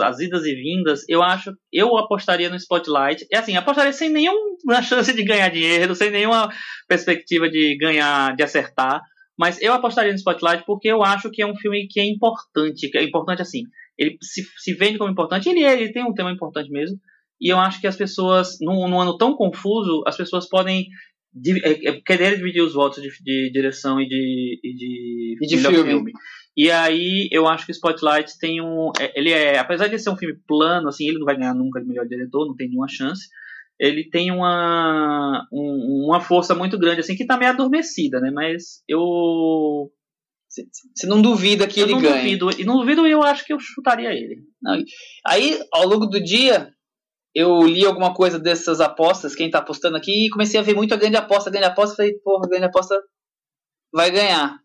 as 0.03 0.19
idas 0.19 0.45
e 0.45 0.53
vindas, 0.55 1.01
eu 1.07 1.23
acho 1.23 1.51
eu 1.71 1.97
apostaria 1.97 2.49
no 2.49 2.55
Spotlight. 2.55 3.25
É 3.31 3.37
assim, 3.37 3.55
apostaria 3.55 3.93
sem 3.93 4.09
nenhuma 4.09 4.81
chance 4.83 5.13
de 5.13 5.23
ganhar 5.23 5.49
dinheiro, 5.49 5.95
sem 5.95 6.11
nenhuma 6.11 6.49
perspectiva 6.87 7.49
de 7.49 7.77
ganhar, 7.77 8.35
de 8.35 8.43
acertar. 8.43 9.01
Mas 9.37 9.61
eu 9.61 9.73
apostaria 9.73 10.11
no 10.11 10.17
Spotlight 10.17 10.63
porque 10.65 10.87
eu 10.87 11.03
acho 11.03 11.29
que 11.29 11.41
é 11.41 11.47
um 11.47 11.55
filme 11.55 11.87
que 11.87 11.99
é 11.99 12.05
importante, 12.05 12.89
que 12.89 12.97
é 12.97 13.03
importante 13.03 13.41
assim. 13.41 13.63
Ele 13.97 14.17
se, 14.21 14.43
se 14.57 14.73
vende 14.73 14.97
como 14.97 15.11
importante, 15.11 15.49
ele, 15.49 15.63
é, 15.63 15.73
ele 15.73 15.91
tem 15.91 16.03
um 16.03 16.13
tema 16.13 16.31
importante 16.31 16.69
mesmo. 16.69 16.97
E 17.39 17.51
eu 17.51 17.59
acho 17.59 17.79
que 17.79 17.87
as 17.87 17.95
pessoas, 17.95 18.57
num, 18.59 18.87
num 18.87 18.99
ano 18.99 19.17
tão 19.17 19.35
confuso, 19.35 20.03
as 20.07 20.17
pessoas 20.17 20.49
podem 20.49 20.87
di- 21.33 21.61
é, 21.63 21.89
é, 21.89 22.01
querer 22.01 22.35
dividir 22.37 22.61
os 22.61 22.73
votos 22.73 23.01
de, 23.01 23.09
de 23.23 23.51
direção 23.51 23.99
e 24.01 24.07
de, 24.07 24.59
e 24.63 24.73
de, 24.75 25.35
E 25.41 25.47
de 25.47 25.55
melhor 25.57 25.85
filme. 25.85 26.11
E 26.55 26.71
aí 26.71 27.27
eu 27.31 27.47
acho 27.47 27.65
que 27.65 27.71
o 27.71 27.75
Spotlight 27.75 28.37
tem 28.39 28.59
um. 28.61 28.91
é, 28.99 29.11
Ele 29.17 29.31
é. 29.31 29.59
Apesar 29.59 29.87
de 29.87 29.99
ser 29.99 30.09
um 30.09 30.17
filme 30.17 30.35
plano, 30.47 30.87
assim, 30.89 31.07
ele 31.07 31.19
não 31.19 31.25
vai 31.25 31.37
ganhar 31.37 31.53
nunca 31.53 31.79
de 31.79 31.87
melhor 31.87 32.07
diretor, 32.07 32.47
não 32.47 32.55
tem 32.55 32.67
nenhuma 32.67 32.87
chance. 32.87 33.27
Ele 33.79 34.09
tem 34.09 34.31
uma, 34.31 35.47
um- 35.53 36.05
uma 36.07 36.19
força 36.19 36.55
muito 36.55 36.79
grande, 36.79 37.01
assim, 37.01 37.15
que 37.15 37.27
tá 37.27 37.37
meio 37.37 37.51
adormecida, 37.51 38.19
né? 38.19 38.31
Mas 38.33 38.81
eu. 38.87 39.91
Você 40.49 41.05
não 41.05 41.21
duvida 41.21 41.67
que 41.67 41.79
eu 41.79 41.85
ele 41.85 41.93
não 41.93 42.01
ganha. 42.01 42.23
duvido. 42.23 42.49
E 42.59 42.65
não 42.65 42.77
duvido, 42.79 43.05
eu 43.05 43.21
acho 43.21 43.45
que 43.45 43.53
eu 43.53 43.59
chutaria 43.59 44.09
ele. 44.11 44.37
Aí, 45.25 45.59
ao 45.71 45.85
longo 45.87 46.07
do 46.07 46.19
dia, 46.23 46.71
eu 47.37 47.61
li 47.61 47.85
alguma 47.85 48.15
coisa 48.15 48.39
dessas 48.39 48.81
apostas, 48.81 49.35
quem 49.35 49.47
tá 49.47 49.59
apostando 49.59 49.95
aqui, 49.95 50.25
e 50.25 50.29
comecei 50.31 50.59
a 50.59 50.63
ver 50.63 50.73
muito 50.73 50.95
a 50.95 50.97
grande 50.97 51.17
aposta, 51.17 51.51
a 51.51 51.51
grande 51.51 51.67
aposta, 51.67 51.95
falei, 51.95 52.15
porra, 52.23 52.45
a 52.45 52.49
grande 52.49 52.65
aposta 52.65 52.99
vai 53.93 54.09
ganhar. 54.09 54.57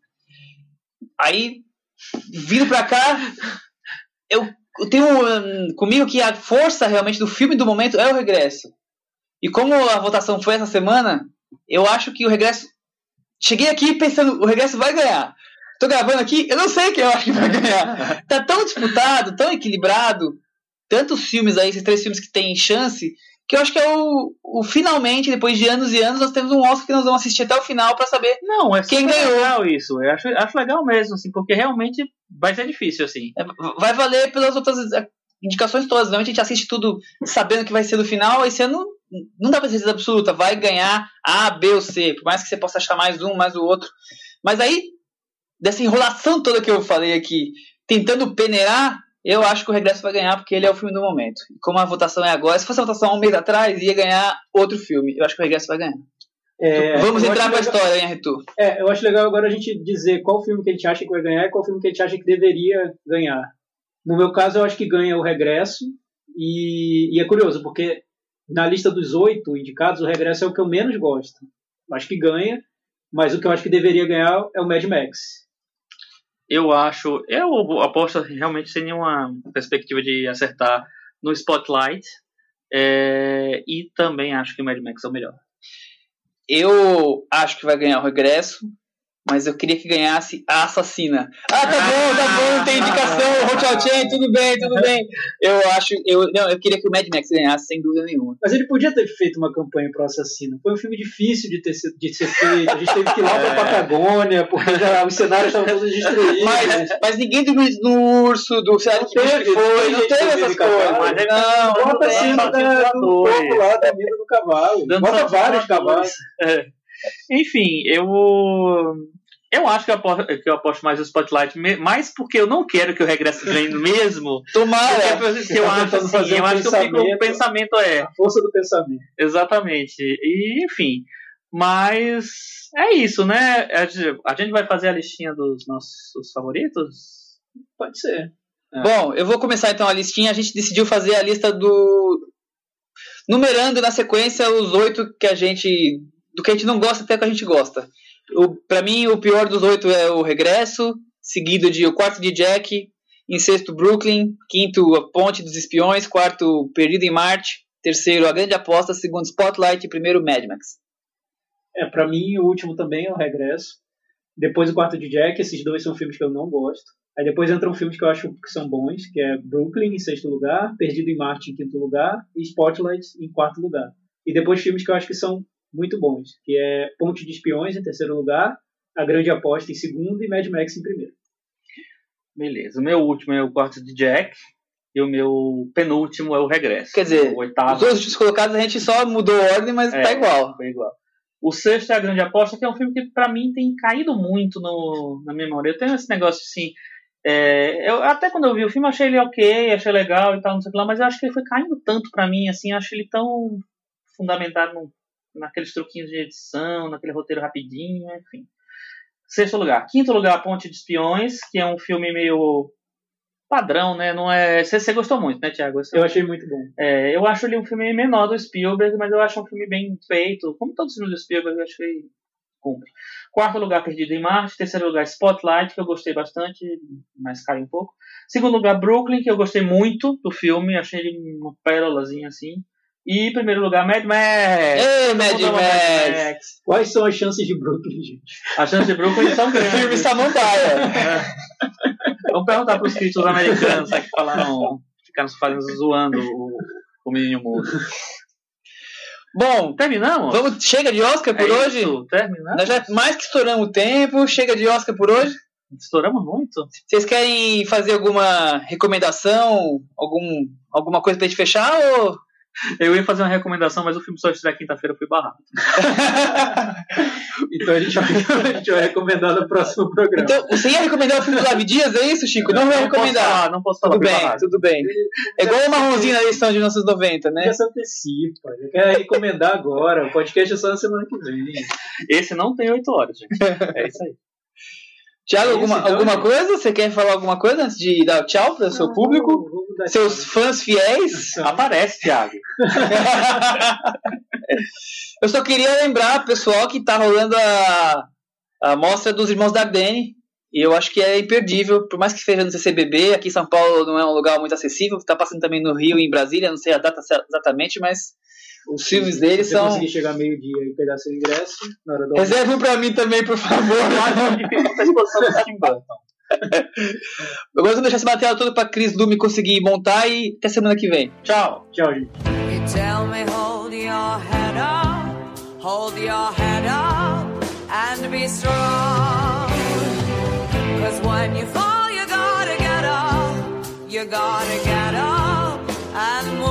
Aí, 1.20 1.58
vindo 2.32 2.66
pra 2.66 2.82
cá, 2.82 3.20
eu, 4.30 4.48
eu 4.78 4.88
tenho 4.88 5.04
hum, 5.06 5.74
comigo 5.76 6.06
que 6.06 6.22
a 6.22 6.34
força 6.34 6.86
realmente 6.86 7.18
do 7.18 7.26
filme 7.26 7.54
do 7.54 7.66
momento 7.66 8.00
é 8.00 8.10
o 8.10 8.16
regresso. 8.16 8.72
E 9.42 9.50
como 9.50 9.74
a 9.74 9.98
votação 9.98 10.40
foi 10.40 10.54
essa 10.54 10.64
semana, 10.64 11.26
eu 11.68 11.86
acho 11.86 12.10
que 12.10 12.24
o 12.24 12.30
regresso. 12.30 12.66
Cheguei 13.38 13.68
aqui 13.68 13.96
pensando, 13.96 14.40
o 14.40 14.46
regresso 14.46 14.78
vai 14.78 14.94
ganhar. 14.94 15.34
Tô 15.78 15.86
gravando 15.86 16.20
aqui, 16.20 16.46
eu 16.48 16.56
não 16.56 16.70
sei 16.70 16.92
quem 16.92 17.04
eu 17.04 17.10
acho 17.10 17.24
que 17.24 17.32
vai 17.32 17.50
ganhar. 17.50 18.24
Tá 18.26 18.42
tão 18.42 18.64
disputado, 18.64 19.36
tão 19.36 19.52
equilibrado, 19.52 20.38
tantos 20.92 21.24
filmes 21.24 21.56
aí, 21.56 21.70
esses 21.70 21.82
três 21.82 22.02
filmes 22.02 22.20
que 22.20 22.30
têm 22.30 22.54
chance, 22.54 23.14
que 23.48 23.56
eu 23.56 23.60
acho 23.60 23.72
que 23.72 23.78
é 23.78 23.96
o, 23.96 24.34
o 24.44 24.62
finalmente, 24.62 25.30
depois 25.30 25.56
de 25.56 25.66
anos 25.66 25.90
e 25.94 26.02
anos, 26.02 26.20
nós 26.20 26.32
temos 26.32 26.52
um 26.52 26.60
Oscar 26.60 26.86
que 26.86 26.92
nós 26.92 27.04
vamos 27.04 27.22
assistir 27.22 27.44
até 27.44 27.56
o 27.56 27.62
final 27.62 27.96
pra 27.96 28.06
saber 28.06 28.36
Não, 28.42 28.76
é 28.76 28.82
Quem 28.82 29.06
ganhou? 29.06 29.36
legal 29.36 29.64
isso. 29.64 30.02
Eu 30.02 30.10
acho, 30.10 30.28
acho 30.28 30.58
legal 30.58 30.84
mesmo, 30.84 31.14
assim, 31.14 31.30
porque 31.32 31.54
realmente 31.54 32.04
vai 32.30 32.54
ser 32.54 32.66
difícil, 32.66 33.06
assim. 33.06 33.32
É, 33.38 33.42
vai 33.80 33.94
valer 33.94 34.30
pelas 34.32 34.54
outras 34.54 34.92
é, 34.92 35.08
indicações 35.42 35.86
todas. 35.86 36.08
Normalmente 36.08 36.28
a 36.28 36.32
gente 36.32 36.40
assiste 36.42 36.68
tudo 36.68 36.98
sabendo 37.24 37.64
que 37.64 37.72
vai 37.72 37.84
ser 37.84 37.96
no 37.96 38.04
final. 38.04 38.44
Esse 38.44 38.62
ano 38.62 38.84
não 39.40 39.50
dá 39.50 39.60
pra 39.60 39.70
certeza 39.70 39.92
absoluta. 39.92 40.34
Vai 40.34 40.56
ganhar 40.56 41.08
A, 41.24 41.52
B 41.52 41.68
ou 41.68 41.80
C. 41.80 42.12
Por 42.16 42.24
mais 42.24 42.42
que 42.42 42.50
você 42.50 42.56
possa 42.58 42.76
achar 42.76 42.96
mais 42.96 43.22
um, 43.22 43.34
mais 43.34 43.56
o 43.56 43.64
outro. 43.64 43.88
Mas 44.44 44.60
aí, 44.60 44.82
dessa 45.58 45.82
enrolação 45.82 46.42
toda 46.42 46.60
que 46.60 46.70
eu 46.70 46.82
falei 46.82 47.14
aqui, 47.14 47.52
tentando 47.86 48.34
peneirar, 48.34 48.98
eu 49.24 49.42
acho 49.42 49.64
que 49.64 49.70
o 49.70 49.74
Regresso 49.74 50.02
vai 50.02 50.12
ganhar 50.12 50.36
porque 50.36 50.54
ele 50.54 50.66
é 50.66 50.70
o 50.70 50.74
filme 50.74 50.92
do 50.94 51.00
momento. 51.00 51.40
E 51.50 51.58
como 51.60 51.78
a 51.78 51.84
votação 51.84 52.24
é 52.24 52.30
agora, 52.30 52.58
se 52.58 52.66
fosse 52.66 52.80
a 52.80 52.84
votação 52.84 53.10
há 53.10 53.14
um 53.14 53.20
mês 53.20 53.34
atrás, 53.34 53.80
ia 53.80 53.94
ganhar 53.94 54.38
outro 54.52 54.78
filme. 54.78 55.16
Eu 55.16 55.24
acho 55.24 55.36
que 55.36 55.42
o 55.42 55.44
Regresso 55.44 55.66
vai 55.68 55.78
ganhar. 55.78 55.94
É, 56.60 56.96
Vamos 56.98 57.22
entrar 57.24 57.50
pra 57.50 57.58
legal- 57.58 57.60
história, 57.60 57.98
hein, 57.98 58.12
Arthur? 58.12 58.44
É, 58.58 58.80
eu 58.80 58.88
acho 58.88 59.02
legal 59.04 59.26
agora 59.26 59.48
a 59.48 59.50
gente 59.50 59.76
dizer 59.82 60.22
qual 60.22 60.44
filme 60.44 60.62
que 60.62 60.70
a 60.70 60.72
gente 60.72 60.86
acha 60.86 61.04
que 61.04 61.10
vai 61.10 61.20
ganhar 61.22 61.44
e 61.44 61.50
qual 61.50 61.64
filme 61.64 61.80
que 61.80 61.88
a 61.88 61.90
gente 61.90 62.02
acha 62.02 62.16
que 62.16 62.24
deveria 62.24 62.94
ganhar. 63.06 63.42
No 64.06 64.16
meu 64.16 64.32
caso, 64.32 64.58
eu 64.58 64.64
acho 64.64 64.76
que 64.76 64.86
ganha 64.88 65.16
o 65.16 65.22
Regresso. 65.22 65.84
E, 66.36 67.16
e 67.16 67.20
é 67.20 67.24
curioso, 67.26 67.62
porque 67.62 68.02
na 68.48 68.66
lista 68.66 68.90
dos 68.90 69.12
oito 69.12 69.56
indicados, 69.56 70.00
o 70.00 70.06
Regresso 70.06 70.44
é 70.44 70.46
o 70.48 70.52
que 70.54 70.60
eu 70.60 70.66
menos 70.68 70.96
gosto. 70.96 71.38
Eu 71.90 71.96
acho 71.96 72.08
que 72.08 72.16
ganha, 72.18 72.62
mas 73.12 73.34
o 73.34 73.40
que 73.40 73.46
eu 73.46 73.50
acho 73.50 73.62
que 73.62 73.68
deveria 73.68 74.06
ganhar 74.06 74.46
é 74.54 74.60
o 74.60 74.66
Mad 74.66 74.82
Max. 74.84 75.41
Eu 76.54 76.70
acho. 76.70 77.24
Eu 77.28 77.80
aposto 77.80 78.20
realmente 78.20 78.68
sem 78.68 78.84
nenhuma 78.84 79.34
perspectiva 79.54 80.02
de 80.02 80.28
acertar 80.28 80.86
no 81.22 81.32
Spotlight. 81.32 82.06
é, 82.70 83.62
e 83.66 83.90
também 83.96 84.34
acho 84.34 84.54
que 84.54 84.60
o 84.60 84.64
Mad 84.64 84.78
Max 84.82 85.02
é 85.02 85.08
o 85.08 85.12
melhor. 85.12 85.34
Eu 86.46 87.26
acho 87.32 87.58
que 87.58 87.64
vai 87.64 87.78
ganhar 87.78 88.00
o 88.00 88.04
regresso, 88.04 88.66
mas 89.28 89.46
eu 89.46 89.56
queria 89.56 89.76
que 89.76 89.88
ganhasse 89.88 90.42
a 90.48 90.64
assassina. 90.64 91.28
Ah, 91.50 91.60
tá 91.66 91.80
bom, 91.80 92.16
tá 92.16 92.26
bom, 92.58 92.64
tem 92.64 92.78
indicação, 92.78 93.44
Hotel 93.54 93.80
Chain, 93.80 94.08
tudo 94.08 94.30
bem, 94.32 94.58
tudo 94.58 94.74
bem. 94.80 95.06
Eu 95.40 95.58
acho, 95.70 95.94
eu, 96.04 96.26
não, 96.34 96.50
eu 96.50 96.58
queria 96.58 96.80
que 96.80 96.88
o 96.88 96.90
Mad 96.90 97.06
Max 97.14 97.28
ganhasse, 97.30 97.66
sem 97.66 97.80
dúvida 97.80 98.04
nenhuma. 98.04 98.36
Mas 98.42 98.52
ele 98.52 98.66
podia 98.66 98.92
ter 98.92 99.06
feito 99.06 99.36
uma 99.38 99.52
campanha 99.52 99.88
pro 99.92 100.04
assassino. 100.04 100.58
Foi 100.62 100.72
um 100.72 100.76
filme 100.76 100.96
difícil 100.96 101.50
de, 101.50 101.62
ter, 101.62 101.72
de 101.72 102.14
ser 102.14 102.26
feito. 102.26 102.70
A 102.70 102.76
gente 102.78 102.92
teve 102.94 103.14
que 103.14 103.20
ir 103.20 103.22
lá 103.22 103.30
pra 103.38 103.48
É. 103.52 103.54
Patagônia, 103.54 104.46
porque 104.46 104.74
já, 104.76 105.06
os 105.06 105.14
cenários 105.14 105.48
estavam 105.48 105.68
todos 105.68 105.90
destruídos. 105.90 106.42
Mas, 106.44 106.88
mas 107.00 107.16
ninguém 107.18 107.44
dormiu 107.44 107.68
no 107.82 108.24
urso, 108.24 108.60
do 108.62 108.78
cenário 108.78 109.06
que 109.06 109.14
teve, 109.20 109.44
foi, 109.52 109.90
não 109.90 110.00
teve 110.00 110.14
essas 110.14 110.40
gente 110.40 110.40
dormindo 110.40 110.52
em 110.52 110.56
coisas. 110.56 110.56
cavalo, 110.56 111.14
Não, 111.30 111.72
não 111.74 111.92
Bota 111.92 112.06
a 112.06 112.08
tem. 112.08 112.18
cena 112.18 112.50
da, 112.50 112.90
do 112.92 113.00
voadores. 113.00 113.36
corpo 113.38 113.54
lá 113.56 113.76
da 113.76 113.94
mina 113.94 114.16
do 114.16 114.26
cavalo. 114.26 114.86
Dando 114.86 115.00
Bota 115.00 115.16
saltos 115.16 115.32
vários 115.32 115.66
voadores. 115.66 115.68
cavalos. 115.68 116.12
É. 116.42 116.66
Enfim, 117.30 117.82
eu. 117.86 118.06
Eu 119.54 119.68
acho 119.68 119.84
que 119.84 119.90
eu, 119.90 119.96
aposto, 119.96 120.26
que 120.26 120.48
eu 120.48 120.54
aposto 120.54 120.82
mais 120.82 120.98
no 120.98 121.04
Spotlight, 121.04 121.58
mais 121.78 122.10
porque 122.14 122.38
eu 122.40 122.46
não 122.46 122.66
quero 122.66 122.94
que 122.94 123.02
o 123.02 123.06
regresso 123.06 123.44
ganhe 123.44 123.68
mesmo. 123.68 124.40
Tomara. 124.54 125.16
Você 125.34 125.58
eu 125.58 125.64
tá 125.64 125.72
acho 125.74 125.96
assim, 125.96 126.08
fazer 126.08 126.38
eu 126.38 126.42
um 126.42 126.46
acho 126.46 126.62
que 126.62 126.68
eu 126.68 126.72
fico, 126.72 126.98
o 126.98 127.18
pensamento. 127.18 127.76
é. 127.76 128.00
A 128.00 128.10
força 128.16 128.40
do 128.40 128.50
pensamento. 128.50 129.02
Exatamente. 129.18 129.94
E, 130.00 130.64
enfim. 130.64 131.04
Mas 131.52 132.30
é 132.74 132.94
isso, 132.94 133.26
né? 133.26 133.68
A 133.72 133.84
gente- 133.84 134.18
a 134.26 134.34
gente 134.34 134.50
vai 134.52 134.66
fazer 134.66 134.88
a 134.88 134.92
listinha 134.92 135.34
dos 135.34 135.66
nossos 135.68 136.32
favoritos? 136.32 137.38
Pode 137.76 138.00
ser. 138.00 138.32
Bom, 138.82 139.12
eu 139.12 139.26
vou 139.26 139.38
começar 139.38 139.70
então 139.70 139.86
a 139.86 139.92
listinha. 139.92 140.30
A 140.30 140.34
gente 140.34 140.54
decidiu 140.54 140.86
fazer 140.86 141.14
a 141.14 141.22
lista 141.22 141.52
do. 141.52 142.26
Numerando 143.28 143.82
na 143.82 143.90
sequência 143.90 144.48
os 144.50 144.72
oito 144.72 145.14
que 145.20 145.26
a 145.26 145.34
gente. 145.34 146.00
Do 146.34 146.42
que 146.42 146.50
a 146.50 146.54
gente 146.54 146.66
não 146.66 146.80
gosta 146.80 147.04
até 147.04 147.18
que 147.18 147.24
a 147.24 147.28
gente 147.28 147.44
gosta. 147.44 147.88
O, 148.36 148.54
pra 148.66 148.82
mim, 148.82 149.06
o 149.06 149.18
pior 149.18 149.48
dos 149.48 149.62
oito 149.62 149.90
é 149.90 150.10
o 150.10 150.22
Regresso, 150.22 150.94
seguido 151.20 151.70
de 151.70 151.86
O 151.86 151.92
Quarto 151.92 152.20
de 152.20 152.32
Jack, 152.32 152.88
em 153.28 153.38
sexto, 153.38 153.74
Brooklyn, 153.74 154.34
quinto, 154.48 154.94
A 154.94 155.10
Ponte 155.10 155.42
dos 155.42 155.56
Espiões, 155.56 156.06
quarto, 156.06 156.70
Perdido 156.74 157.04
em 157.04 157.10
Marte, 157.10 157.64
terceiro, 157.82 158.26
A 158.26 158.32
Grande 158.32 158.54
Aposta, 158.54 158.94
segundo, 158.94 159.24
Spotlight 159.24 159.86
e 159.86 159.88
primeiro, 159.88 160.22
Mad 160.22 160.44
Max. 160.46 160.78
É, 161.76 161.86
pra 161.86 162.08
mim, 162.08 162.38
o 162.38 162.44
último 162.44 162.76
também 162.76 163.06
é 163.06 163.12
o 163.12 163.16
Regresso. 163.16 163.80
Depois 164.36 164.70
o 164.70 164.74
Quarto 164.74 164.98
de 164.98 165.08
Jack, 165.08 165.40
esses 165.40 165.62
dois 165.64 165.82
são 165.82 165.94
filmes 165.94 166.16
que 166.16 166.24
eu 166.24 166.30
não 166.30 166.48
gosto. 166.48 166.84
Aí 167.18 167.24
depois 167.24 167.50
entram 167.50 167.74
filmes 167.74 167.98
que 167.98 168.04
eu 168.04 168.08
acho 168.08 168.32
que 168.32 168.48
são 168.48 168.68
bons, 168.68 169.06
que 169.12 169.20
é 169.20 169.36
Brooklyn 169.38 169.94
em 169.94 169.98
sexto 169.98 170.28
lugar, 170.28 170.74
Perdido 170.78 171.10
em 171.10 171.16
Marte 171.16 171.50
em 171.50 171.54
quinto 171.54 171.78
lugar 171.78 172.18
e 172.34 172.42
Spotlight 172.42 173.06
em 173.20 173.30
quarto 173.30 173.60
lugar. 173.60 173.92
E 174.26 174.32
depois 174.32 174.62
filmes 174.62 174.84
que 174.84 174.90
eu 174.90 174.94
acho 174.94 175.06
que 175.06 175.14
são 175.14 175.44
muito 175.72 175.98
bons, 175.98 176.38
que 176.44 176.56
é 176.56 176.88
Ponte 176.98 177.24
de 177.24 177.32
Espiões 177.32 177.76
em 177.76 177.82
terceiro 177.82 178.14
lugar, 178.14 178.56
A 178.96 179.04
Grande 179.04 179.30
Aposta 179.30 179.72
em 179.72 179.74
segundo 179.74 180.22
e 180.22 180.28
Mad 180.28 180.46
Max 180.48 180.76
em 180.76 180.82
primeiro. 180.82 181.12
Beleza. 182.34 182.80
O 182.80 182.84
meu 182.84 183.00
último 183.00 183.32
é 183.34 183.42
o 183.42 183.52
quarto 183.52 183.82
de 183.82 183.94
Jack. 183.94 184.34
E 184.94 185.00
o 185.00 185.06
meu 185.06 185.70
penúltimo 185.74 186.34
é 186.34 186.38
o 186.38 186.46
Regresso. 186.46 186.92
Quer 186.92 187.04
dizer, 187.04 187.32
o 187.32 187.38
oitavo. 187.38 187.72
Os 187.76 187.80
dois 187.80 187.94
últimos 187.94 188.16
colocados 188.16 188.54
a 188.54 188.60
gente 188.60 188.78
só 188.78 189.06
mudou 189.06 189.34
a 189.34 189.54
ordem, 189.54 189.72
mas 189.72 189.92
É. 189.94 190.02
tá 190.02 190.12
igual. 190.12 190.54
Foi 190.54 190.66
igual. 190.66 190.92
O 191.40 191.50
sexto 191.50 191.92
é 191.92 191.96
a 191.96 191.98
Grande 192.00 192.20
Aposta, 192.20 192.58
que 192.58 192.64
é 192.64 192.68
um 192.68 192.76
filme 192.76 192.92
que 192.92 193.10
pra 193.10 193.32
mim 193.32 193.52
tem 193.54 193.74
caído 193.74 194.14
muito 194.14 194.60
no, 194.60 195.22
na 195.24 195.32
memória. 195.32 195.70
Eu 195.70 195.78
tenho 195.78 195.94
esse 195.94 196.08
negócio 196.10 196.42
assim. 196.42 196.72
é, 197.24 197.88
eu, 197.90 198.02
até 198.02 198.28
quando 198.30 198.44
eu 198.48 198.54
vi 198.54 198.66
o 198.66 198.70
filme, 198.70 198.86
achei 198.86 199.06
ele 199.06 199.18
ok, 199.18 199.72
achei 199.72 199.90
legal 199.92 200.34
e 200.36 200.42
tal, 200.42 200.54
não 200.54 200.60
sei 200.60 200.68
o 200.68 200.72
que 200.72 200.78
lá, 200.78 200.84
mas 200.84 201.00
eu 201.00 201.06
acho 201.06 201.18
que 201.18 201.24
ele 201.26 201.32
foi 201.32 201.42
caindo 201.44 201.80
tanto 201.84 202.10
pra 202.10 202.28
mim, 202.28 202.48
assim, 202.48 202.72
acho 202.72 202.94
ele 202.94 203.08
tão 203.10 203.58
fundamentado 204.16 204.74
no- 204.74 204.92
naqueles 205.34 205.72
truquinhos 205.72 206.08
de 206.10 206.16
edição, 206.18 206.88
naquele 206.90 207.12
roteiro 207.12 207.40
rapidinho, 207.42 208.06
enfim. 208.16 208.46
Sexto 209.28 209.56
lugar. 209.56 209.86
Quinto 209.90 210.12
lugar, 210.12 210.42
Ponte 210.42 210.68
de 210.68 210.76
Espiões, 210.76 211.38
que 211.50 211.58
é 211.58 211.66
um 211.66 211.78
filme 211.78 212.12
meio 212.12 212.70
padrão, 213.48 213.96
né? 213.96 214.12
Não 214.12 214.30
é. 214.30 214.62
Você, 214.64 214.78
você 214.80 214.92
gostou 214.92 215.20
muito, 215.20 215.40
né, 215.40 215.50
Thiago? 215.50 215.80
Esse- 215.80 215.96
Eu 215.96 216.04
achei 216.04 216.22
muito 216.22 216.46
bom. 216.48 216.62
é, 216.78 217.14
eu 217.16 217.26
acho 217.26 217.46
ele 217.46 217.56
um 217.58 217.64
filme 217.64 217.92
menor 217.92 218.26
do 218.26 218.38
Spielberg, 218.38 218.96
mas 218.96 219.10
eu 219.12 219.20
acho 219.20 219.40
um 219.40 219.46
filme 219.46 219.66
bem 219.68 219.98
feito. 220.06 220.54
Como 220.58 220.74
todos 220.74 220.92
os 220.92 220.98
filmes 220.98 221.14
do 221.14 221.22
Spielberg, 221.22 221.58
eu 221.58 221.62
acho 221.64 221.76
que 221.76 221.82
ele 221.82 222.04
cumpre. 222.60 222.90
Quarto 223.32 223.58
lugar, 223.58 223.82
Perdido 223.84 224.12
em 224.12 224.20
Marte. 224.20 224.56
Terceiro 224.56 224.86
lugar, 224.86 225.02
Spotlight, 225.04 225.74
que 225.74 225.80
eu 225.80 225.84
gostei 225.86 226.14
bastante, 226.14 226.64
mas 227.18 227.42
cai 227.44 227.60
um 227.60 227.66
pouco. 227.66 227.92
Segundo 228.28 228.56
lugar, 228.56 228.78
Brooklyn, 228.78 229.22
que 229.22 229.30
eu 229.30 229.36
gostei 229.36 229.62
muito 229.62 230.18
do 230.22 230.30
filme. 230.30 230.76
Achei 230.76 231.00
ele 231.00 231.36
uma 231.40 231.54
pérolazinha 231.64 232.28
assim. 232.28 232.54
E 233.06 233.32
primeiro 233.32 233.60
lugar, 233.60 233.86
Mad 233.86 234.04
Max. 234.04 234.86
Ei, 234.86 235.14
Mad 235.14 235.32
mundo 235.32 235.46
ama 235.46 235.58
Max! 235.58 236.38
Quais 236.64 236.92
são 236.92 237.04
as 237.04 237.14
chances 237.14 237.46
de 237.46 237.58
Brooklyn, 237.58 238.02
gente? 238.02 238.32
As 238.56 238.70
chances 238.70 238.86
de 238.86 238.94
Brooklyn 238.94 239.34
são 239.34 239.50
Filme 239.50 239.68
grandes. 239.70 240.00
Samambaia. 240.00 241.24
Vamos 242.30 242.46
perguntar 242.46 242.78
para 242.78 242.86
os 242.86 242.94
críticos 242.94 243.26
americanos 243.26 243.90
né, 243.90 244.00
que 244.00 244.08
falaram, 244.14 244.80
ficaram 245.04 245.28
fazendo 245.40 245.62
zoando 245.76 246.20
o, 246.20 246.56
o 247.04 247.10
menino 247.10 247.42
mudo. 247.42 247.68
Bom, 249.34 249.74
Terminamos? 249.74 250.32
vamos, 250.36 250.62
chega 250.62 250.92
de 250.92 251.02
Oscar 251.02 251.34
por 251.34 251.48
É 251.48 251.52
hoje? 251.52 251.78
isso, 251.80 252.06
Terminamos? 252.08 252.56
Nós 252.56 252.68
já 252.68 252.84
mais 252.90 253.16
que 253.16 253.22
estouramos 253.24 253.66
o 253.66 253.72
tempo, 253.72 254.26
chega 254.28 254.54
de 254.54 254.68
Oscar 254.68 254.94
por 254.94 255.10
hoje. 255.10 255.34
Estouramos 255.76 256.22
muito? 256.24 256.68
Vocês 256.86 257.04
querem 257.04 257.64
fazer 257.64 257.94
alguma 257.94 258.58
recomendação, 258.58 259.80
algum, 259.98 260.46
alguma 260.70 261.00
coisa 261.00 261.18
pra 261.18 261.26
gente 261.26 261.36
fechar? 261.36 261.72
Ou... 261.98 262.16
Eu 262.78 262.94
ia 262.94 263.02
fazer 263.04 263.22
uma 263.22 263.28
recomendação, 263.28 263.82
mas 263.84 263.96
o 263.96 264.00
filme 264.00 264.18
só 264.20 264.30
estreia 264.30 264.56
quinta-feira, 264.56 264.94
fui 264.96 265.06
barrado. 265.08 265.36
Então 267.50 267.74
a 267.74 267.80
gente 267.80 267.94
vai, 267.94 268.04
a 268.04 268.52
gente 268.58 268.70
vai 268.70 268.82
recomendar 268.82 269.34
no 269.34 269.48
próximo 269.48 269.90
programa. 269.90 270.22
Então, 270.24 270.46
você 270.48 270.68
ia 270.70 270.80
recomendar 270.82 271.18
o 271.18 271.22
filme 271.22 271.38
do 271.40 271.44
Davi 271.44 271.64
Dias, 271.64 271.94
é 271.94 272.06
isso, 272.06 272.26
Chico? 272.26 272.52
Não, 272.52 272.66
vai 272.66 272.74
posso 272.74 272.84
recomendar. 272.84 273.24
falar, 273.24 273.50
não 273.50 273.62
posso 273.62 273.80
falar, 273.80 273.92
Tudo 273.94 274.02
bem, 274.04 274.12
barrado. 274.12 274.38
tudo 274.40 274.60
bem. 274.60 274.84
É 275.38 275.44
igual 275.44 275.60
o 275.66 275.70
marronzinho 275.70 276.14
na 276.14 276.22
edição 276.22 276.48
de 276.48 276.54
1990, 276.54 277.30
né? 277.30 277.44
já 277.44 277.52
se 277.54 277.64
antecipa, 277.64 278.50
já 278.60 278.68
quer 278.70 278.98
recomendar 278.98 279.54
agora. 279.54 280.06
O 280.06 280.12
podcast 280.12 280.52
é 280.52 280.56
só 280.56 280.68
na 280.68 280.76
semana 280.76 281.04
que 281.08 281.18
vem. 281.18 281.44
Esse 282.08 282.34
não 282.34 282.54
tem 282.54 282.70
oito 282.70 282.90
horas, 282.90 283.16
gente. 283.18 283.42
É 283.74 283.88
isso 283.88 284.02
aí. 284.02 284.14
Tiago, 285.26 285.50
É 285.50 285.52
alguma, 285.52 285.78
então, 285.78 285.92
alguma 285.92 286.20
coisa? 286.20 286.58
Você 286.58 286.72
quer 286.72 286.90
falar 286.90 287.12
alguma 287.12 287.38
coisa 287.38 287.64
antes 287.64 287.76
de 287.76 288.04
dar 288.04 288.24
tchau 288.24 288.56
para 288.56 288.66
o 288.66 288.70
seu 288.70 288.86
Não, 288.86 288.94
público? 288.94 289.48
Seus 289.86 290.22
tchau. 290.22 290.32
fãs 290.32 290.62
fiéis? 290.62 291.36
Aparece, 291.38 292.00
Thiago. 292.00 292.32
Eu 295.22 295.28
só 295.28 295.42
queria 295.42 295.70
lembrar, 295.82 296.24
pessoal, 296.24 296.66
que 296.66 296.84
tá 296.84 296.96
rolando 296.96 297.36
a, 297.36 298.04
a 298.62 298.76
mostra 298.76 299.12
dos 299.12 299.30
Irmãos 299.30 299.52
Dardenne. 299.52 300.16
E 300.52 300.60
eu 300.60 300.74
acho 300.74 300.90
que 300.90 301.00
é 301.00 301.18
imperdível, 301.18 301.88
por 301.88 301.98
mais 301.98 302.12
que 302.12 302.20
seja 302.20 302.44
no 302.44 302.50
CCBB, 302.50 303.14
aqui 303.14 303.28
em 303.28 303.30
São 303.30 303.48
Paulo 303.48 303.86
não 303.86 303.98
é 303.98 304.04
um 304.04 304.12
lugar 304.12 304.38
muito 304.38 304.52
acessível, 304.52 304.98
tá 304.98 305.16
passando 305.16 305.40
também 305.40 305.62
no 305.62 305.74
Rio 305.74 305.98
e 305.98 306.04
em 306.04 306.10
Brasília, 306.10 306.50
não 306.50 306.58
sei 306.58 306.74
a 306.74 306.78
data 306.78 307.00
exatamente, 307.26 307.80
mas 307.80 308.12
os 308.68 308.86
filmes 308.86 309.18
você 309.18 309.44
são. 309.44 309.66
conseguir 309.68 309.88
chegar 309.88 310.14
meio-dia 310.14 310.64
e 310.64 310.74
pegar 310.74 310.96
seu 310.98 311.12
ingresso, 311.12 311.68
na 311.86 311.94
hora 311.94 312.06
do. 312.06 312.14
Reserve 312.14 312.54
um 312.54 312.58
pra 312.58 312.76
mim 312.76 312.92
também, 312.92 313.24
por 313.24 313.36
favor. 313.36 313.76
Essa 313.76 314.82
exposição 314.82 315.20
do 315.20 315.44
Tim 315.44 315.58
Burton. 315.58 315.82
Agora 317.56 317.72
eu 317.72 317.74
vou 317.74 317.82
deixar 317.82 317.96
esse 317.96 318.06
material 318.06 318.36
todo 318.36 318.54
pra 318.54 318.64
Cris 318.68 318.94
Lume 318.94 319.16
conseguir 319.16 319.60
montar 319.60 320.08
e 320.08 320.34
até 320.38 320.48
semana 320.48 320.74
que 320.74 320.88
vem. 320.88 321.12
Tchau! 321.22 321.68
Tchau, 321.72 321.92
gente. 321.92 322.10
You 322.52 322.66
tell 322.72 323.06
me 323.06 323.24
hold 323.30 323.74
your 323.74 324.18
head 324.18 324.56
up, 324.56 325.62
hold 325.62 325.98
your 325.98 326.32
head 326.32 326.66
up, 326.66 327.28
and 327.70 328.10
be 328.10 328.26
strong. 328.28 329.50
Cause 330.80 331.00
when 331.02 331.36
you 331.36 331.46
fall, 331.46 331.90
you 331.90 332.06
gotta 332.06 332.56
get 332.58 332.84
up, 332.84 333.66
you 333.88 334.04
gotta 334.06 334.64
get 334.64 334.94
up 334.94 335.60
and 335.94 336.41